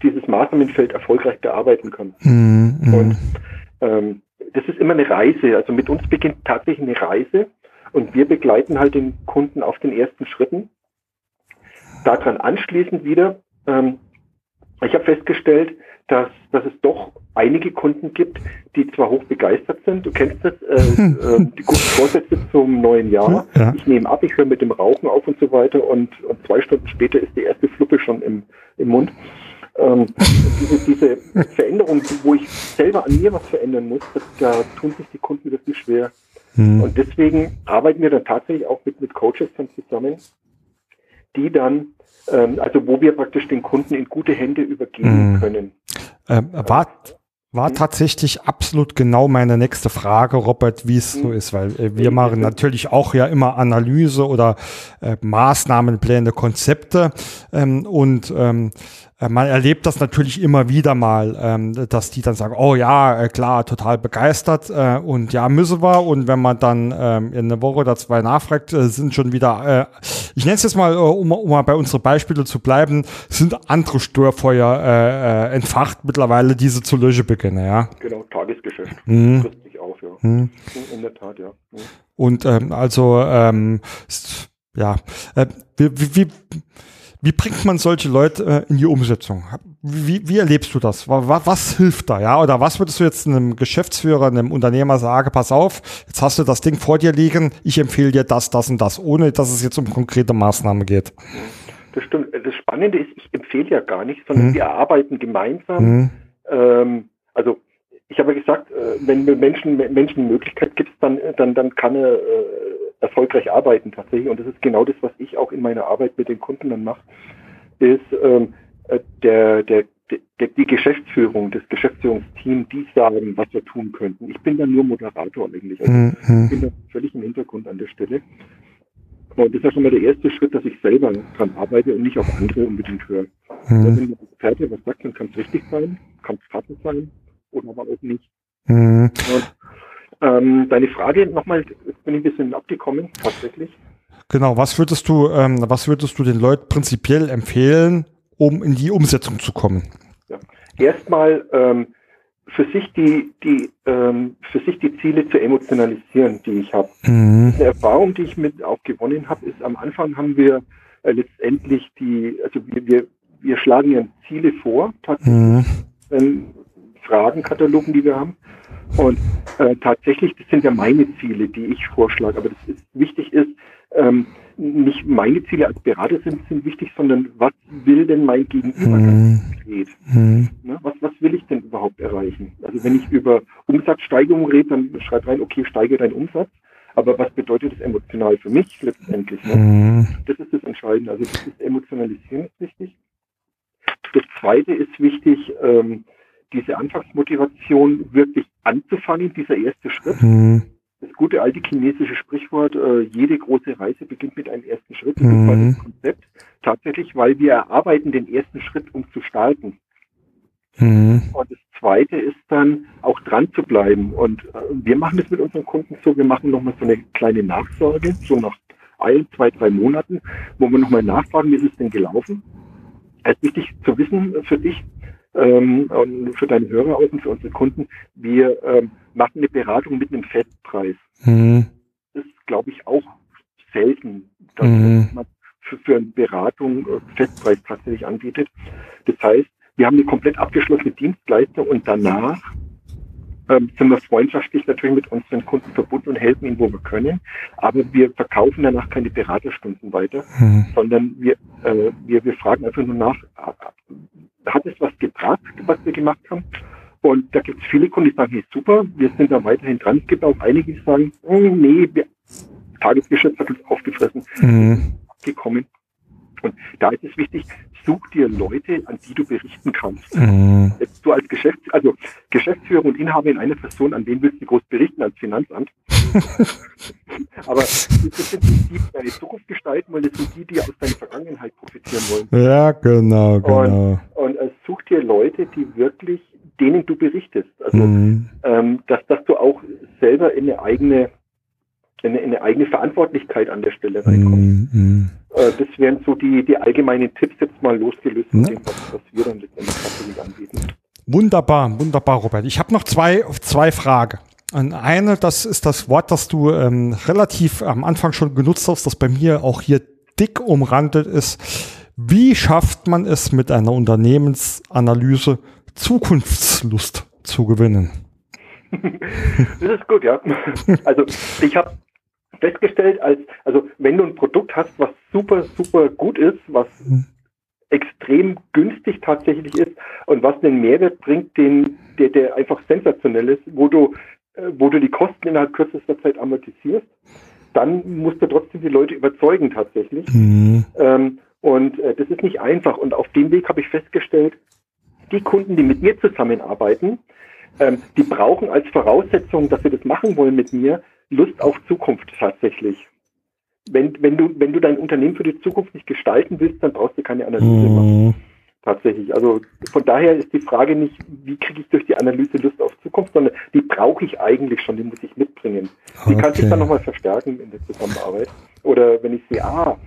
dieses 0.02 0.26
Maßnahmenfeld 0.28 0.92
erfolgreich 0.92 1.40
bearbeiten 1.40 1.90
kann. 1.90 2.14
Mhm. 2.20 2.78
Mhm. 2.80 2.94
Und 2.94 3.16
ähm, 3.80 4.22
das 4.52 4.64
ist 4.66 4.78
immer 4.78 4.94
eine 4.94 5.08
Reise. 5.08 5.56
Also 5.56 5.72
mit 5.72 5.88
uns 5.88 6.06
beginnt 6.08 6.44
tatsächlich 6.44 6.86
eine 6.86 7.00
Reise 7.00 7.46
und 7.92 8.14
wir 8.14 8.26
begleiten 8.26 8.78
halt 8.78 8.94
den 8.94 9.14
Kunden 9.26 9.62
auf 9.62 9.78
den 9.78 9.92
ersten 9.92 10.26
Schritten. 10.26 10.70
Daran 12.04 12.36
anschließend 12.36 13.04
wieder, 13.04 13.40
ähm, 13.66 13.98
ich 14.82 14.94
habe 14.94 15.04
festgestellt, 15.04 15.76
dass, 16.08 16.28
dass 16.52 16.64
es 16.64 16.72
doch 16.82 17.12
einige 17.34 17.72
Kunden 17.72 18.14
gibt, 18.14 18.38
die 18.76 18.90
zwar 18.92 19.10
hoch 19.10 19.24
begeistert 19.24 19.78
sind, 19.84 20.06
du 20.06 20.10
kennst 20.12 20.44
das, 20.44 20.54
äh, 20.62 20.74
äh, 21.02 21.46
die 21.58 21.62
guten 21.62 21.78
Vorsätze 21.78 22.38
zum 22.52 22.80
neuen 22.80 23.10
Jahr. 23.10 23.46
Ja. 23.56 23.74
Ich 23.76 23.86
nehme 23.86 24.08
ab, 24.08 24.22
ich 24.22 24.36
höre 24.36 24.46
mit 24.46 24.60
dem 24.60 24.70
Rauchen 24.72 25.08
auf 25.08 25.26
und 25.26 25.38
so 25.40 25.50
weiter 25.50 25.82
und, 25.84 26.08
und 26.24 26.46
zwei 26.46 26.60
Stunden 26.60 26.86
später 26.88 27.18
ist 27.20 27.34
die 27.36 27.42
erste 27.42 27.68
Fluppe 27.68 27.98
schon 27.98 28.22
im, 28.22 28.44
im 28.78 28.88
Mund. 28.88 29.12
Ähm, 29.78 30.06
diese, 30.60 30.78
diese 30.86 31.16
Veränderung, 31.54 32.00
wo 32.22 32.34
ich 32.34 32.48
selber 32.48 33.04
an 33.04 33.20
mir 33.20 33.32
was 33.32 33.46
verändern 33.48 33.88
muss, 33.88 34.00
das, 34.14 34.22
da 34.38 34.52
tun 34.80 34.92
sich 34.92 35.06
die 35.12 35.18
Kunden 35.18 35.50
wirklich 35.50 35.76
schwer. 35.76 36.12
Mhm. 36.54 36.82
Und 36.82 36.96
deswegen 36.96 37.58
arbeiten 37.66 38.00
wir 38.00 38.08
dann 38.10 38.24
tatsächlich 38.24 38.66
auch 38.66 38.80
mit, 38.86 39.00
mit 39.00 39.12
Coaches 39.12 39.48
dann 39.56 39.68
zusammen, 39.74 40.16
die 41.36 41.50
dann, 41.50 41.88
ähm, 42.32 42.58
also 42.58 42.86
wo 42.86 43.00
wir 43.02 43.12
praktisch 43.12 43.46
den 43.48 43.60
Kunden 43.62 43.94
in 43.94 44.06
gute 44.06 44.32
Hände 44.32 44.62
übergeben 44.62 45.32
Mhm. 45.34 45.40
können. 45.40 45.72
Ähm, 46.28 46.50
war, 46.52 46.86
war 47.52 47.72
tatsächlich 47.72 48.42
absolut 48.42 48.94
genau 48.94 49.28
meine 49.28 49.56
nächste 49.56 49.88
Frage, 49.88 50.36
Robert, 50.36 50.86
wie 50.86 50.98
es 50.98 51.12
so 51.12 51.28
Mhm. 51.28 51.32
ist, 51.32 51.52
weil 51.52 51.70
äh, 51.80 51.96
wir 51.96 52.10
machen 52.10 52.40
natürlich 52.40 52.92
auch 52.92 53.14
ja 53.14 53.26
immer 53.26 53.56
Analyse 53.56 54.26
oder 54.26 54.56
äh, 55.00 55.16
Maßnahmenpläne, 55.20 56.32
Konzepte 56.32 57.12
ähm, 57.52 57.86
und 57.86 58.32
ähm, 58.36 58.70
äh, 58.70 59.05
man 59.18 59.46
erlebt 59.46 59.86
das 59.86 59.98
natürlich 59.98 60.42
immer 60.42 60.68
wieder 60.68 60.94
mal, 60.94 61.36
ähm, 61.40 61.72
dass 61.88 62.10
die 62.10 62.20
dann 62.20 62.34
sagen, 62.34 62.54
oh 62.56 62.74
ja, 62.74 63.22
äh, 63.22 63.28
klar, 63.28 63.64
total 63.64 63.96
begeistert 63.96 64.68
äh, 64.68 64.98
und 64.98 65.32
ja, 65.32 65.48
müssen 65.48 65.82
wir 65.82 66.02
und 66.02 66.28
wenn 66.28 66.40
man 66.40 66.58
dann 66.58 66.94
ähm, 66.96 67.32
in 67.32 67.50
eine 67.50 67.62
Woche 67.62 67.78
oder 67.78 67.96
zwei 67.96 68.20
nachfragt, 68.20 68.74
äh, 68.74 68.88
sind 68.88 69.14
schon 69.14 69.32
wieder, 69.32 69.90
äh, 69.90 70.06
ich 70.34 70.44
nenne 70.44 70.56
es 70.56 70.64
jetzt 70.64 70.76
mal, 70.76 70.92
äh, 70.92 70.96
um, 70.96 71.32
um 71.32 71.48
mal 71.48 71.62
bei 71.62 71.74
unseren 71.74 72.02
Beispielen 72.02 72.44
zu 72.44 72.58
bleiben, 72.58 73.06
sind 73.30 73.70
andere 73.70 74.00
Störfeuer 74.00 74.80
äh, 74.82 75.46
äh, 75.46 75.54
entfacht 75.54 76.04
mittlerweile, 76.04 76.54
diese 76.54 76.82
zu 76.82 76.98
löschen 76.98 77.24
beginnen, 77.24 77.64
ja. 77.64 77.88
Genau, 78.00 78.22
Tagesgeschäft. 78.24 78.94
Mhm. 79.06 79.40
Frisst 79.40 79.62
sich 79.62 79.78
auf, 79.80 79.96
ja. 80.02 80.10
Mhm. 80.20 80.50
In 80.92 81.00
der 81.00 81.14
Tat, 81.14 81.38
ja. 81.38 81.52
Mhm. 81.70 81.78
Und 82.16 82.44
ähm, 82.44 82.70
also, 82.70 83.22
ähm, 83.22 83.80
ja, 84.76 84.96
äh, 85.34 85.46
wie, 85.78 85.90
wie, 85.92 86.16
wie, 86.16 86.28
wie 87.26 87.32
bringt 87.32 87.64
man 87.64 87.76
solche 87.76 88.08
Leute 88.08 88.64
äh, 88.68 88.70
in 88.70 88.76
die 88.76 88.86
Umsetzung? 88.86 89.42
Wie, 89.82 90.28
wie 90.28 90.38
erlebst 90.38 90.72
du 90.72 90.78
das? 90.78 91.08
Was, 91.08 91.44
was 91.44 91.76
hilft 91.76 92.08
da? 92.08 92.20
Ja, 92.20 92.40
oder 92.40 92.60
was 92.60 92.78
würdest 92.78 93.00
du 93.00 93.04
jetzt 93.04 93.26
einem 93.26 93.56
Geschäftsführer, 93.56 94.28
einem 94.28 94.52
Unternehmer 94.52 94.98
sagen? 94.98 95.30
Pass 95.32 95.50
auf, 95.50 95.82
jetzt 96.06 96.22
hast 96.22 96.38
du 96.38 96.44
das 96.44 96.60
Ding 96.60 96.76
vor 96.76 96.98
dir 96.98 97.10
liegen. 97.10 97.50
Ich 97.64 97.78
empfehle 97.78 98.12
dir 98.12 98.22
das, 98.22 98.50
das 98.50 98.70
und 98.70 98.80
das, 98.80 99.00
ohne 99.02 99.32
dass 99.32 99.52
es 99.52 99.60
jetzt 99.64 99.76
um 99.76 99.90
konkrete 99.90 100.34
Maßnahmen 100.34 100.86
geht. 100.86 101.12
Das 101.94 102.04
stimmt. 102.04 102.28
Das 102.32 102.54
Spannende 102.54 102.98
ist, 102.98 103.08
ich 103.16 103.28
empfehle 103.32 103.70
ja 103.70 103.80
gar 103.80 104.04
nicht, 104.04 104.20
sondern 104.28 104.50
Mhm. 104.50 104.54
wir 104.54 104.70
arbeiten 104.70 105.18
gemeinsam. 105.18 105.84
Mhm. 105.84 106.10
Ähm, 106.48 107.08
also 107.34 107.56
ich 108.08 108.20
habe 108.20 108.36
gesagt, 108.36 108.70
äh, 108.70 109.04
wenn 109.04 109.26
wir 109.26 109.34
Menschen 109.34 109.78
Menschen 109.78 110.28
Möglichkeit 110.28 110.76
gibt, 110.76 110.90
dann 111.00 111.18
dann 111.38 111.54
dann 111.54 111.74
kann 111.74 111.96
er 111.96 112.12
äh, 112.12 112.18
erfolgreich 113.00 113.50
arbeiten 113.50 113.92
tatsächlich. 113.92 114.28
Und 114.28 114.40
das 114.40 114.46
ist 114.46 114.62
genau 114.62 114.84
das, 114.84 114.96
was 115.00 115.12
ich 115.18 115.36
auch 115.36 115.52
in 115.52 115.62
meiner 115.62 115.86
Arbeit 115.86 116.16
mit 116.16 116.28
den 116.28 116.40
Kunden 116.40 116.70
dann 116.70 116.84
mache, 116.84 117.02
ist 117.78 118.00
ähm, 118.22 118.54
äh, 118.88 119.00
der, 119.22 119.62
der 119.62 119.84
der, 120.38 120.48
die 120.48 120.66
Geschäftsführung, 120.66 121.50
das 121.50 121.62
Geschäftsführungsteam, 121.68 122.68
die 122.68 122.86
sagen, 122.94 123.36
was 123.36 123.52
wir 123.52 123.64
tun 123.64 123.92
könnten. 123.92 124.30
Ich 124.30 124.38
bin 124.40 124.56
dann 124.56 124.72
nur 124.72 124.84
Moderator 124.84 125.46
eigentlich. 125.46 125.80
Also 125.80 125.92
Mhm. 125.92 126.16
ich 126.44 126.50
bin 126.50 126.60
da 126.60 126.68
völlig 126.90 127.14
im 127.14 127.22
Hintergrund 127.22 127.66
an 127.66 127.78
der 127.78 127.88
Stelle. 127.88 128.22
Und 129.34 129.48
das 129.48 129.58
ist 129.58 129.64
ja 129.64 129.72
schon 129.72 129.82
mal 129.82 129.90
der 129.90 130.02
erste 130.02 130.30
Schritt, 130.30 130.54
dass 130.54 130.64
ich 130.64 130.80
selber 130.80 131.12
dran 131.36 131.50
arbeite 131.56 131.94
und 131.94 132.02
nicht 132.02 132.16
auf 132.18 132.26
andere 132.38 132.66
unbedingt 132.66 133.06
höre. 133.08 133.24
Mhm. 133.68 133.84
Wenn 133.84 133.96
der 133.96 134.22
Experte 134.22 134.70
was 134.70 134.82
sagt, 134.84 135.04
dann 135.04 135.12
kann 135.12 135.28
es 135.32 135.36
richtig 135.36 135.62
sein, 135.70 135.98
kann 136.22 136.38
es 136.40 136.48
passend 136.50 136.80
sein 136.82 137.10
oder 137.50 137.70
aber 137.70 137.82
auch 137.82 138.02
nicht. 138.02 138.30
Mhm. 138.66 139.10
Und, 139.34 139.55
ähm, 140.20 140.68
deine 140.68 140.88
Frage 140.88 141.26
nochmal, 141.26 141.64
bin 142.04 142.14
ich 142.14 142.20
ein 142.20 142.22
bisschen 142.22 142.54
abgekommen, 142.54 143.10
tatsächlich. 143.22 143.70
Genau, 144.28 144.56
was 144.56 144.78
würdest 144.78 145.08
du, 145.08 145.30
ähm, 145.30 145.58
was 145.68 145.86
würdest 145.86 146.18
du 146.18 146.24
den 146.24 146.40
Leuten 146.40 146.68
prinzipiell 146.68 147.30
empfehlen, 147.30 148.06
um 148.36 148.62
in 148.62 148.74
die 148.74 148.90
Umsetzung 148.90 149.38
zu 149.38 149.52
kommen? 149.52 149.84
Ja. 150.28 150.38
Erstmal 150.78 151.46
ähm, 151.52 151.88
für 152.48 152.64
sich 152.72 152.92
die, 152.94 153.32
die 153.44 153.70
ähm, 153.86 154.36
für 154.50 154.60
sich 154.60 154.78
die 154.78 154.96
Ziele 154.98 155.28
zu 155.28 155.38
emotionalisieren, 155.38 156.40
die 156.44 156.60
ich 156.60 156.72
habe. 156.72 156.88
Mhm. 157.02 157.54
Eine 157.54 157.64
Erfahrung, 157.64 158.14
die 158.14 158.22
ich 158.22 158.36
mit 158.36 158.62
auch 158.62 158.82
gewonnen 158.82 159.28
habe, 159.28 159.46
ist 159.46 159.62
am 159.62 159.76
Anfang 159.76 160.16
haben 160.16 160.36
wir 160.36 160.62
äh, 161.02 161.12
letztendlich 161.12 161.88
die, 161.98 162.36
also 162.42 162.60
wir, 162.66 162.86
wir, 162.86 163.06
wir 163.40 163.58
schlagen 163.58 163.92
ja 163.92 164.02
Ziele 164.26 164.52
vor, 164.62 164.92
tatsächlich, 165.02 165.66
mhm. 166.10 166.54
Fragenkatalogen, 167.06 167.92
die 167.92 168.04
wir 168.04 168.16
haben. 168.16 168.36
Und 168.96 169.18
äh, 169.58 169.74
tatsächlich, 169.76 170.34
das 170.36 170.48
sind 170.48 170.64
ja 170.64 170.70
meine 170.70 171.06
Ziele, 171.18 171.48
die 171.48 171.66
ich 171.66 171.86
vorschlage. 171.88 172.38
Aber 172.38 172.48
das 172.48 172.68
ist 172.68 172.84
wichtig 172.94 173.32
ist, 173.32 173.48
ähm, 173.94 174.26
nicht 174.56 175.06
meine 175.06 175.42
Ziele 175.44 175.66
als 175.66 175.78
Berater 175.80 176.18
sind, 176.20 176.40
sind 176.48 176.64
wichtig, 176.64 176.90
sondern 176.96 177.30
was 177.36 177.52
will 177.68 178.06
denn 178.06 178.24
mein 178.24 178.48
Gegenüber 178.48 178.96
mhm. 178.96 179.40
konkret? 179.50 179.88
Mhm. 180.06 180.48
Ne, 180.62 180.78
was, 180.82 180.94
was 181.00 181.12
will 181.20 181.34
ich 181.34 181.44
denn 181.46 181.60
überhaupt 181.60 182.00
erreichen? 182.00 182.52
Also 182.62 182.82
wenn 182.82 182.96
ich 182.96 183.10
über 183.10 183.42
Umsatzsteigerung 183.66 184.50
rede, 184.50 184.70
dann 184.70 185.00
schreibt 185.02 185.26
rein, 185.26 185.40
okay, 185.40 185.64
steige 185.66 185.98
deinen 185.98 186.14
Umsatz. 186.14 186.48
Aber 186.94 187.18
was 187.18 187.30
bedeutet 187.32 187.72
das 187.72 187.80
emotional 187.80 188.38
für 188.38 188.48
mich 188.48 188.82
letztendlich? 188.82 189.44
Ne? 189.44 189.56
Mhm. 189.56 190.08
Das 190.24 190.38
ist 190.38 190.52
das 190.52 190.64
Entscheidende. 190.64 191.10
Also 191.10 191.24
das 191.24 191.46
ist 191.46 191.60
Emotionalisieren 191.60 192.46
ist 192.46 192.60
wichtig. 192.60 192.96
Das 194.14 194.22
Zweite 194.40 194.72
ist 194.72 194.98
wichtig, 194.98 195.52
ähm, 195.62 196.04
diese 196.52 196.76
Anfangsmotivation 196.78 198.12
wirklich 198.12 198.46
anzufangen, 198.62 199.32
dieser 199.34 199.56
erste 199.56 199.90
Schritt. 199.90 200.22
Mhm 200.22 200.62
das 201.00 201.12
gute 201.12 201.42
alte 201.42 201.60
chinesische 201.60 202.16
Sprichwort, 202.16 202.74
äh, 202.74 203.02
jede 203.02 203.38
große 203.38 203.78
Reise 203.78 204.06
beginnt 204.06 204.36
mit 204.36 204.48
einem 204.48 204.64
ersten 204.64 204.94
Schritt. 204.94 205.16
Das 205.18 205.26
mhm. 205.26 205.50
ist 205.50 205.76
das 205.76 205.84
Konzept. 205.84 206.24
Tatsächlich, 206.62 207.14
weil 207.14 207.38
wir 207.38 207.52
erarbeiten 207.52 208.12
den 208.12 208.32
ersten 208.32 208.60
Schritt, 208.60 208.94
um 208.94 209.04
zu 209.12 209.20
starten. 209.20 209.78
Mhm. 210.78 211.22
Und 211.32 211.50
das 211.50 211.58
zweite 211.78 212.16
ist 212.16 212.36
dann 212.48 212.86
auch 213.02 213.20
dran 213.20 213.52
zu 213.54 213.62
bleiben. 213.62 214.12
Und 214.14 214.44
äh, 214.46 214.60
wir 214.72 214.96
machen 214.96 215.18
das 215.18 215.30
mit 215.30 215.40
unseren 215.40 215.64
Kunden 215.64 215.96
so, 216.02 216.16
wir 216.16 216.24
machen 216.24 216.50
nochmal 216.50 216.74
so 216.78 216.84
eine 216.84 216.96
kleine 217.14 217.42
Nachsorge, 217.42 218.12
so 218.12 218.36
nach 218.36 218.56
ein, 218.98 219.26
zwei, 219.36 219.50
drei 219.50 219.68
Monaten, 219.68 220.20
wo 220.58 220.70
wir 220.70 220.78
nochmal 220.78 221.02
nachfragen, 221.02 221.50
wie 221.50 221.56
ist 221.56 221.64
es 221.64 221.76
denn 221.76 221.90
gelaufen. 221.90 222.42
Es 223.24 223.32
ist 223.32 223.42
wichtig 223.42 223.74
zu 223.84 223.98
wissen 223.98 224.34
für 224.44 224.58
dich, 224.58 224.82
ähm, 225.36 225.90
und 225.90 226.34
für 226.38 226.46
deine 226.46 226.68
Hörer 226.68 226.96
auch 226.96 227.12
und 227.12 227.22
für 227.22 227.30
unsere 227.30 227.50
Kunden, 227.50 227.88
wir 228.14 228.62
ähm, 228.64 228.90
machen 229.14 229.38
eine 229.38 229.48
Beratung 229.48 229.98
mit 229.98 230.12
einem 230.12 230.24
Festpreis. 230.24 230.96
Mhm. 231.24 231.66
Das 232.14 232.24
ist, 232.24 232.46
glaube 232.46 232.70
ich, 232.70 232.86
auch 232.86 233.02
selten, 233.72 234.30
dass 234.56 234.66
mhm. 234.66 235.10
man 235.14 235.26
für, 235.60 235.78
für 235.78 235.96
eine 235.96 236.06
Beratung 236.06 236.86
äh, 236.86 237.00
Festpreis 237.16 237.58
tatsächlich 237.66 238.06
anbietet. 238.06 238.48
Das 239.06 239.16
heißt, 239.22 239.48
wir 239.76 239.86
haben 239.86 239.96
eine 239.96 240.06
komplett 240.06 240.38
abgeschlossene 240.38 240.92
Dienstleistung 240.92 241.66
und 241.66 241.86
danach 241.86 242.40
ähm, 243.48 243.70
sind 243.78 243.90
wir 243.90 243.98
freundschaftlich 243.98 244.66
natürlich 244.66 244.96
mit 244.96 245.12
unseren 245.12 245.44
Kunden 245.44 245.70
verbunden 245.72 246.10
und 246.10 246.16
helfen 246.16 246.46
ihnen, 246.46 246.58
wo 246.58 246.70
wir 246.72 246.80
können. 246.80 247.20
Aber 247.58 247.80
wir 247.92 248.10
verkaufen 248.12 248.62
danach 248.62 248.88
keine 248.88 249.10
Beraterstunden 249.10 249.92
weiter, 249.92 250.24
mhm. 250.38 250.66
sondern 250.74 251.14
wir, 251.18 251.34
äh, 251.62 251.92
wir, 252.06 252.24
wir 252.24 252.34
fragen 252.34 252.64
einfach 252.64 252.84
nur 252.84 252.96
nach, 252.96 253.16
hat 254.46 254.66
es 254.66 254.80
was 254.80 254.96
gebracht, 254.98 255.40
was 255.66 255.78
wir 255.84 255.92
gemacht 255.92 256.20
haben? 256.30 256.44
Und 257.02 257.34
da 257.34 257.40
gibt 257.40 257.60
es 257.62 257.66
viele 257.68 257.88
Kunden, 257.88 258.10
die 258.10 258.16
sagen, 258.16 258.32
hey, 258.32 258.44
super, 258.52 258.84
wir 258.96 259.10
sind 259.16 259.30
da 259.30 259.42
weiterhin 259.44 259.78
dran. 259.78 259.98
Es 259.98 260.06
gibt 260.06 260.24
auch 260.24 260.38
einige, 260.40 260.74
die 260.74 260.80
sagen, 260.80 261.12
oh, 261.22 261.38
nee, 261.38 261.88
wir, 261.92 262.06
Tagesgeschäft 262.80 263.38
hat 263.38 263.50
uns 263.50 263.64
aufgefressen, 263.66 264.24
mhm. 264.40 264.94
gekommen. 265.22 265.66
Und 266.42 266.54
da 266.78 266.90
ist 266.90 267.04
es 267.04 267.16
wichtig, 267.16 267.44
such 267.84 268.00
dir 268.12 268.28
Leute, 268.28 268.82
an 268.86 268.98
die 269.06 269.14
du 269.14 269.24
berichten 269.24 269.72
kannst. 269.72 270.14
Mhm. 270.16 270.72
Jetzt 270.80 271.04
du 271.06 271.12
als 271.12 271.26
Geschäfts 271.28 271.62
also 271.72 271.94
Geschäftsführer 272.30 272.84
und 272.84 272.98
Inhaber 272.98 273.30
in 273.30 273.38
einer 273.38 273.54
Person, 273.54 273.94
an 273.94 274.04
wen 274.06 274.20
willst 274.22 274.40
du 274.42 274.46
groß 274.46 274.62
berichten 274.68 275.02
als 275.02 275.14
Finanzamt? 275.18 275.70
Aber 277.46 277.60
das 277.60 277.88
sind 278.30 278.42
die, 278.42 278.74
die 278.74 278.80
deine 278.92 279.08
Zukunft 279.08 279.46
gestalten 279.48 279.92
wollen, 279.92 280.04
das 280.04 280.18
sind 280.18 280.36
die, 280.36 280.44
die 280.44 280.60
aus 280.60 280.72
deiner 280.80 280.94
Vergangenheit 280.94 281.56
profitieren 281.56 282.02
wollen. 282.10 282.44
Ja, 282.44 282.72
genau, 282.72 283.40
genau. 283.40 284.00
Und, 284.14 284.36
und 284.36 284.36
äh, 284.36 284.50
such 284.66 284.82
dir 284.82 285.02
Leute, 285.02 285.46
die 285.46 285.66
wirklich, 285.76 286.20
denen 286.60 286.84
du 286.86 286.96
berichtest. 286.96 287.50
Also, 287.60 287.76
mhm. 287.76 288.28
ähm, 288.42 288.82
dass, 288.86 289.06
dass 289.06 289.24
du 289.24 289.36
auch 289.36 289.62
selber 290.00 290.34
in 290.34 290.50
eine 290.50 290.62
eigene 290.62 291.10
in 292.02 292.16
eine 292.16 292.42
eigene 292.42 292.66
Verantwortlichkeit 292.66 293.48
an 293.48 293.62
der 293.62 293.72
Stelle 293.72 294.04
reinkommst. 294.04 294.74
Mm, 294.74 294.78
mm. 294.78 295.10
Äh, 295.25 295.25
das 295.36 295.68
wären 295.76 296.02
so 296.06 296.14
die, 296.14 296.44
die 296.44 296.56
allgemeinen 296.56 297.14
Tipps 297.14 297.36
jetzt 297.40 297.62
mal 297.62 297.78
losgelöst 297.78 298.30
von 298.30 298.42
dem, 298.42 298.58
was, 298.64 298.94
was 298.94 299.00
wir 299.12 299.24
dann 299.24 299.40
letztendlich 299.40 299.76
tatsächlich 299.76 300.20
anbieten. 300.20 300.58
Wunderbar, 301.06 301.78
wunderbar, 301.78 302.16
Robert. 302.18 302.46
Ich 302.46 302.58
habe 302.58 302.72
noch 302.72 302.84
zwei, 302.84 303.22
zwei 303.40 303.70
Fragen. 303.70 304.18
Eine, 304.52 305.16
das 305.16 305.44
ist 305.44 305.66
das 305.66 305.88
Wort, 305.88 306.10
das 306.10 306.28
du 306.28 306.50
ähm, 306.52 306.96
relativ 307.06 307.62
am 307.62 307.84
Anfang 307.84 308.12
schon 308.12 308.34
genutzt 308.34 308.66
hast, 308.68 308.86
das 308.86 308.96
bei 308.96 309.08
mir 309.08 309.44
auch 309.44 309.60
hier 309.60 309.82
dick 310.18 310.40
umrandet 310.40 311.06
ist. 311.06 311.92
Wie 311.96 312.34
schafft 312.34 312.88
man 312.88 313.04
es 313.06 313.32
mit 313.32 313.50
einer 313.50 313.72
Unternehmensanalyse 313.72 315.38
Zukunftslust 315.74 317.06
zu 317.22 317.46
gewinnen? 317.46 317.90
das 318.70 319.80
ist 319.80 319.88
gut, 319.88 320.04
ja. 320.04 320.20
Also 320.84 321.04
ich 321.42 321.56
habe 321.56 321.70
festgestellt, 322.38 323.00
als, 323.00 323.18
also 323.44 323.68
wenn 323.78 323.96
du 323.96 324.04
ein 324.04 324.14
Produkt 324.14 324.54
hast, 324.54 324.78
was 324.78 324.90
super, 325.12 325.42
super 325.42 325.88
gut 325.88 326.18
ist, 326.18 326.38
was 326.48 326.66
mhm. 326.84 327.04
extrem 327.70 328.36
günstig 328.52 329.00
tatsächlich 329.00 329.54
ist 329.58 329.72
und 330.06 330.22
was 330.22 330.42
einen 330.42 330.60
Mehrwert 330.60 331.00
bringt, 331.00 331.36
den, 331.36 331.78
der, 331.98 332.10
der 332.10 332.36
einfach 332.36 332.60
sensationell 332.68 333.28
ist, 333.28 333.42
wo 333.46 333.68
du, 333.68 333.94
äh, 334.34 334.50
wo 334.58 334.68
du 334.70 334.80
die 334.80 334.90
Kosten 334.90 335.28
innerhalb 335.28 335.52
kürzester 335.52 336.00
Zeit 336.02 336.18
amortisierst, 336.18 336.86
dann 337.52 338.02
musst 338.02 338.20
du 338.20 338.26
trotzdem 338.26 338.60
die 338.60 338.68
Leute 338.68 338.94
überzeugen 338.94 339.50
tatsächlich. 339.50 340.06
Mhm. 340.12 340.64
Ähm, 340.78 341.18
und 341.40 341.78
äh, 341.78 341.94
das 341.94 342.08
ist 342.08 342.22
nicht 342.22 342.40
einfach. 342.40 342.76
Und 342.76 342.92
auf 342.92 343.08
dem 343.08 343.30
Weg 343.30 343.48
habe 343.48 343.60
ich 343.60 343.68
festgestellt, 343.68 344.34
die 345.12 345.20
Kunden, 345.20 345.56
die 345.56 345.62
mit 345.62 345.82
mir 345.82 345.98
zusammenarbeiten, 346.00 346.98
ähm, 347.60 347.82
die 347.96 348.02
brauchen 348.02 348.50
als 348.50 348.66
Voraussetzung, 348.68 349.48
dass 349.48 349.62
sie 349.62 349.70
das 349.70 349.84
machen 349.84 350.16
wollen 350.16 350.36
mit 350.36 350.52
mir, 350.52 350.82
Lust 351.10 351.40
auf 351.40 351.56
Zukunft 351.68 352.12
tatsächlich. 352.18 352.86
Wenn, 353.70 354.00
wenn, 354.00 354.16
du, 354.16 354.30
wenn 354.38 354.52
du 354.52 354.60
dein 354.60 354.78
Unternehmen 354.78 355.16
für 355.16 355.24
die 355.24 355.40
Zukunft 355.40 355.74
nicht 355.74 355.86
gestalten 355.86 356.38
willst, 356.38 356.62
dann 356.62 356.72
brauchst 356.72 356.96
du 356.98 357.02
keine 357.02 357.26
Analyse 357.26 357.68
mhm. 357.68 357.74
machen. 357.74 358.14
Tatsächlich. 358.62 359.14
Also 359.14 359.40
von 359.70 359.84
daher 359.84 360.16
ist 360.16 360.32
die 360.32 360.40
Frage 360.40 360.74
nicht, 360.74 360.96
wie 361.24 361.36
kriege 361.36 361.60
ich 361.60 361.68
durch 361.68 361.86
die 361.86 361.96
Analyse 361.96 362.36
Lust 362.38 362.60
auf 362.60 362.76
Zukunft, 362.82 363.12
sondern 363.12 363.32
die 363.54 363.60
brauche 363.60 364.04
ich 364.04 364.18
eigentlich 364.18 364.60
schon, 364.60 364.76
die 364.76 364.82
muss 364.82 365.00
ich 365.02 365.16
mitbringen. 365.16 365.68
Die 366.06 366.14
okay. 366.14 366.22
kann 366.22 366.34
sich 366.34 366.48
dann 366.48 366.58
nochmal 366.58 366.80
verstärken 366.80 367.38
in 367.38 367.50
der 367.52 367.64
Zusammenarbeit. 367.66 368.28
Oder 368.64 369.00
wenn 369.04 369.14
ich 369.14 369.22
sehe, 369.30 369.44
ah, 369.44 369.78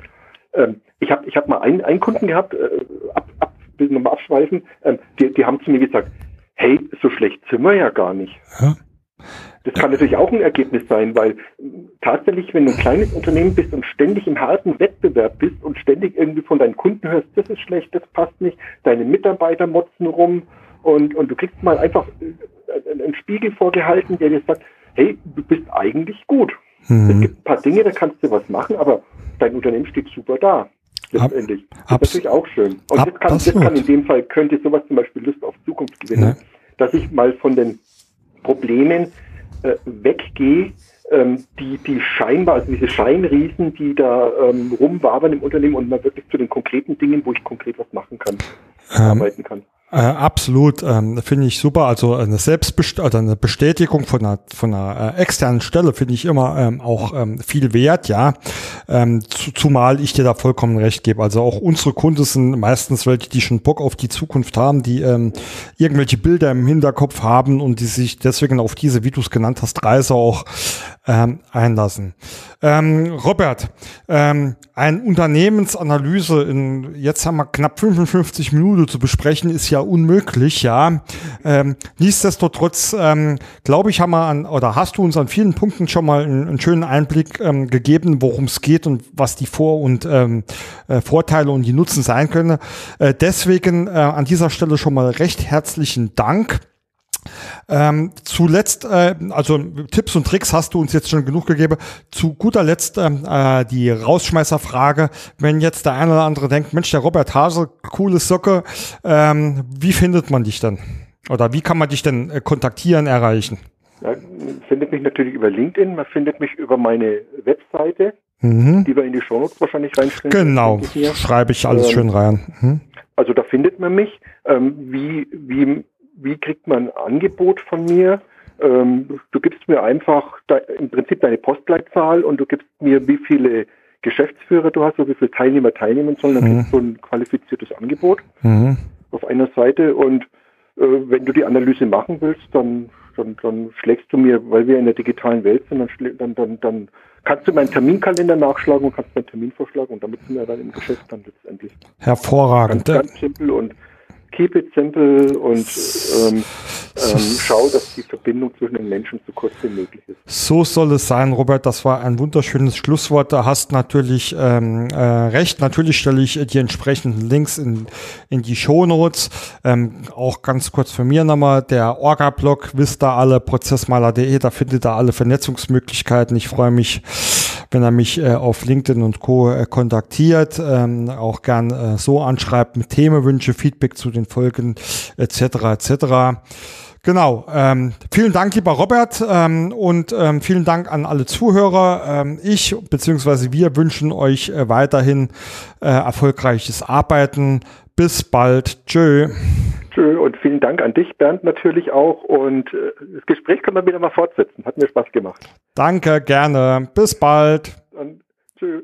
ähm, 0.54 0.80
ich 1.02 1.12
habe 1.12 1.28
ich 1.28 1.36
hab 1.36 1.50
mal 1.50 1.60
einen, 1.60 1.82
einen 1.82 2.00
Kunden 2.00 2.28
gehabt, 2.28 2.54
äh, 2.54 2.70
ab, 3.16 3.30
ab, 3.40 3.54
nochmal 3.78 4.14
abschweifen, 4.14 4.64
ähm, 4.84 5.00
die, 5.20 5.34
die 5.34 5.46
haben 5.46 5.62
zu 5.62 5.72
mir 5.72 5.80
gesagt, 5.80 6.10
hey, 6.56 6.80
so 7.02 7.10
schlecht 7.10 7.42
sind 7.50 7.62
wir 7.64 7.74
ja 7.74 7.90
gar 7.90 8.14
nicht. 8.14 8.34
Ja. 8.62 8.76
Das 9.64 9.74
kann 9.74 9.92
natürlich 9.92 10.16
auch 10.16 10.32
ein 10.32 10.42
Ergebnis 10.42 10.84
sein, 10.88 11.16
weil 11.16 11.36
tatsächlich, 12.02 12.54
wenn 12.54 12.66
du 12.66 12.72
ein 12.72 12.78
kleines 12.78 13.14
Unternehmen 13.14 13.54
bist 13.54 13.74
und 13.74 13.86
ständig 13.86 14.26
im 14.26 14.40
harten 14.40 14.80
Wettbewerb 14.80 15.38
bist 15.40 15.62
und 15.62 15.78
ständig 15.78 16.18
irgendwie 16.18 16.42
von 16.42 16.60
deinen 16.60 16.76
Kunden 16.76 17.10
hörst, 17.10 17.28
das 17.36 17.50
ist 17.50 17.60
schlecht, 17.60 17.94
das 17.94 18.04
passt 18.14 18.40
nicht, 18.40 18.58
deine 18.84 19.04
Mitarbeiter 19.04 19.68
motzen 19.68 20.08
rum 20.08 20.44
und, 20.84 21.14
und 21.16 21.30
du 21.30 21.36
kriegst 21.36 21.62
mal 21.62 21.78
einfach 21.78 22.08
äh, 22.22 22.92
einen 22.92 23.16
Spiegel 23.16 23.52
vorgehalten, 23.52 24.18
der 24.18 24.30
dir 24.30 24.42
sagt, 24.48 24.62
hey, 24.96 25.18
du 25.36 25.44
bist 25.44 25.64
eigentlich 25.72 26.26
gut. 26.28 26.54
Mhm. 26.88 27.10
Es 27.10 27.22
gibt 27.22 27.40
ein 27.40 27.44
paar 27.44 27.62
Dinge, 27.62 27.84
da 27.84 27.92
kannst 27.92 28.24
du 28.24 28.32
was 28.32 28.48
machen, 28.50 28.78
aber 28.78 29.04
dein 29.40 29.56
Unternehmen 29.56 29.86
steht 29.88 30.08
super 30.16 30.38
da. 30.38 30.70
Letztendlich. 31.12 31.66
Ab, 31.88 32.00
das 32.00 32.10
ist 32.10 32.16
natürlich 32.16 32.28
auch 32.28 32.48
schön. 32.48 32.74
Und 32.92 32.98
das 32.98 33.14
kann, 33.20 33.30
das 33.30 33.54
kann 33.54 33.76
in 33.76 33.86
dem 33.86 34.06
Fall, 34.06 34.24
könnte 34.24 34.60
sowas 34.62 34.84
zum 34.88 34.96
Beispiel 34.96 35.24
Lust 35.24 35.44
auf 35.44 35.56
Zukunft 35.66 36.00
gewinnen, 36.00 36.36
ja. 36.38 36.38
dass 36.78 36.94
ich 36.94 37.12
mal 37.12 37.34
von 37.34 37.56
den 37.56 37.80
Problemen 38.44 39.12
äh, 39.64 39.76
weggehe, 39.86 40.72
ähm, 41.12 41.44
die, 41.60 41.78
die 41.80 42.00
scheinbar, 42.02 42.56
also 42.56 42.72
diese 42.72 42.88
Scheinriesen, 42.88 43.74
die 43.74 43.96
da 43.96 44.32
ähm, 44.42 44.76
rumwabern 44.80 45.34
im 45.34 45.42
Unternehmen 45.42 45.76
und 45.76 45.90
mal 45.90 46.04
wirklich 46.04 46.26
zu 46.30 46.38
den 46.38 46.50
konkreten 46.50 46.98
Dingen, 46.98 47.22
wo 47.26 47.34
ich 47.34 47.44
konkret 47.44 47.80
was 47.80 47.92
machen 47.94 48.20
kann, 48.20 48.38
ähm, 48.96 49.22
arbeiten 49.22 49.44
kann. 49.44 49.64
Äh, 49.92 49.98
absolut, 50.02 50.84
ähm, 50.84 51.20
finde 51.24 51.48
ich 51.48 51.58
super. 51.58 51.86
Also 51.86 52.14
eine 52.14 52.38
Selbstbest 52.38 53.00
also 53.00 53.18
eine 53.18 53.36
Bestätigung 53.36 54.06
von 54.06 54.20
einer, 54.20 54.40
von 54.54 54.72
einer 54.72 55.16
äh, 55.16 55.22
externen 55.22 55.62
Stelle 55.62 55.94
finde 55.94 56.14
ich 56.14 56.26
immer 56.26 56.58
ähm, 56.60 56.80
auch 56.80 57.12
ähm, 57.16 57.40
viel 57.40 57.74
wert, 57.74 58.08
ja. 58.08 58.36
Ähm, 58.88 59.28
zu, 59.28 59.52
zumal 59.52 60.00
ich 60.00 60.14
dir 60.14 60.24
da 60.24 60.36
vollkommen 60.36 60.78
recht 60.78 61.04
gebe. 61.04 61.24
Also 61.24 61.42
auch 61.42 61.58
unsere 61.58 61.94
Kunden 61.94 62.24
sind 62.24 62.60
meistens 62.60 63.08
welche, 63.08 63.30
die 63.30 63.42
schon 63.42 63.62
Bock 63.62 63.82
auf 63.82 63.96
die 63.96 64.10
Zukunft 64.10 64.58
haben, 64.58 64.84
die 64.84 65.02
ähm, 65.02 65.34
irgendwelche 65.78 66.18
Bilder 66.18 66.52
im 66.52 66.68
Hinterkopf 66.68 67.24
haben 67.24 67.60
und 67.60 67.80
die 67.80 67.88
sich 67.88 68.20
deswegen 68.20 68.60
auf 68.60 68.76
diese, 68.76 69.04
wie 69.04 69.12
du 69.12 69.22
es 69.22 69.32
genannt 69.32 69.64
hast, 69.64 69.84
Reise 69.84 70.14
auch 70.14 70.46
ähm, 71.08 71.40
einlassen. 71.52 72.14
Ähm, 72.62 73.14
Robert, 73.14 73.72
ähm, 74.08 74.56
eine 74.76 75.02
Unternehmensanalyse 75.02 76.44
in, 76.44 76.94
jetzt 76.96 77.26
haben 77.26 77.38
wir 77.38 77.46
knapp 77.46 77.80
55 77.80 78.52
Minuten 78.52 78.88
zu 78.88 79.00
besprechen, 79.00 79.50
ist 79.50 79.70
ja 79.70 79.79
unmöglich, 79.80 80.64
ja. 80.64 81.02
Ähm, 81.44 81.76
nichtsdestotrotz, 81.98 82.96
ähm, 82.98 83.38
glaube 83.64 83.90
ich, 83.90 84.02
haben 84.02 84.12
wir 84.12 84.26
an, 84.26 84.46
oder 84.46 84.76
hast 84.76 84.98
du 84.98 85.04
uns 85.04 85.18
an 85.18 85.28
vielen 85.28 85.54
Punkten 85.54 85.88
schon 85.88 86.06
mal 86.06 86.24
einen, 86.24 86.48
einen 86.48 86.62
schönen 86.62 86.84
Einblick 86.84 87.40
ähm, 87.40 87.68
gegeben, 87.68 88.22
worum 88.22 88.46
es 88.46 88.62
geht 88.62 88.88
und 88.88 89.04
was 89.14 89.36
die 89.36 89.46
Vor- 89.46 89.82
und 89.82 90.06
ähm, 90.06 90.44
äh, 90.88 91.02
Vorteile 91.02 91.52
und 91.52 91.64
die 91.64 91.74
Nutzen 91.74 92.04
sein 92.04 92.30
können. 92.30 92.58
Äh, 93.00 93.14
deswegen 93.14 93.88
äh, 93.88 93.92
an 93.92 94.26
dieser 94.26 94.50
Stelle 94.50 94.78
schon 94.78 94.94
mal 94.94 95.10
recht 95.10 95.44
herzlichen 95.44 96.14
Dank. 96.16 96.62
Ähm, 97.68 98.12
zuletzt, 98.24 98.86
äh, 98.86 99.16
also 99.30 99.58
Tipps 99.92 100.16
und 100.16 100.26
Tricks 100.26 100.54
hast 100.54 100.74
du 100.74 100.80
uns 100.80 100.94
jetzt 100.94 101.10
schon 101.10 101.26
genug 101.26 101.46
gegeben. 101.46 101.78
Zu 102.12 102.34
guter 102.34 102.64
Letzt 102.64 102.98
ähm, 102.98 103.24
äh, 103.30 103.66
die 103.66 103.90
Rausschmeißerfrage. 103.90 105.10
Wenn 105.38 105.62
jetzt 105.62 105.86
der 105.86 105.94
eine 105.94 106.12
oder 106.12 106.24
andere 106.24 106.48
denkt, 106.48 106.74
Mensch, 106.74 106.92
der 106.92 107.02
Robert 107.02 107.36
Hase, 107.36 107.70
coole 107.90 108.20
Socke, 108.20 108.64
ähm, 109.04 109.66
wie 109.80 109.94
findet 109.94 110.32
man 110.32 110.44
dich 110.44 110.60
denn? 110.60 110.80
Oder 111.30 111.54
wie 111.54 111.62
kann 111.62 111.78
man 111.78 111.90
dich 111.90 112.02
denn 112.02 112.32
äh, 112.32 112.42
kontaktieren, 112.42 113.06
erreichen? 113.06 113.60
Ja, 114.02 114.16
findet 114.68 114.92
mich 114.92 115.02
natürlich 115.02 115.34
über 115.34 115.50
LinkedIn, 115.50 115.96
man 115.96 116.06
findet 116.06 116.40
mich 116.40 116.54
über 116.54 116.78
meine 116.78 117.22
Webseite, 117.44 118.14
mhm. 118.40 118.86
die 118.86 118.96
wir 118.96 119.04
in 119.04 119.14
die 119.14 119.22
Shownotes 119.22 119.60
wahrscheinlich 119.60 119.92
reinstellen. 119.98 120.32
Genau, 120.32 120.82
schreibe 121.14 121.52
ich 121.52 121.68
alles 121.68 121.88
ähm, 121.88 121.94
schön 121.94 122.10
rein. 122.10 122.40
Mhm. 122.62 122.82
Also 123.18 123.34
da 123.34 123.44
findet 123.44 123.80
man 123.80 123.94
mich. 123.94 124.20
Ähm, 124.46 124.76
wie, 124.92 125.28
wie 125.32 125.84
wie 126.22 126.38
kriegt 126.38 126.68
man 126.68 126.88
ein 126.88 126.92
Angebot 126.96 127.62
von 127.62 127.86
mir? 127.86 128.22
Ähm, 128.62 129.20
du 129.32 129.40
gibst 129.40 129.68
mir 129.68 129.82
einfach 129.82 130.40
da, 130.48 130.58
im 130.58 130.90
Prinzip 130.90 131.22
deine 131.22 131.38
Postleitzahl 131.38 132.24
und 132.24 132.38
du 132.38 132.46
gibst 132.46 132.68
mir, 132.82 133.08
wie 133.08 133.18
viele 133.18 133.66
Geschäftsführer 134.02 134.72
du 134.72 134.84
hast, 134.84 134.98
so 134.98 135.08
wie 135.08 135.16
viele 135.16 135.32
Teilnehmer 135.32 135.74
teilnehmen 135.74 136.16
sollen, 136.20 136.36
dann 136.36 136.44
mhm. 136.44 136.58
kriegst 136.58 136.74
du 136.74 136.78
ein 136.78 137.02
qualifiziertes 137.02 137.72
Angebot 137.74 138.20
mhm. 138.42 138.78
auf 139.12 139.26
einer 139.26 139.48
Seite 139.56 139.96
und 139.96 140.24
äh, 140.78 140.86
wenn 141.08 141.26
du 141.26 141.34
die 141.34 141.46
Analyse 141.46 141.86
machen 141.86 142.18
willst, 142.22 142.44
dann, 142.54 142.90
dann, 143.18 143.36
dann 143.42 143.72
schlägst 143.78 144.12
du 144.12 144.18
mir, 144.18 144.42
weil 144.50 144.68
wir 144.68 144.78
in 144.78 144.86
der 144.86 144.94
digitalen 144.94 145.44
Welt 145.44 145.64
sind, 145.70 145.80
dann, 145.80 146.18
dann, 146.18 146.36
dann, 146.36 146.60
dann 146.60 146.90
kannst 147.24 147.48
du 147.48 147.54
meinen 147.54 147.70
Terminkalender 147.70 148.36
nachschlagen 148.36 148.86
und 148.86 148.96
kannst 148.96 149.14
meinen 149.16 149.28
Termin 149.28 149.52
vorschlagen 149.52 149.94
und 149.94 150.04
damit 150.04 150.22
sind 150.24 150.38
wir 150.38 150.46
dann 150.46 150.62
im 150.62 150.72
Geschäft 150.72 151.12
dann 151.12 151.24
letztendlich. 151.26 151.74
Hervorragend. 152.00 152.86
Ganz, 152.86 153.10
ganz 153.10 153.20
simpel 153.20 153.52
und 153.52 153.74
keep 154.32 154.56
it 154.56 154.72
simple 154.74 155.38
und 155.38 155.66
ähm, 156.28 156.44
ähm, 156.96 157.20
schau, 157.40 157.70
dass 157.70 157.96
die 157.96 158.04
Verbindung 158.04 158.52
zwischen 158.58 158.76
den 158.76 158.90
Menschen 158.90 159.20
so 159.26 159.32
kurz 159.34 159.54
wie 159.62 159.70
möglich 159.70 160.02
ist. 160.08 160.18
So 160.26 160.64
soll 160.64 160.92
es 160.94 161.08
sein, 161.08 161.34
Robert. 161.34 161.66
Das 161.66 161.86
war 161.86 162.02
ein 162.02 162.20
wunderschönes 162.20 162.76
Schlusswort. 162.76 163.32
Da 163.32 163.46
hast 163.46 163.72
natürlich 163.72 164.36
ähm, 164.38 164.88
äh, 164.90 164.98
recht. 164.98 165.62
Natürlich 165.62 165.98
stelle 165.98 166.22
ich 166.22 166.40
die 166.48 166.58
entsprechenden 166.58 167.30
Links 167.30 167.58
in, 167.58 167.88
in 168.30 168.42
die 168.42 168.56
Shownotes. 168.56 169.30
Ähm, 169.64 170.04
auch 170.16 170.42
ganz 170.42 170.72
kurz 170.72 170.92
von 170.92 171.08
mir 171.08 171.24
nochmal. 171.24 171.62
Der 171.62 172.00
Orga-Blog, 172.00 172.72
wisst 172.74 173.04
ihr 173.04 173.14
alle, 173.14 173.40
prozessmaler.de, 173.40 174.40
da 174.40 174.50
findet 174.50 174.86
ihr 174.86 174.94
alle 174.94 175.12
Vernetzungsmöglichkeiten. 175.12 176.36
Ich 176.36 176.48
freue 176.48 176.72
mich, 176.72 177.02
wenn 177.72 177.84
er 177.84 177.92
mich 177.92 178.20
äh, 178.20 178.34
auf 178.34 178.66
LinkedIn 178.66 179.04
und 179.04 179.20
Co. 179.20 179.52
Äh, 179.52 179.66
kontaktiert. 179.66 180.60
Ähm, 180.60 181.10
auch 181.10 181.42
gern 181.42 181.70
äh, 181.72 181.98
so 181.98 182.22
anschreibt 182.22 182.78
mit 182.78 182.90
Themenwünsche, 182.90 183.54
Feedback 183.54 183.98
zu 183.98 184.12
den 184.12 184.26
Folgen 184.26 184.76
etc. 185.18 185.42
etc. 185.64 186.40
Genau. 187.04 187.46
Ähm, 187.52 187.94
vielen 188.12 188.34
Dank, 188.34 188.56
lieber 188.56 188.72
Robert, 188.74 189.24
ähm, 189.28 189.72
und 189.72 190.14
ähm, 190.18 190.42
vielen 190.42 190.66
Dank 190.66 190.92
an 190.92 191.06
alle 191.06 191.26
Zuhörer. 191.26 192.04
Ähm, 192.06 192.40
ich 192.44 192.76
bzw. 192.90 193.52
wir 193.52 193.76
wünschen 193.76 194.12
euch 194.12 194.50
äh, 194.50 194.68
weiterhin 194.68 195.30
äh, 195.82 195.88
erfolgreiches 195.88 196.84
Arbeiten. 196.84 197.62
Bis 198.00 198.24
bald. 198.24 198.86
Tschö. 198.86 199.28
Tschö 199.92 200.18
und 200.20 200.38
vielen 200.38 200.62
Dank 200.62 200.82
an 200.82 200.94
dich, 200.94 201.18
Bernd, 201.18 201.44
natürlich 201.44 201.92
auch. 201.92 202.24
Und 202.24 202.74
äh, 202.74 202.94
das 203.14 203.26
Gespräch 203.26 203.62
können 203.62 203.76
wir 203.76 203.86
wieder 203.86 204.00
mal 204.00 204.10
fortsetzen. 204.10 204.64
Hat 204.64 204.78
mir 204.78 204.88
Spaß 204.88 205.12
gemacht. 205.12 205.44
Danke, 205.76 206.22
gerne. 206.22 206.88
Bis 206.96 207.14
bald. 207.20 207.76
Und 207.92 208.22
tschö. 208.58 208.84